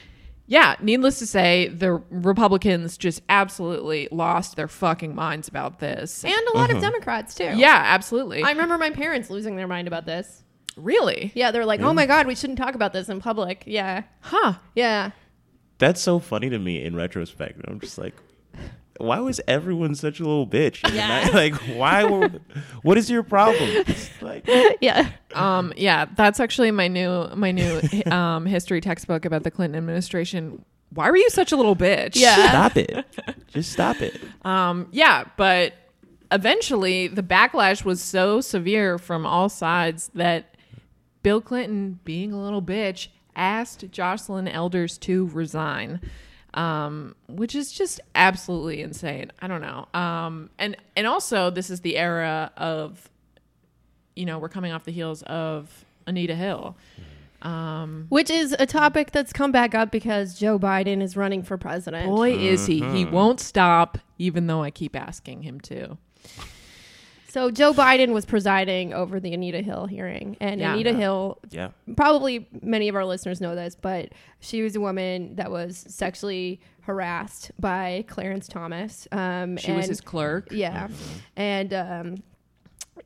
yeah, 0.47 0.77
needless 0.81 1.19
to 1.19 1.27
say, 1.27 1.69
the 1.69 1.93
Republicans 2.11 2.97
just 2.97 3.23
absolutely 3.29 4.09
lost 4.11 4.57
their 4.57 4.69
fucking 4.69 5.15
minds 5.15 5.49
about 5.49 5.79
this. 5.81 6.25
And 6.25 6.35
a 6.55 6.57
lot 6.57 6.71
of 6.71 6.77
uh-huh. 6.77 6.87
Democrats 6.91 7.35
too. 7.35 7.53
yeah, 7.57 7.83
absolutely. 7.87 8.43
I 8.43 8.51
remember 8.51 8.79
my 8.79 8.91
parents 8.91 9.31
losing 9.31 9.57
their 9.57 9.67
mind 9.69 9.89
about 9.89 10.07
this. 10.07 10.43
really? 10.77 11.33
Yeah, 11.35 11.51
they're 11.53 11.65
like, 11.65 11.81
"Oh 11.81 11.93
my 11.95 12.07
god, 12.07 12.27
we 12.27 12.35
shouldn't 12.35 12.59
talk 12.59 12.75
about 12.75 12.93
this 12.93 13.09
in 13.09 13.19
public." 13.21 13.65
Yeah, 13.67 14.03
Huh. 14.21 14.55
yeah. 14.75 15.11
That's 15.79 16.01
so 16.01 16.19
funny 16.19 16.49
to 16.51 16.59
me 16.59 16.83
in 16.85 16.95
retrospect. 16.97 17.61
I'm 17.69 17.81
just 17.81 17.99
like, 17.99 18.15
why 18.99 19.21
was 19.21 19.41
everyone 19.47 19.95
such 19.95 20.21
a 20.21 20.25
little 20.25 20.47
bitch? 20.47 20.83
Yeah. 20.93 21.09
night? 21.09 21.35
Like, 21.35 21.55
why? 21.77 22.05
Were, 22.05 22.29
what 22.83 22.99
is 22.99 23.11
your 23.11 23.23
problem? 23.23 23.85
Like, 24.21 24.49
yeah. 24.81 25.11
Um, 25.35 25.73
yeah, 25.77 26.07
that's 26.17 26.41
actually 26.41 26.71
my 26.71 26.89
new 26.89 27.29
my 27.35 27.53
new 27.53 27.81
um, 28.11 28.47
history 28.47 28.81
textbook 28.81 29.25
about 29.25 29.43
the 29.43 29.51
Clinton 29.51 29.77
administration. 29.77 30.65
Why 30.91 31.11
were 31.11 31.17
you 31.17 31.31
such 31.31 31.53
a 31.53 31.57
little 31.57 31.77
bitch? 31.77 32.17
Yeah. 32.17 32.49
stop 32.49 32.77
it. 32.77 33.05
Just 33.49 33.73
stop 33.73 34.01
it. 34.01 34.21
Um, 34.45 34.89
yeah, 34.93 35.25
but 35.37 35.75
eventually 36.33 37.09
the 37.09 37.23
backlash 37.23 37.85
was 37.85 38.01
so 38.01 38.41
severe 38.41 38.99
from 38.99 39.27
all 39.27 39.49
sides 39.49 40.11
that 40.15 40.57
Bill 41.23 41.41
Clinton, 41.41 41.99
being 42.05 42.33
a 42.33 42.41
little 42.41 42.63
bitch, 42.63 43.09
asked 43.35 43.91
Joycelyn 43.91 44.53
Elders 44.53 44.97
to 44.99 45.27
resign. 45.27 46.01
Um, 46.57 47.15
which 47.29 47.55
is 47.55 47.71
just 47.71 48.01
absolutely 48.15 48.81
insane. 48.81 49.31
I 49.41 49.47
don't 49.47 49.61
know. 49.61 49.87
Um, 49.93 50.51
and 50.59 50.77
and 50.97 51.07
also 51.07 51.51
this 51.51 51.69
is 51.71 51.83
the 51.83 51.97
era 51.99 52.51
of, 52.57 53.11
you 54.15 54.25
know, 54.25 54.39
we're 54.39 54.49
coming 54.49 54.73
off 54.73 54.85
the 54.85 54.93
heels 54.93 55.23
of 55.23 55.85
Anita 56.07 56.35
Hill. 56.35 56.77
Um, 57.43 58.07
Which 58.09 58.31
is 58.31 58.57
a 58.59 58.67
topic 58.67 59.13
that's 59.13 59.33
come 59.33 59.53
back 59.53 59.75
up 59.75 59.91
because 59.91 60.39
Joe 60.39 60.59
Biden 60.59 61.03
is 61.03 61.17
running 61.17 61.43
for 61.43 61.59
president. 61.59 62.07
boy, 62.09 62.33
is 62.33 62.67
he! 62.67 62.83
He 62.83 63.05
won't 63.05 63.39
stop, 63.39 63.99
even 64.19 64.47
though 64.47 64.63
I 64.63 64.71
keep 64.71 64.97
asking 64.97 65.43
him 65.43 65.61
to. 65.61 65.99
So 67.37 67.51
Joe 67.51 67.75
Biden 67.75 68.13
was 68.15 68.25
presiding 68.25 68.95
over 68.95 69.21
the 69.21 69.35
Anita 69.35 69.61
Hill 69.61 69.85
hearing, 69.85 70.39
and 70.41 70.59
Yeah. 70.59 70.73
Anita 70.73 70.95
Hill 70.95 71.39
Yeah. 71.51 71.69
probably 71.95 72.49
many 72.63 72.89
of 72.89 72.97
our 72.97 73.05
listeners 73.05 73.43
know 73.43 73.55
this, 73.55 73.77
but 73.79 74.09
she 74.41 74.63
was 74.63 74.75
a 74.75 74.81
woman 74.81 75.37
that 75.37 75.51
was 75.51 75.77
sexually 75.87 76.63
harassed 76.81 77.51
by 77.61 78.07
Clarence 78.09 78.49
Thomas. 78.49 79.07
Um, 79.13 79.59
She 79.59 79.71
was 79.73 79.85
his 79.87 80.01
clerk. 80.01 80.49
Yeah, 80.51 80.89
and 81.37 81.75
um, 81.75 82.15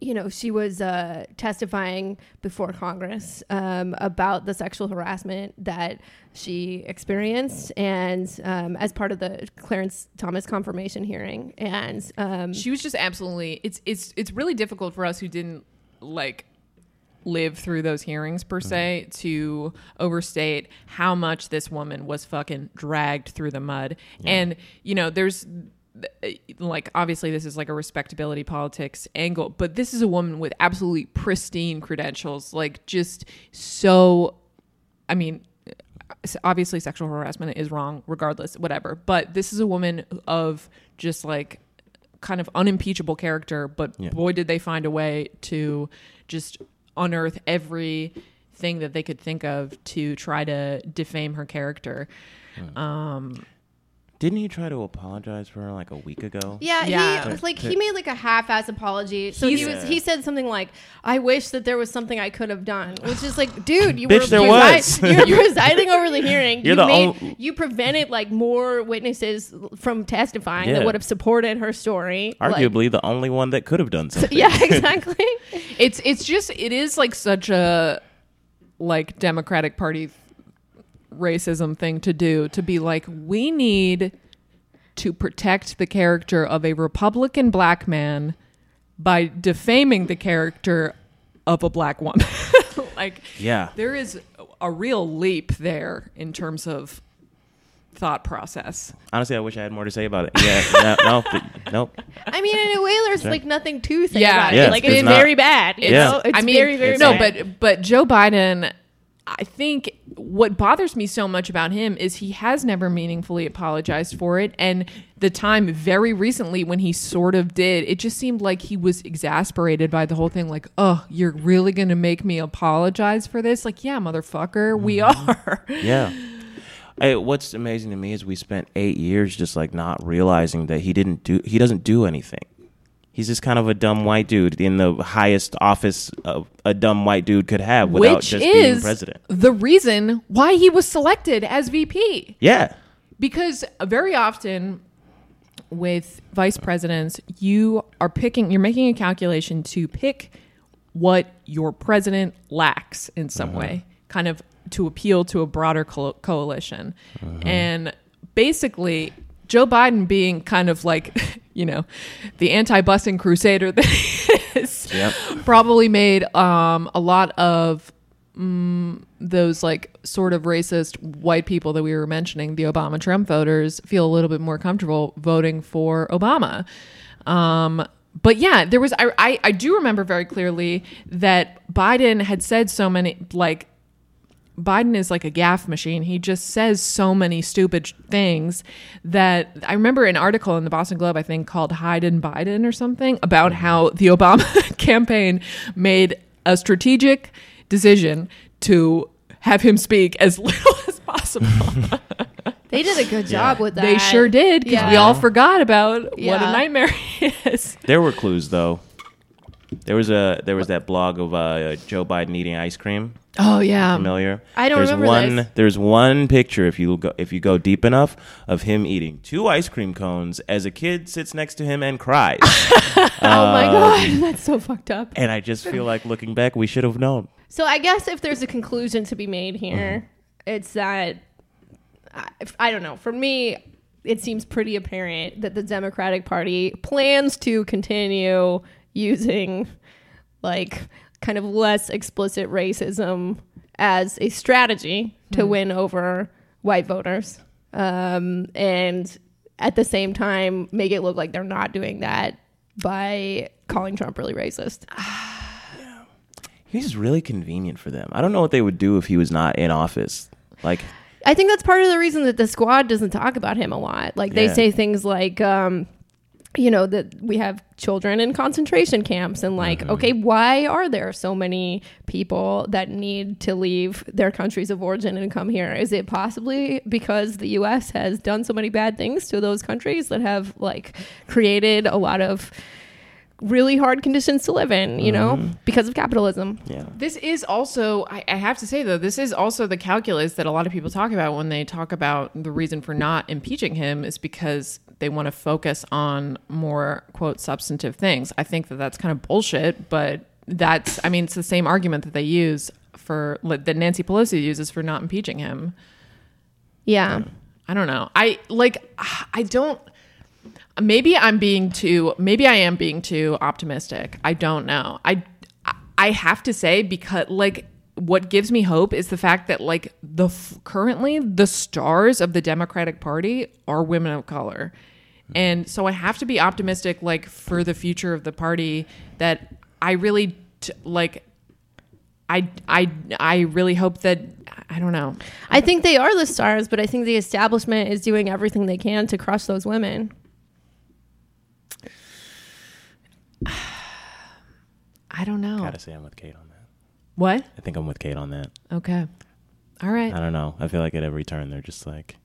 you 0.01 0.14
know 0.14 0.28
she 0.28 0.51
was 0.51 0.80
uh, 0.80 1.26
testifying 1.36 2.16
before 2.42 2.72
Congress 2.72 3.42
um, 3.51 3.94
about 3.98 4.46
the 4.46 4.55
sexual 4.55 4.88
harassment 4.88 5.55
that 5.62 6.01
she 6.32 6.84
experienced, 6.86 7.72
and 7.76 8.40
um, 8.44 8.76
as 8.76 8.92
part 8.92 9.12
of 9.12 9.18
the 9.18 9.48
Clarence 9.57 10.09
Thomas 10.16 10.46
confirmation 10.46 11.05
hearing, 11.05 11.55
and 11.59 12.11
um, 12.18 12.53
she 12.53 12.70
was 12.70 12.82
just 12.82 12.96
absolutely 12.96 13.61
it's 13.62 13.80
it's 13.86 14.12
it's 14.16 14.32
really 14.32 14.55
difficult 14.55 14.94
for 14.94 15.05
us 15.05 15.18
who 15.18 15.28
didn't 15.28 15.64
like 16.01 16.46
live 17.24 17.59
through 17.59 17.82
those 17.82 18.03
hearings 18.03 18.42
per 18.44 18.61
se 18.61 19.07
to 19.11 19.72
overstate 19.98 20.68
how 20.86 21.14
much 21.14 21.51
this 21.51 21.70
woman 21.70 22.07
was 22.07 22.24
fucking 22.24 22.70
dragged 22.74 23.28
through 23.28 23.51
the 23.51 23.61
mud. 23.61 23.96
And 24.24 24.57
you 24.82 24.94
know 24.94 25.11
there's 25.11 25.46
like 26.59 26.88
obviously 26.95 27.30
this 27.30 27.45
is 27.45 27.57
like 27.57 27.68
a 27.68 27.72
respectability 27.72 28.45
politics 28.45 29.09
angle 29.14 29.49
but 29.49 29.74
this 29.74 29.93
is 29.93 30.03
a 30.03 30.09
woman 30.09 30.38
with 30.38 30.53
absolutely 30.61 31.05
pristine 31.07 31.80
credentials 31.80 32.53
like 32.55 32.84
just 32.86 33.24
so 33.51 34.34
i 35.09 35.14
mean 35.14 35.45
obviously 36.45 36.78
sexual 36.78 37.09
harassment 37.09 37.57
is 37.57 37.70
wrong 37.70 38.03
regardless 38.07 38.55
whatever 38.57 38.95
but 39.07 39.34
this 39.34 39.53
is 39.53 39.59
a 39.61 39.66
woman 39.66 40.05
of 40.28 40.70
just 40.97 41.24
like 41.24 41.59
kind 42.20 42.38
of 42.38 42.51
unimpeachable 42.55 43.16
character, 43.16 43.66
but 43.66 43.95
Yeah. 43.99 44.11
boy 44.11 44.32
did 44.32 44.47
they 44.47 44.59
find 44.59 44.84
a 44.84 44.91
way 44.91 45.28
to 45.41 45.88
just 46.28 46.59
unearth 46.95 47.38
everything 47.47 48.80
that 48.80 48.93
they 48.93 49.03
could 49.03 49.18
think 49.18 49.43
of 49.43 49.82
to 49.84 50.14
try 50.16 50.45
to 50.45 50.82
defame 50.82 51.32
her 51.32 51.47
character. 51.47 52.09
Um, 52.76 53.43
Didn't 54.20 54.36
he 54.36 54.48
try 54.48 54.68
to 54.68 54.82
apologize 54.82 55.48
for 55.48 55.62
her 55.62 55.72
like 55.72 55.90
a 55.90 55.96
week 55.96 56.22
ago? 56.22 56.58
Yeah, 56.60 56.84
Yeah. 56.84 57.28
he 57.34 57.36
like 57.42 57.58
he 57.58 57.74
made 57.74 57.92
like 57.92 58.06
a 58.06 58.14
half-ass 58.14 58.68
apology. 58.68 59.32
So 59.32 59.48
he 59.48 59.64
was 59.64 59.82
he 59.84 59.98
said 59.98 60.22
something 60.24 60.46
like, 60.46 60.68
"I 61.02 61.18
wish 61.18 61.48
that 61.48 61.64
there 61.64 61.78
was 61.78 61.90
something 61.90 62.20
I 62.20 62.28
could 62.28 62.50
have 62.50 62.62
done," 62.66 62.96
which 63.02 63.22
is 63.24 63.38
like, 63.38 63.64
dude, 63.64 63.98
you 63.98 64.08
Bitch, 64.08 64.20
were 64.20 64.26
there 64.26 64.40
presi- 64.40 65.02
was. 65.02 65.26
you're 65.28 65.38
presiding 65.38 65.88
over 65.88 66.10
the 66.10 66.20
hearing. 66.20 66.58
You're 66.66 66.72
you 66.72 66.76
the 66.76 66.86
made 66.86 67.06
on- 67.08 67.34
you 67.38 67.54
prevented 67.54 68.10
like 68.10 68.30
more 68.30 68.82
witnesses 68.82 69.54
from 69.76 70.04
testifying 70.04 70.68
Yeah. 70.68 70.80
that 70.80 70.84
would 70.84 70.94
have 70.94 71.02
supported 71.04 71.56
her 71.56 71.72
story. 71.72 72.34
Like- 72.38 72.56
Arguably 72.56 72.90
the 72.90 73.04
only 73.04 73.30
one 73.30 73.50
that 73.50 73.64
could 73.64 73.80
have 73.80 73.88
done 73.90 74.10
something. 74.10 74.36
yeah, 74.36 74.54
exactly. 74.62 75.26
it's 75.78 75.98
it's 76.04 76.24
just 76.24 76.50
it 76.50 76.72
is 76.72 76.98
like 76.98 77.14
such 77.14 77.48
a 77.48 78.02
like 78.78 79.18
Democratic 79.18 79.78
Party 79.78 80.10
racism 81.20 81.76
thing 81.78 82.00
to 82.00 82.12
do 82.12 82.48
to 82.48 82.62
be 82.62 82.78
like 82.78 83.04
we 83.06 83.50
need 83.50 84.12
to 84.96 85.12
protect 85.12 85.78
the 85.78 85.86
character 85.86 86.44
of 86.44 86.64
a 86.64 86.72
Republican 86.72 87.50
black 87.50 87.86
man 87.86 88.34
by 88.98 89.30
defaming 89.40 90.06
the 90.06 90.16
character 90.16 90.94
of 91.46 91.62
a 91.62 91.70
black 91.70 92.00
woman. 92.02 92.26
like 92.96 93.22
Yeah. 93.38 93.70
there 93.76 93.94
is 93.94 94.20
a 94.60 94.70
real 94.70 95.16
leap 95.16 95.52
there 95.56 96.10
in 96.16 96.32
terms 96.34 96.66
of 96.66 97.00
thought 97.94 98.24
process. 98.24 98.92
Honestly, 99.12 99.36
I 99.36 99.40
wish 99.40 99.56
I 99.56 99.62
had 99.62 99.72
more 99.72 99.84
to 99.84 99.90
say 99.90 100.04
about 100.04 100.26
it. 100.26 100.32
Yeah. 100.42 100.96
no, 101.02 101.22
no, 101.32 101.40
nope. 101.72 102.00
I 102.26 102.40
mean, 102.40 102.56
in 102.56 102.76
a 102.78 102.82
way, 102.82 102.92
there's 103.06 103.24
like 103.24 103.44
nothing 103.44 103.80
to 103.82 104.06
say 104.06 104.20
Yeah. 104.20 104.36
about 104.48 104.54
Yeah, 104.54 104.66
it. 104.66 104.70
Like 104.70 104.84
it's 104.84 104.94
it's 104.96 105.04
not- 105.04 105.14
very 105.16 105.34
bad. 105.34 105.76
You 105.78 105.88
Yeah. 105.90 106.10
know, 106.10 106.22
it's 106.24 106.38
I 106.38 106.42
mean, 106.42 106.56
very 106.56 106.76
very 106.76 106.96
no, 106.98 107.12
bad. 107.16 107.34
but 107.36 107.60
but 107.60 107.80
Joe 107.80 108.04
Biden, 108.04 108.70
I 109.38 109.44
think 109.44 109.98
what 110.16 110.56
bothers 110.56 110.96
me 110.96 111.06
so 111.06 111.28
much 111.28 111.48
about 111.48 111.72
him 111.72 111.96
is 111.96 112.16
he 112.16 112.32
has 112.32 112.64
never 112.64 112.90
meaningfully 112.90 113.46
apologized 113.46 114.18
for 114.18 114.40
it, 114.40 114.54
and 114.58 114.90
the 115.18 115.30
time 115.30 115.72
very 115.72 116.12
recently 116.12 116.64
when 116.64 116.80
he 116.80 116.92
sort 116.92 117.34
of 117.34 117.54
did, 117.54 117.84
it 117.84 117.98
just 117.98 118.16
seemed 118.16 118.40
like 118.40 118.62
he 118.62 118.76
was 118.76 119.02
exasperated 119.02 119.90
by 119.90 120.06
the 120.06 120.14
whole 120.14 120.28
thing. 120.28 120.48
Like, 120.48 120.66
oh, 120.76 121.04
you're 121.08 121.32
really 121.32 121.72
gonna 121.72 121.96
make 121.96 122.24
me 122.24 122.38
apologize 122.38 123.26
for 123.26 123.40
this? 123.40 123.64
Like, 123.64 123.84
yeah, 123.84 123.98
motherfucker, 123.98 124.78
we 124.78 124.98
mm-hmm. 124.98 125.30
are. 125.30 125.64
Yeah. 125.68 126.12
Hey, 127.00 127.16
what's 127.16 127.54
amazing 127.54 127.92
to 127.92 127.96
me 127.96 128.12
is 128.12 128.26
we 128.26 128.36
spent 128.36 128.68
eight 128.76 128.98
years 128.98 129.34
just 129.34 129.56
like 129.56 129.72
not 129.72 130.06
realizing 130.06 130.66
that 130.66 130.80
he 130.80 130.92
didn't 130.92 131.24
do 131.24 131.40
he 131.46 131.56
doesn't 131.56 131.82
do 131.82 132.04
anything. 132.04 132.44
He's 133.12 133.26
just 133.26 133.42
kind 133.42 133.58
of 133.58 133.68
a 133.68 133.74
dumb 133.74 134.04
white 134.04 134.28
dude 134.28 134.61
in 134.61 134.76
the 134.76 134.94
highest 134.94 135.56
office 135.61 136.11
of 136.24 136.48
a 136.64 136.72
dumb 136.72 137.04
white 137.04 137.24
dude 137.24 137.48
could 137.48 137.61
have 137.61 137.90
without 137.90 138.16
Which 138.16 138.28
just 138.28 138.44
being 138.44 138.80
president. 138.80 139.18
the 139.28 139.52
reason 139.52 140.22
why 140.28 140.54
he 140.54 140.70
was 140.70 140.86
selected 140.86 141.42
as 141.44 141.68
VP. 141.68 142.36
Yeah. 142.40 142.74
because 143.18 143.64
very 143.82 144.14
often 144.14 144.80
with 145.70 146.20
vice 146.32 146.56
presidents 146.56 147.20
you 147.38 147.84
are 148.00 148.08
picking 148.08 148.50
you're 148.50 148.61
making 148.61 148.88
a 148.88 148.94
calculation 148.94 149.62
to 149.62 149.86
pick 149.86 150.32
what 150.94 151.32
your 151.46 151.72
president 151.72 152.34
lacks 152.50 153.08
in 153.14 153.28
some 153.28 153.50
uh-huh. 153.50 153.58
way 153.58 153.84
kind 154.08 154.26
of 154.26 154.42
to 154.70 154.86
appeal 154.86 155.24
to 155.24 155.42
a 155.42 155.46
broader 155.46 155.84
co- 155.84 156.14
coalition 156.14 156.94
uh-huh. 157.22 157.38
and 157.42 157.94
basically 158.34 159.12
joe 159.51 159.66
biden 159.66 160.09
being 160.09 160.40
kind 160.40 160.70
of 160.70 160.84
like 160.84 161.40
you 161.53 161.66
know 161.66 161.84
the 162.38 162.51
anti-busing 162.51 163.18
crusader 163.18 163.70
that 163.70 163.84
he 163.84 164.59
is 164.59 164.92
Yep. 164.92 165.12
probably 165.44 165.88
made 165.88 166.24
um, 166.34 166.90
a 166.94 167.01
lot 167.01 167.30
of 167.38 167.92
mm, 168.36 169.03
those 169.20 169.62
like 169.62 169.96
sort 170.03 170.32
of 170.32 170.42
racist 170.42 171.01
white 171.01 171.46
people 171.46 171.72
that 171.74 171.82
we 171.82 171.94
were 171.94 172.07
mentioning, 172.07 172.57
the 172.57 172.64
Obama 172.64 172.98
Trump 172.98 173.28
voters, 173.28 173.80
feel 173.86 174.05
a 174.05 174.11
little 174.11 174.28
bit 174.28 174.40
more 174.40 174.59
comfortable 174.59 175.14
voting 175.16 175.61
for 175.61 176.09
Obama. 176.09 176.66
Um, 177.26 177.86
but 178.22 178.36
yeah, 178.38 178.64
there 178.64 178.80
was 178.80 178.92
I, 178.98 179.12
I 179.18 179.38
I 179.44 179.53
do 179.53 179.76
remember 179.76 180.03
very 180.03 180.24
clearly 180.24 180.82
that 181.07 181.61
Biden 181.72 182.22
had 182.22 182.42
said 182.42 182.68
so 182.70 182.90
many 182.90 183.18
like 183.32 183.68
Biden 184.62 184.94
is 184.94 185.11
like 185.11 185.24
a 185.24 185.30
gaff 185.30 185.68
machine. 185.68 186.02
He 186.02 186.18
just 186.18 186.50
says 186.50 186.80
so 186.80 187.14
many 187.14 187.42
stupid 187.42 187.92
things 188.11 188.64
that 189.04 189.56
I 189.66 189.74
remember 189.74 190.04
an 190.04 190.16
article 190.16 190.56
in 190.56 190.64
the 190.64 190.70
Boston 190.70 190.98
Globe, 190.98 191.16
I 191.16 191.22
think, 191.22 191.46
called 191.46 191.72
Hide 191.72 192.04
and 192.04 192.22
Biden 192.22 192.66
or 192.66 192.72
something 192.72 193.18
about 193.22 193.52
mm-hmm. 193.52 193.61
how 193.61 193.90
the 193.90 194.06
Obama 194.06 194.76
campaign 194.78 195.40
made 195.74 196.18
a 196.46 196.56
strategic 196.56 197.32
decision 197.68 198.28
to 198.61 199.08
have 199.40 199.62
him 199.62 199.76
speak 199.76 200.16
as 200.16 200.38
little 200.38 200.74
as 200.86 201.00
possible. 201.00 201.48
they 202.68 202.82
did 202.82 203.06
a 203.06 203.08
good 203.08 203.26
job 203.26 203.58
with 203.58 203.74
that. 203.74 203.82
they 203.82 203.98
sure 203.98 204.28
did 204.28 204.64
because 204.64 204.90
we 204.90 204.96
all 204.96 205.14
forgot 205.14 205.61
about 205.61 206.02
what 206.18 206.42
a 206.42 206.52
nightmare 206.52 206.88
he 206.88 207.32
is. 207.44 207.76
There 207.82 208.00
were 208.00 208.12
clues 208.12 208.50
though. 208.50 208.80
There 209.84 209.94
was 209.96 210.10
a 210.10 210.40
there 210.44 210.56
was 210.56 210.66
that 210.66 210.86
blog 210.86 211.18
of 211.20 211.32
uh, 211.32 211.76
Joe 211.86 212.04
Biden 212.04 212.34
eating 212.36 212.56
ice 212.56 212.76
cream. 212.76 213.14
Oh 213.38 213.60
yeah, 213.60 213.94
Familiar? 213.96 214.42
I 214.56 214.68
don't 214.68 214.78
there's 214.78 214.90
remember 214.90 215.06
one, 215.06 215.36
this. 215.36 215.46
There's 215.54 215.78
one 215.78 216.26
picture 216.26 216.66
if 216.66 216.78
you 216.78 216.96
go 216.96 217.12
if 217.18 217.32
you 217.32 217.38
go 217.40 217.56
deep 217.58 217.84
enough 217.84 218.16
of 218.48 218.62
him 218.62 218.84
eating 218.84 219.20
two 219.22 219.46
ice 219.46 219.68
cream 219.68 219.94
cones 219.94 220.40
as 220.40 220.64
a 220.64 220.70
kid 220.70 221.08
sits 221.08 221.34
next 221.34 221.54
to 221.56 221.64
him 221.64 221.82
and 221.82 221.98
cries. 221.98 222.40
Oh 223.22 223.52
my 223.52 223.66
Um, 223.66 223.72
god, 223.72 224.20
that's 224.22 224.42
so 224.42 224.58
fucked 224.58 224.90
up. 224.90 225.12
and 225.16 225.30
I 225.30 225.40
just 225.40 225.66
feel 225.66 225.84
like 225.84 226.04
looking 226.04 226.34
back, 226.34 226.56
we 226.56 226.66
should 226.66 226.84
have 226.84 226.98
known. 226.98 227.28
So 227.48 227.64
I 227.64 227.78
guess 227.78 228.08
if 228.08 228.20
there's 228.22 228.42
a 228.42 228.46
conclusion 228.46 229.04
to 229.04 229.14
be 229.14 229.26
made 229.26 229.56
here, 229.56 230.08
it's 230.46 230.72
that 230.72 231.16
I, 232.14 232.28
I 232.58 232.70
don't 232.70 232.82
know. 232.82 232.96
For 232.96 233.12
me, 233.12 233.64
it 234.04 234.20
seems 234.22 234.44
pretty 234.44 234.74
apparent 234.76 235.42
that 235.42 235.54
the 235.54 235.62
Democratic 235.62 236.24
Party 236.24 236.70
plans 236.82 237.36
to 237.38 237.64
continue 237.66 238.60
using 238.93 239.68
like 240.43 240.82
kind 241.20 241.36
of 241.38 241.45
less 241.45 241.91
explicit 241.91 242.51
racism 242.51 243.38
as 243.78 244.18
a 244.20 244.28
strategy 244.30 245.16
to 245.32 245.47
win 245.47 245.70
over 245.72 246.30
white 246.62 246.86
voters. 246.86 247.38
Um, 247.72 248.47
and 248.55 249.16
at 249.59 249.76
the 249.76 249.84
same 249.84 250.12
time 250.14 250.68
make 250.72 250.93
it 250.93 251.03
look 251.03 251.16
like 251.16 251.32
they're 251.32 251.45
not 251.45 251.72
doing 251.72 252.01
that 252.01 252.38
by 252.82 253.51
calling 253.68 253.97
Trump 253.97 254.16
really 254.18 254.34
racist. 254.34 254.84
He's 256.66 256.84
just 256.84 256.95
really 256.97 257.20
convenient 257.20 257.78
for 257.80 257.91
them. 257.91 258.09
I 258.12 258.20
don't 258.20 258.30
know 258.32 258.41
what 258.41 258.53
they 258.53 258.62
would 258.62 258.78
do 258.78 258.97
if 258.97 259.07
he 259.07 259.16
was 259.16 259.30
not 259.32 259.59
in 259.59 259.72
office. 259.72 260.30
Like, 260.62 260.80
I 261.26 261.34
think 261.34 261.51
that's 261.51 261.64
part 261.64 261.82
of 261.82 261.88
the 261.88 261.99
reason 261.99 262.24
that 262.26 262.36
the 262.36 262.47
squad 262.47 262.86
doesn't 262.88 263.11
talk 263.11 263.36
about 263.36 263.57
him 263.57 263.72
a 263.72 263.78
lot. 263.78 264.16
Like 264.16 264.34
they 264.34 264.45
Yeah. 264.47 264.53
say 264.55 264.70
things 264.70 265.05
like, 265.05 265.41
um, 265.41 265.86
you 266.57 266.70
know, 266.70 266.84
that 266.86 267.14
we 267.22 267.36
have 267.38 267.62
children 267.76 268.18
in 268.18 268.32
concentration 268.32 269.03
camps, 269.03 269.42
and 269.44 269.57
like, 269.57 269.80
Mm-hmm. 269.80 269.90
okay, 269.90 270.12
why 270.12 270.66
are 270.66 270.88
there 270.88 271.12
so 271.12 271.34
many 271.34 271.82
people 272.07 272.66
that 272.70 272.88
need 272.88 273.38
to 273.40 273.55
leave 273.55 274.03
their 274.12 274.32
countries 274.32 274.68
of 274.70 274.82
origin 274.82 275.16
and 275.16 275.30
come 275.30 275.48
here? 275.48 275.72
Is 275.72 275.92
it 275.92 276.07
possibly 276.09 276.80
because 276.88 277.36
the 277.36 277.48
U.S. 277.51 277.90
has 277.92 278.18
done 278.18 278.42
so 278.42 278.53
many 278.53 278.68
bad 278.68 278.98
things 278.98 279.28
to 279.28 279.40
those 279.40 279.62
countries 279.62 280.09
that 280.09 280.20
have 280.20 280.53
like 280.59 280.96
created 281.28 281.86
a 281.86 281.96
lot 281.96 282.20
of 282.20 282.51
really 283.41 283.76
hard 283.76 284.03
conditions 284.03 284.45
to 284.45 284.53
live 284.53 284.70
in? 284.72 284.99
You 284.99 285.12
know, 285.12 285.36
Mm-hmm. 285.36 285.53
because 285.64 285.88
of 285.88 285.95
capitalism. 285.95 286.59
yeah. 286.66 286.84
This 286.97 287.16
is 287.16 287.45
also, 287.45 288.05
I, 288.11 288.24
I 288.28 288.36
have 288.36 288.59
to 288.59 288.66
say 288.66 288.82
though, 288.82 288.99
this 288.99 289.18
is 289.18 289.32
also 289.32 289.66
the 289.66 289.76
calculus 289.76 290.34
that 290.34 290.47
a 290.47 290.51
lot 290.51 290.66
of 290.66 290.72
people 290.72 290.91
talk 290.91 291.12
about 291.12 291.34
when 291.36 291.49
they 291.49 291.64
talk 291.64 291.93
about 291.93 292.30
the 292.41 292.51
reason 292.51 292.80
for 292.80 292.95
not 292.95 293.28
impeaching 293.30 293.74
him 293.74 294.05
is 294.05 294.18
because 294.18 294.80
they 294.99 295.09
want 295.09 295.26
to 295.26 295.32
focus 295.32 295.84
on 295.91 296.36
more, 296.49 297.05
quote, 297.14 297.41
substantive 297.41 297.97
things. 297.97 298.32
I 298.36 298.45
think 298.45 298.68
that 298.68 298.76
that's 298.76 298.99
kind 298.99 299.12
of 299.12 299.22
bullshit, 299.22 299.88
but 299.88 300.20
that's, 300.47 301.01
I 301.05 301.09
mean, 301.09 301.24
it's 301.24 301.34
the 301.34 301.43
same 301.43 301.66
argument 301.66 302.05
that 302.05 302.12
they 302.12 302.22
use 302.22 302.70
for, 302.97 303.38
that 303.43 303.76
Nancy 303.76 304.03
Pelosi 304.03 304.43
uses 304.43 304.70
for 304.70 304.82
not 304.82 305.01
impeaching 305.01 305.38
him. 305.38 305.72
Yeah. 306.84 307.22
I 307.68 307.74
don't 307.74 307.86
know. 307.86 308.11
I 308.16 308.38
like 308.49 308.78
I 309.32 309.45
don't 309.45 309.80
maybe 310.80 311.16
I'm 311.16 311.38
being 311.38 311.70
too 311.70 312.14
maybe 312.18 312.46
I 312.46 312.54
am 312.54 312.76
being 312.76 313.02
too 313.02 313.38
optimistic. 313.40 314.18
I 314.24 314.34
don't 314.34 314.66
know. 314.66 314.98
I 315.04 315.22
I 315.98 316.10
have 316.10 316.42
to 316.44 316.52
say 316.52 316.82
because 316.82 317.28
like 317.28 317.66
what 317.94 318.30
gives 318.30 318.50
me 318.50 318.62
hope 318.62 318.94
is 318.94 319.08
the 319.08 319.16
fact 319.16 319.48
that 319.48 319.60
like 319.60 319.92
the 320.02 320.30
currently 320.64 321.18
the 321.18 321.46
stars 321.46 322.20
of 322.20 322.32
the 322.32 322.40
Democratic 322.40 323.00
Party 323.00 323.48
are 323.68 323.82
women 323.82 324.12
of 324.12 324.26
color. 324.26 324.72
And 325.34 325.68
so 325.68 325.86
I 325.86 325.92
have 325.92 326.18
to 326.18 326.24
be 326.24 326.40
optimistic 326.40 327.02
like 327.02 327.28
for 327.28 327.62
the 327.62 327.74
future 327.74 328.14
of 328.14 328.24
the 328.24 328.32
party 328.32 328.86
that 329.18 329.54
I 329.80 329.92
really 329.92 330.36
t- 330.60 330.72
like 330.84 331.24
I 332.28 332.48
I 332.68 332.90
I 333.18 333.40
really 333.40 333.74
hope 333.74 333.98
that 333.98 334.20
I 334.70 334.78
don't 334.78 334.92
know. 334.92 335.16
I 335.50 335.60
think 335.60 335.82
they 335.82 335.96
are 335.96 336.16
the 336.16 336.26
stars, 336.26 336.68
but 336.68 336.80
I 336.80 336.86
think 336.86 337.04
the 337.04 337.16
establishment 337.16 337.90
is 337.90 338.00
doing 338.00 338.28
everything 338.28 338.66
they 338.66 338.78
can 338.78 339.06
to 339.08 339.18
crush 339.18 339.44
those 339.44 339.66
women. 339.66 340.12
I 345.11 345.24
don't 345.24 345.41
know. 345.41 345.59
Gotta 345.59 345.78
say, 345.80 345.93
I'm 345.93 346.05
with 346.05 346.16
Kate 346.16 346.34
on 346.36 346.49
that. 346.49 346.66
What? 347.16 347.45
I 347.57 347.61
think 347.61 347.76
I'm 347.76 347.86
with 347.86 347.99
Kate 347.99 348.16
on 348.16 348.30
that. 348.30 348.51
Okay. 348.72 349.07
All 349.82 349.91
right. 349.91 350.12
I 350.14 350.18
don't 350.18 350.32
know. 350.32 350.55
I 350.61 350.68
feel 350.68 350.80
like 350.80 350.95
at 350.95 351.03
every 351.03 351.24
turn 351.24 351.51
they're 351.51 351.61
just 351.61 351.86
like, 351.86 352.16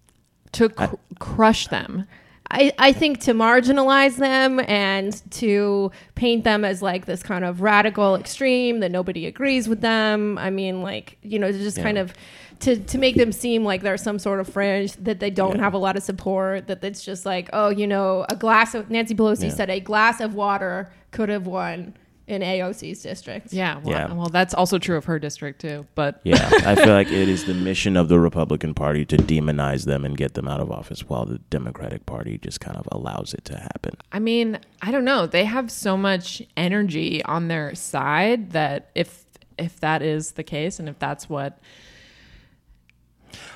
To 0.54 0.70
cr- 0.70 0.96
crush 1.20 1.68
them. 1.68 2.06
I, 2.52 2.72
I 2.78 2.94
think 2.94 3.22
to 3.22 3.34
marginalize 3.34 4.18
them 4.18 4.60
and 4.68 5.20
to 5.32 5.92
paint 6.14 6.44
them 6.44 6.64
as 6.64 6.80
like 6.84 7.08
this 7.08 7.24
kind 7.24 7.44
of 7.44 7.62
radical 7.62 8.16
extreme 8.16 8.82
that 8.82 8.92
nobody 8.92 9.26
agrees 9.26 9.68
with 9.68 9.82
them. 9.82 10.38
I 10.38 10.52
mean, 10.52 10.84
like, 10.84 11.18
you 11.24 11.40
know, 11.40 11.52
to 11.52 11.58
just 11.58 11.78
Yeah. 11.78 11.84
kind 11.84 11.98
of 11.98 12.14
to, 12.60 12.78
to 12.78 12.98
make 12.98 13.16
them 13.16 13.32
seem 13.32 13.64
like 13.64 13.82
they're 13.82 13.98
some 13.98 14.20
sort 14.20 14.40
of 14.40 14.48
fringe, 14.48 14.94
that 14.94 15.20
they 15.20 15.30
don't 15.30 15.56
Yeah. 15.58 15.62
have 15.64 15.74
a 15.74 15.78
lot 15.78 15.96
of 15.98 16.04
support, 16.04 16.68
that 16.68 16.84
it's 16.84 17.04
just 17.04 17.26
like, 17.26 17.50
oh, 17.54 17.70
you 17.70 17.88
know, 17.88 18.26
a 18.30 18.36
glass 18.36 18.76
of 18.76 18.90
Nancy 18.90 19.14
Pelosi 19.16 19.44
Yeah. 19.46 19.50
said 19.50 19.70
a 19.70 19.80
glass 19.80 20.22
of 20.22 20.34
water 20.36 20.90
could 21.12 21.30
have 21.30 21.48
won 21.48 21.94
in 22.28 22.42
AOC's 22.42 23.04
district. 23.04 23.54
Yeah. 23.54 23.78
Well, 23.84 23.92
Yeah. 23.94 24.12
well, 24.14 24.30
that's 24.30 24.56
also 24.56 24.80
true 24.80 24.98
of 24.98 25.06
her 25.06 25.20
district 25.20 25.62
too. 25.62 25.86
But 25.94 26.22
yeah. 26.24 26.50
I 26.66 26.74
feel 26.84 26.94
like 26.94 27.12
it 27.12 27.30
is 27.30 27.46
the 27.46 27.54
mission 27.54 27.96
of 27.96 28.08
the 28.08 28.20
Republican 28.20 28.74
Party 28.74 29.06
to 29.06 29.18
demonize 29.18 29.86
them 29.86 30.04
and 30.04 30.18
get 30.18 30.34
them 30.34 30.48
out 30.48 30.60
of 30.60 30.72
office, 30.72 31.08
while 31.08 31.26
the 31.26 31.38
Democratic 31.52 32.08
Party 32.08 32.40
just 32.40 32.60
kind 32.60 32.78
of 32.78 32.88
allows 32.92 33.36
it 33.36 33.46
to 33.46 33.58
happen. 33.58 33.94
I 34.12 34.18
mean, 34.18 34.58
I 34.82 34.90
don't 34.92 35.06
know. 35.06 35.28
They 35.28 35.46
have 35.46 35.70
so 35.70 35.96
much 35.98 36.42
energy 36.58 37.24
on 37.26 37.48
their 37.48 37.76
side 37.76 38.52
that 38.54 38.90
if 38.96 39.24
if 39.60 39.80
that 39.82 40.02
is 40.02 40.32
the 40.32 40.44
case 40.44 40.80
and 40.80 40.90
if 40.90 40.98
that's 41.00 41.30
what 41.30 41.60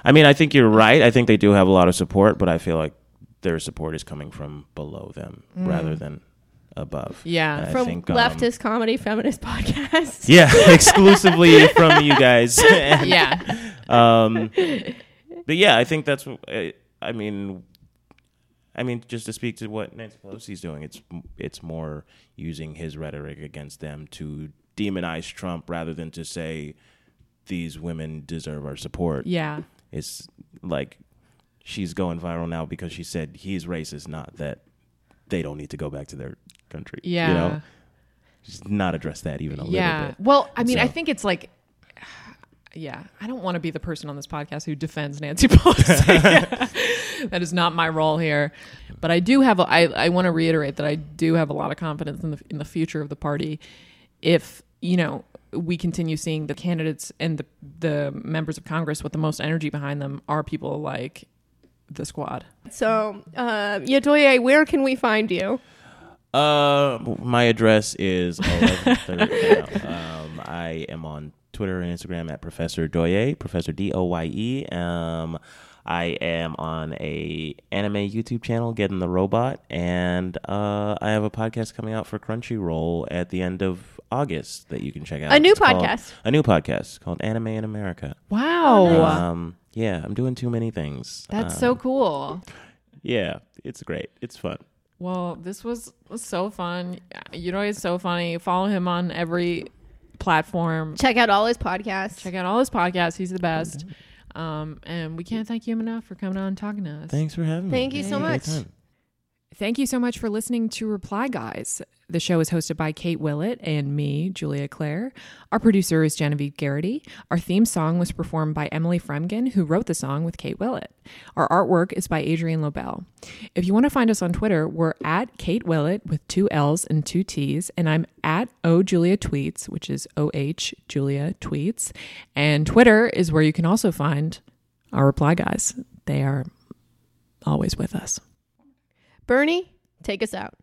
I 0.03 0.11
mean, 0.11 0.25
I 0.25 0.34
think 0.34 0.53
you're 0.53 0.69
right. 0.69 1.01
I 1.01 1.11
think 1.11 1.27
they 1.27 1.38
do 1.38 1.51
have 1.51 1.67
a 1.67 1.71
lot 1.71 1.88
of 1.88 1.95
support, 1.95 2.38
but 2.38 2.49
I 2.49 2.57
feel 2.57 2.77
like 2.77 2.93
their 3.41 3.59
support 3.59 3.95
is 3.95 4.03
coming 4.03 4.32
from 4.32 4.65
below 4.75 5.11
them 5.15 5.43
rather 5.55 5.95
than 5.95 6.21
above. 6.75 7.21
Yeah. 7.23 7.59
And 7.59 7.71
From 7.71 7.86
think, 7.86 8.09
um, 8.09 8.17
leftist 8.17 8.59
comedy 8.59 8.97
feminist 8.97 9.41
podcast. 9.41 10.27
Yeah, 10.27 10.49
exclusively 10.73 11.67
from 11.69 12.03
you 12.03 12.17
guys. 12.17 12.59
yeah. 12.69 13.39
um, 13.88 14.51
but 15.45 15.55
yeah, 15.55 15.77
I 15.77 15.84
think 15.84 16.05
that's. 16.05 16.27
I, 16.47 16.73
I 17.01 17.11
mean, 17.11 17.63
I 18.75 18.84
mean, 18.84 19.03
just 19.07 19.25
to 19.27 19.34
speak 19.34 19.57
to 19.57 19.67
what 19.67 19.95
Nancy 19.95 20.17
Pelosi's 20.23 20.61
doing, 20.61 20.84
it's 20.84 21.01
it's 21.38 21.63
more 21.63 22.05
using 22.36 22.75
his 22.75 22.97
rhetoric 22.97 23.39
against 23.39 23.80
them 23.80 24.07
to 24.11 24.49
demonize 24.75 25.32
Trump 25.34 25.69
rather 25.69 25.93
than 25.93 26.11
to 26.11 26.23
say 26.23 26.75
these 27.49 27.77
women 27.77 28.23
deserve 28.25 28.65
our 28.65 28.77
support. 28.77 29.27
Yeah. 29.27 29.63
It's 29.91 30.27
like 30.63 30.97
she's 31.63 31.93
going 31.93 32.21
viral 32.21 32.47
now 32.47 32.65
because 32.65 32.93
she 32.93 33.03
said 33.03 33.31
he's 33.35 33.65
racist, 33.65 34.07
not 34.07 34.37
that 34.37 34.59
they 35.27 35.41
don't 35.41 35.57
need 35.57 35.71
to 35.71 35.77
go 35.77 35.89
back 35.89 36.07
to 36.07 36.15
their 36.15 36.37
country. 36.69 36.99
Yeah. 37.03 37.27
you 37.27 37.33
know, 37.33 37.61
just 38.43 38.69
not 38.69 38.95
address 38.95 39.21
that 39.21 39.41
even 39.41 39.59
a 39.59 39.65
yeah. 39.65 39.93
little 39.93 40.07
bit. 40.07 40.19
Well, 40.19 40.49
I 40.55 40.63
mean, 40.63 40.79
I 40.79 40.87
think 40.87 41.09
it's 41.09 41.25
like 41.25 41.49
yeah, 42.73 43.03
I 43.19 43.27
don't 43.27 43.43
want 43.43 43.55
to 43.55 43.59
be 43.59 43.71
the 43.71 43.79
person 43.79 44.09
on 44.09 44.15
this 44.15 44.27
podcast 44.27 44.63
who 44.63 44.75
defends 44.75 45.19
Nancy 45.19 45.47
Pelosi. 45.49 46.69
that 47.29 47.41
is 47.41 47.51
not 47.51 47.75
my 47.75 47.89
role 47.89 48.17
here. 48.17 48.53
But 49.01 49.11
I 49.11 49.19
do 49.19 49.41
have 49.41 49.59
a, 49.59 49.63
I, 49.63 49.81
I 49.85 50.09
want 50.09 50.25
to 50.25 50.31
reiterate 50.31 50.77
that 50.77 50.85
I 50.85 50.95
do 50.95 51.33
have 51.33 51.49
a 51.49 51.53
lot 51.53 51.71
of 51.71 51.77
confidence 51.77 52.23
in 52.23 52.31
the 52.31 52.41
in 52.49 52.57
the 52.57 52.65
future 52.65 53.01
of 53.01 53.09
the 53.09 53.15
party 53.15 53.59
if, 54.21 54.61
you 54.81 54.97
know, 54.97 55.23
we 55.51 55.77
continue 55.77 56.17
seeing 56.17 56.47
the 56.47 56.53
candidates 56.53 57.11
and 57.19 57.37
the 57.37 57.45
the 57.79 58.11
members 58.23 58.57
of 58.57 58.65
Congress 58.65 59.03
with 59.03 59.13
the 59.13 59.19
most 59.19 59.39
energy 59.39 59.69
behind 59.69 60.01
them 60.01 60.21
are 60.27 60.43
people 60.43 60.79
like 60.79 61.27
the 61.89 62.05
squad. 62.05 62.45
So, 62.69 63.23
uh, 63.35 63.79
Yedoye, 63.79 64.41
where 64.41 64.65
can 64.65 64.83
we 64.83 64.95
find 64.95 65.31
you? 65.31 65.59
Uh, 66.33 66.99
my 67.19 67.43
address 67.43 67.95
is 67.95 68.39
11th. 68.39 69.83
no, 69.83 69.89
um, 69.89 70.41
I 70.45 70.85
am 70.89 71.03
on 71.05 71.33
Twitter 71.53 71.81
and 71.81 71.91
Instagram 71.97 72.31
at 72.31 72.41
Professor 72.41 72.87
Doye, 72.87 73.37
Professor 73.37 73.71
D 73.71 73.91
O 73.93 74.03
Y 74.03 74.25
E. 74.25 74.65
Um, 74.71 75.39
I 75.85 76.17
am 76.21 76.55
on 76.59 76.93
a 76.93 77.55
anime 77.71 77.95
YouTube 77.95 78.43
channel, 78.43 78.73
Getting 78.73 78.99
the 78.99 79.09
Robot, 79.09 79.63
and 79.71 80.37
uh, 80.47 80.95
I 81.01 81.09
have 81.11 81.23
a 81.23 81.31
podcast 81.31 81.73
coming 81.73 81.95
out 81.95 82.05
for 82.05 82.19
Crunchyroll 82.19 83.07
at 83.09 83.29
the 83.29 83.41
end 83.41 83.63
of 83.63 83.98
August 84.12 84.70
that 84.70 84.82
you 84.82 84.91
can 84.91 85.03
check 85.05 85.22
out. 85.22 85.32
A 85.32 85.39
new 85.39 85.51
It's 85.51 85.60
called- 85.60 85.84
podcast. 85.84 86.14
a 86.24 86.32
new 86.32 86.41
podcast 86.43 86.99
called 87.01 87.22
Anime 87.22 87.47
in 87.47 87.64
America. 87.64 88.16
Wow. 88.30 89.03
Um, 89.05 89.55
yeah, 89.74 90.01
I'm 90.03 90.14
doing 90.14 90.36
too 90.36 90.49
many 90.49 90.72
things. 90.72 91.28
That's 91.30 91.53
Um, 91.55 91.60
so 91.60 91.76
cool. 91.76 92.41
Yeah, 93.01 93.39
it's 93.64 93.84
great. 93.84 94.10
It's 94.22 94.36
fun. 94.36 94.57
Well, 94.99 95.36
this 95.36 95.64
was, 95.64 95.93
was 96.10 96.22
so 96.24 96.49
fun. 96.49 96.99
You 97.32 97.51
know, 97.51 97.62
he's 97.62 97.78
so 97.78 97.97
funny. 97.97 98.38
Follow 98.38 98.68
him 98.68 98.88
on 98.88 99.12
every 99.12 99.68
platform. 100.20 100.95
Check 100.97 101.16
out 101.16 101.30
all 101.30 101.45
his 101.45 101.57
podcasts. 101.57 102.18
Check 102.20 102.34
out 102.34 102.45
all 102.45 102.60
his 102.60 102.70
podcasts. 102.70 103.16
He's 103.16 103.30
the 103.32 103.39
best. 103.39 103.86
Um, 104.36 104.80
and 104.84 105.18
we 105.18 105.24
can't 105.24 105.47
thank 105.47 105.68
him 105.68 105.80
enough 105.80 106.03
for 106.03 106.16
coming 106.16 106.38
on 106.38 106.47
and 106.49 106.57
talking 106.57 106.84
to 106.84 106.89
us. 106.91 107.10
Thanks 107.12 107.34
for 107.36 107.43
having 107.43 107.70
me. 107.70 107.78
Thank 107.78 107.93
you 107.93 108.03
so 108.03 108.20
Great 108.20 108.45
much. 108.47 108.66
Thank 109.60 109.78
you 109.78 109.86
so 109.86 109.99
much 109.99 110.18
for 110.18 110.30
listening 110.30 110.70
to 110.70 110.88
Reply 110.88 111.28
Guys. 111.28 111.82
The 112.07 112.22
show 112.22 112.39
is 112.39 112.49
hosted 112.49 112.78
by 112.78 112.93
Kate 112.93 113.20
Willett 113.20 113.60
and 113.62 113.93
me, 113.93 114.30
Julia 114.30 114.70
Clare. 114.70 115.12
Our 115.51 115.60
producer 115.60 116.01
is 116.01 116.16
Genevieve 116.16 116.55
Garrity. 116.55 117.03
Our 117.30 117.38
theme 117.38 117.66
song 117.66 117.99
was 117.99 118.14
performed 118.14 118.55
by 118.55 118.68
Emily 118.68 119.01
Fremgen, 119.01 119.51
who 119.51 119.66
wrote 119.66 119.88
the 119.88 119.93
song 119.93 120.24
with 120.24 120.38
Kate 120.38 120.62
Willett. 120.62 120.95
Our 121.36 121.49
artwork 121.49 121.91
is 121.91 122.07
by 122.07 122.20
Adrian 122.22 122.62
Lobel. 122.62 123.03
If 123.53 123.68
you 123.68 123.74
want 123.74 123.84
to 123.84 123.89
find 123.89 124.10
us 124.10 124.22
on 124.22 124.32
Twitter, 124.32 124.66
we're 124.66 124.93
at 125.03 125.38
Kate 125.38 125.66
Willett 125.66 126.05
with 126.05 126.26
two 126.30 126.49
L's 126.51 126.86
and 126.86 127.05
two 127.05 127.26
T's, 127.26 127.70
and 127.76 127.89
I'm 127.89 128.05
at 128.24 128.47
O 128.64 128.82
Julia 128.82 129.18
Tweets, 129.18 129.68
which 129.68 129.89
is 129.89 130.07
O 130.16 130.32
H 130.34 130.74
Julia 130.88 131.36
Tweets. 131.41 131.91
And 132.34 132.66
Twitter 132.66 133.07
is 133.07 133.30
where 133.30 133.43
you 133.43 133.51
can 133.51 133.66
also 133.66 133.91
find 133.91 134.39
our 134.93 135.05
Reply 135.05 135.36
Guys. 135.36 135.74
They 136.05 136.24
are 136.24 136.45
always 137.45 137.76
with 137.76 137.93
us. 137.93 138.22
Bernie, 139.30 139.71
take 140.01 140.23
us 140.23 140.34
out. 140.34 140.55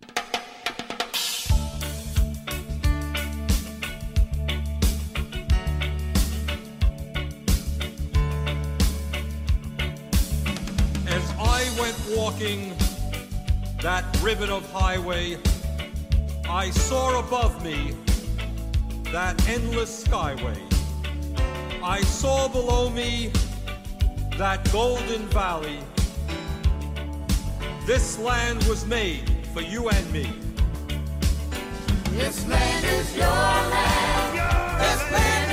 As 11.07 11.33
I 11.39 11.73
went 11.79 11.97
walking 12.11 12.77
that 13.83 14.05
ribbon 14.21 14.51
of 14.51 14.69
highway, 14.73 15.39
I 16.49 16.71
saw 16.71 17.21
above 17.21 17.63
me 17.63 17.95
that 19.13 19.49
endless 19.49 20.05
skyway. 20.05 20.61
I 21.85 22.01
saw 22.01 22.49
below 22.49 22.91
me 22.91 23.31
that 24.39 24.69
golden 24.73 25.25
valley. 25.29 25.79
This 27.87 28.19
land 28.19 28.65
was 28.65 28.85
made 28.85 29.31
for 29.55 29.61
you 29.61 29.89
and 29.89 30.13
me. 30.13 30.29
This 32.11 32.45
land 32.49 32.85
is 32.85 33.17
your 33.17 33.29
land. 33.29 34.35
Your 34.35 34.79
this 34.81 35.13
land 35.13 35.46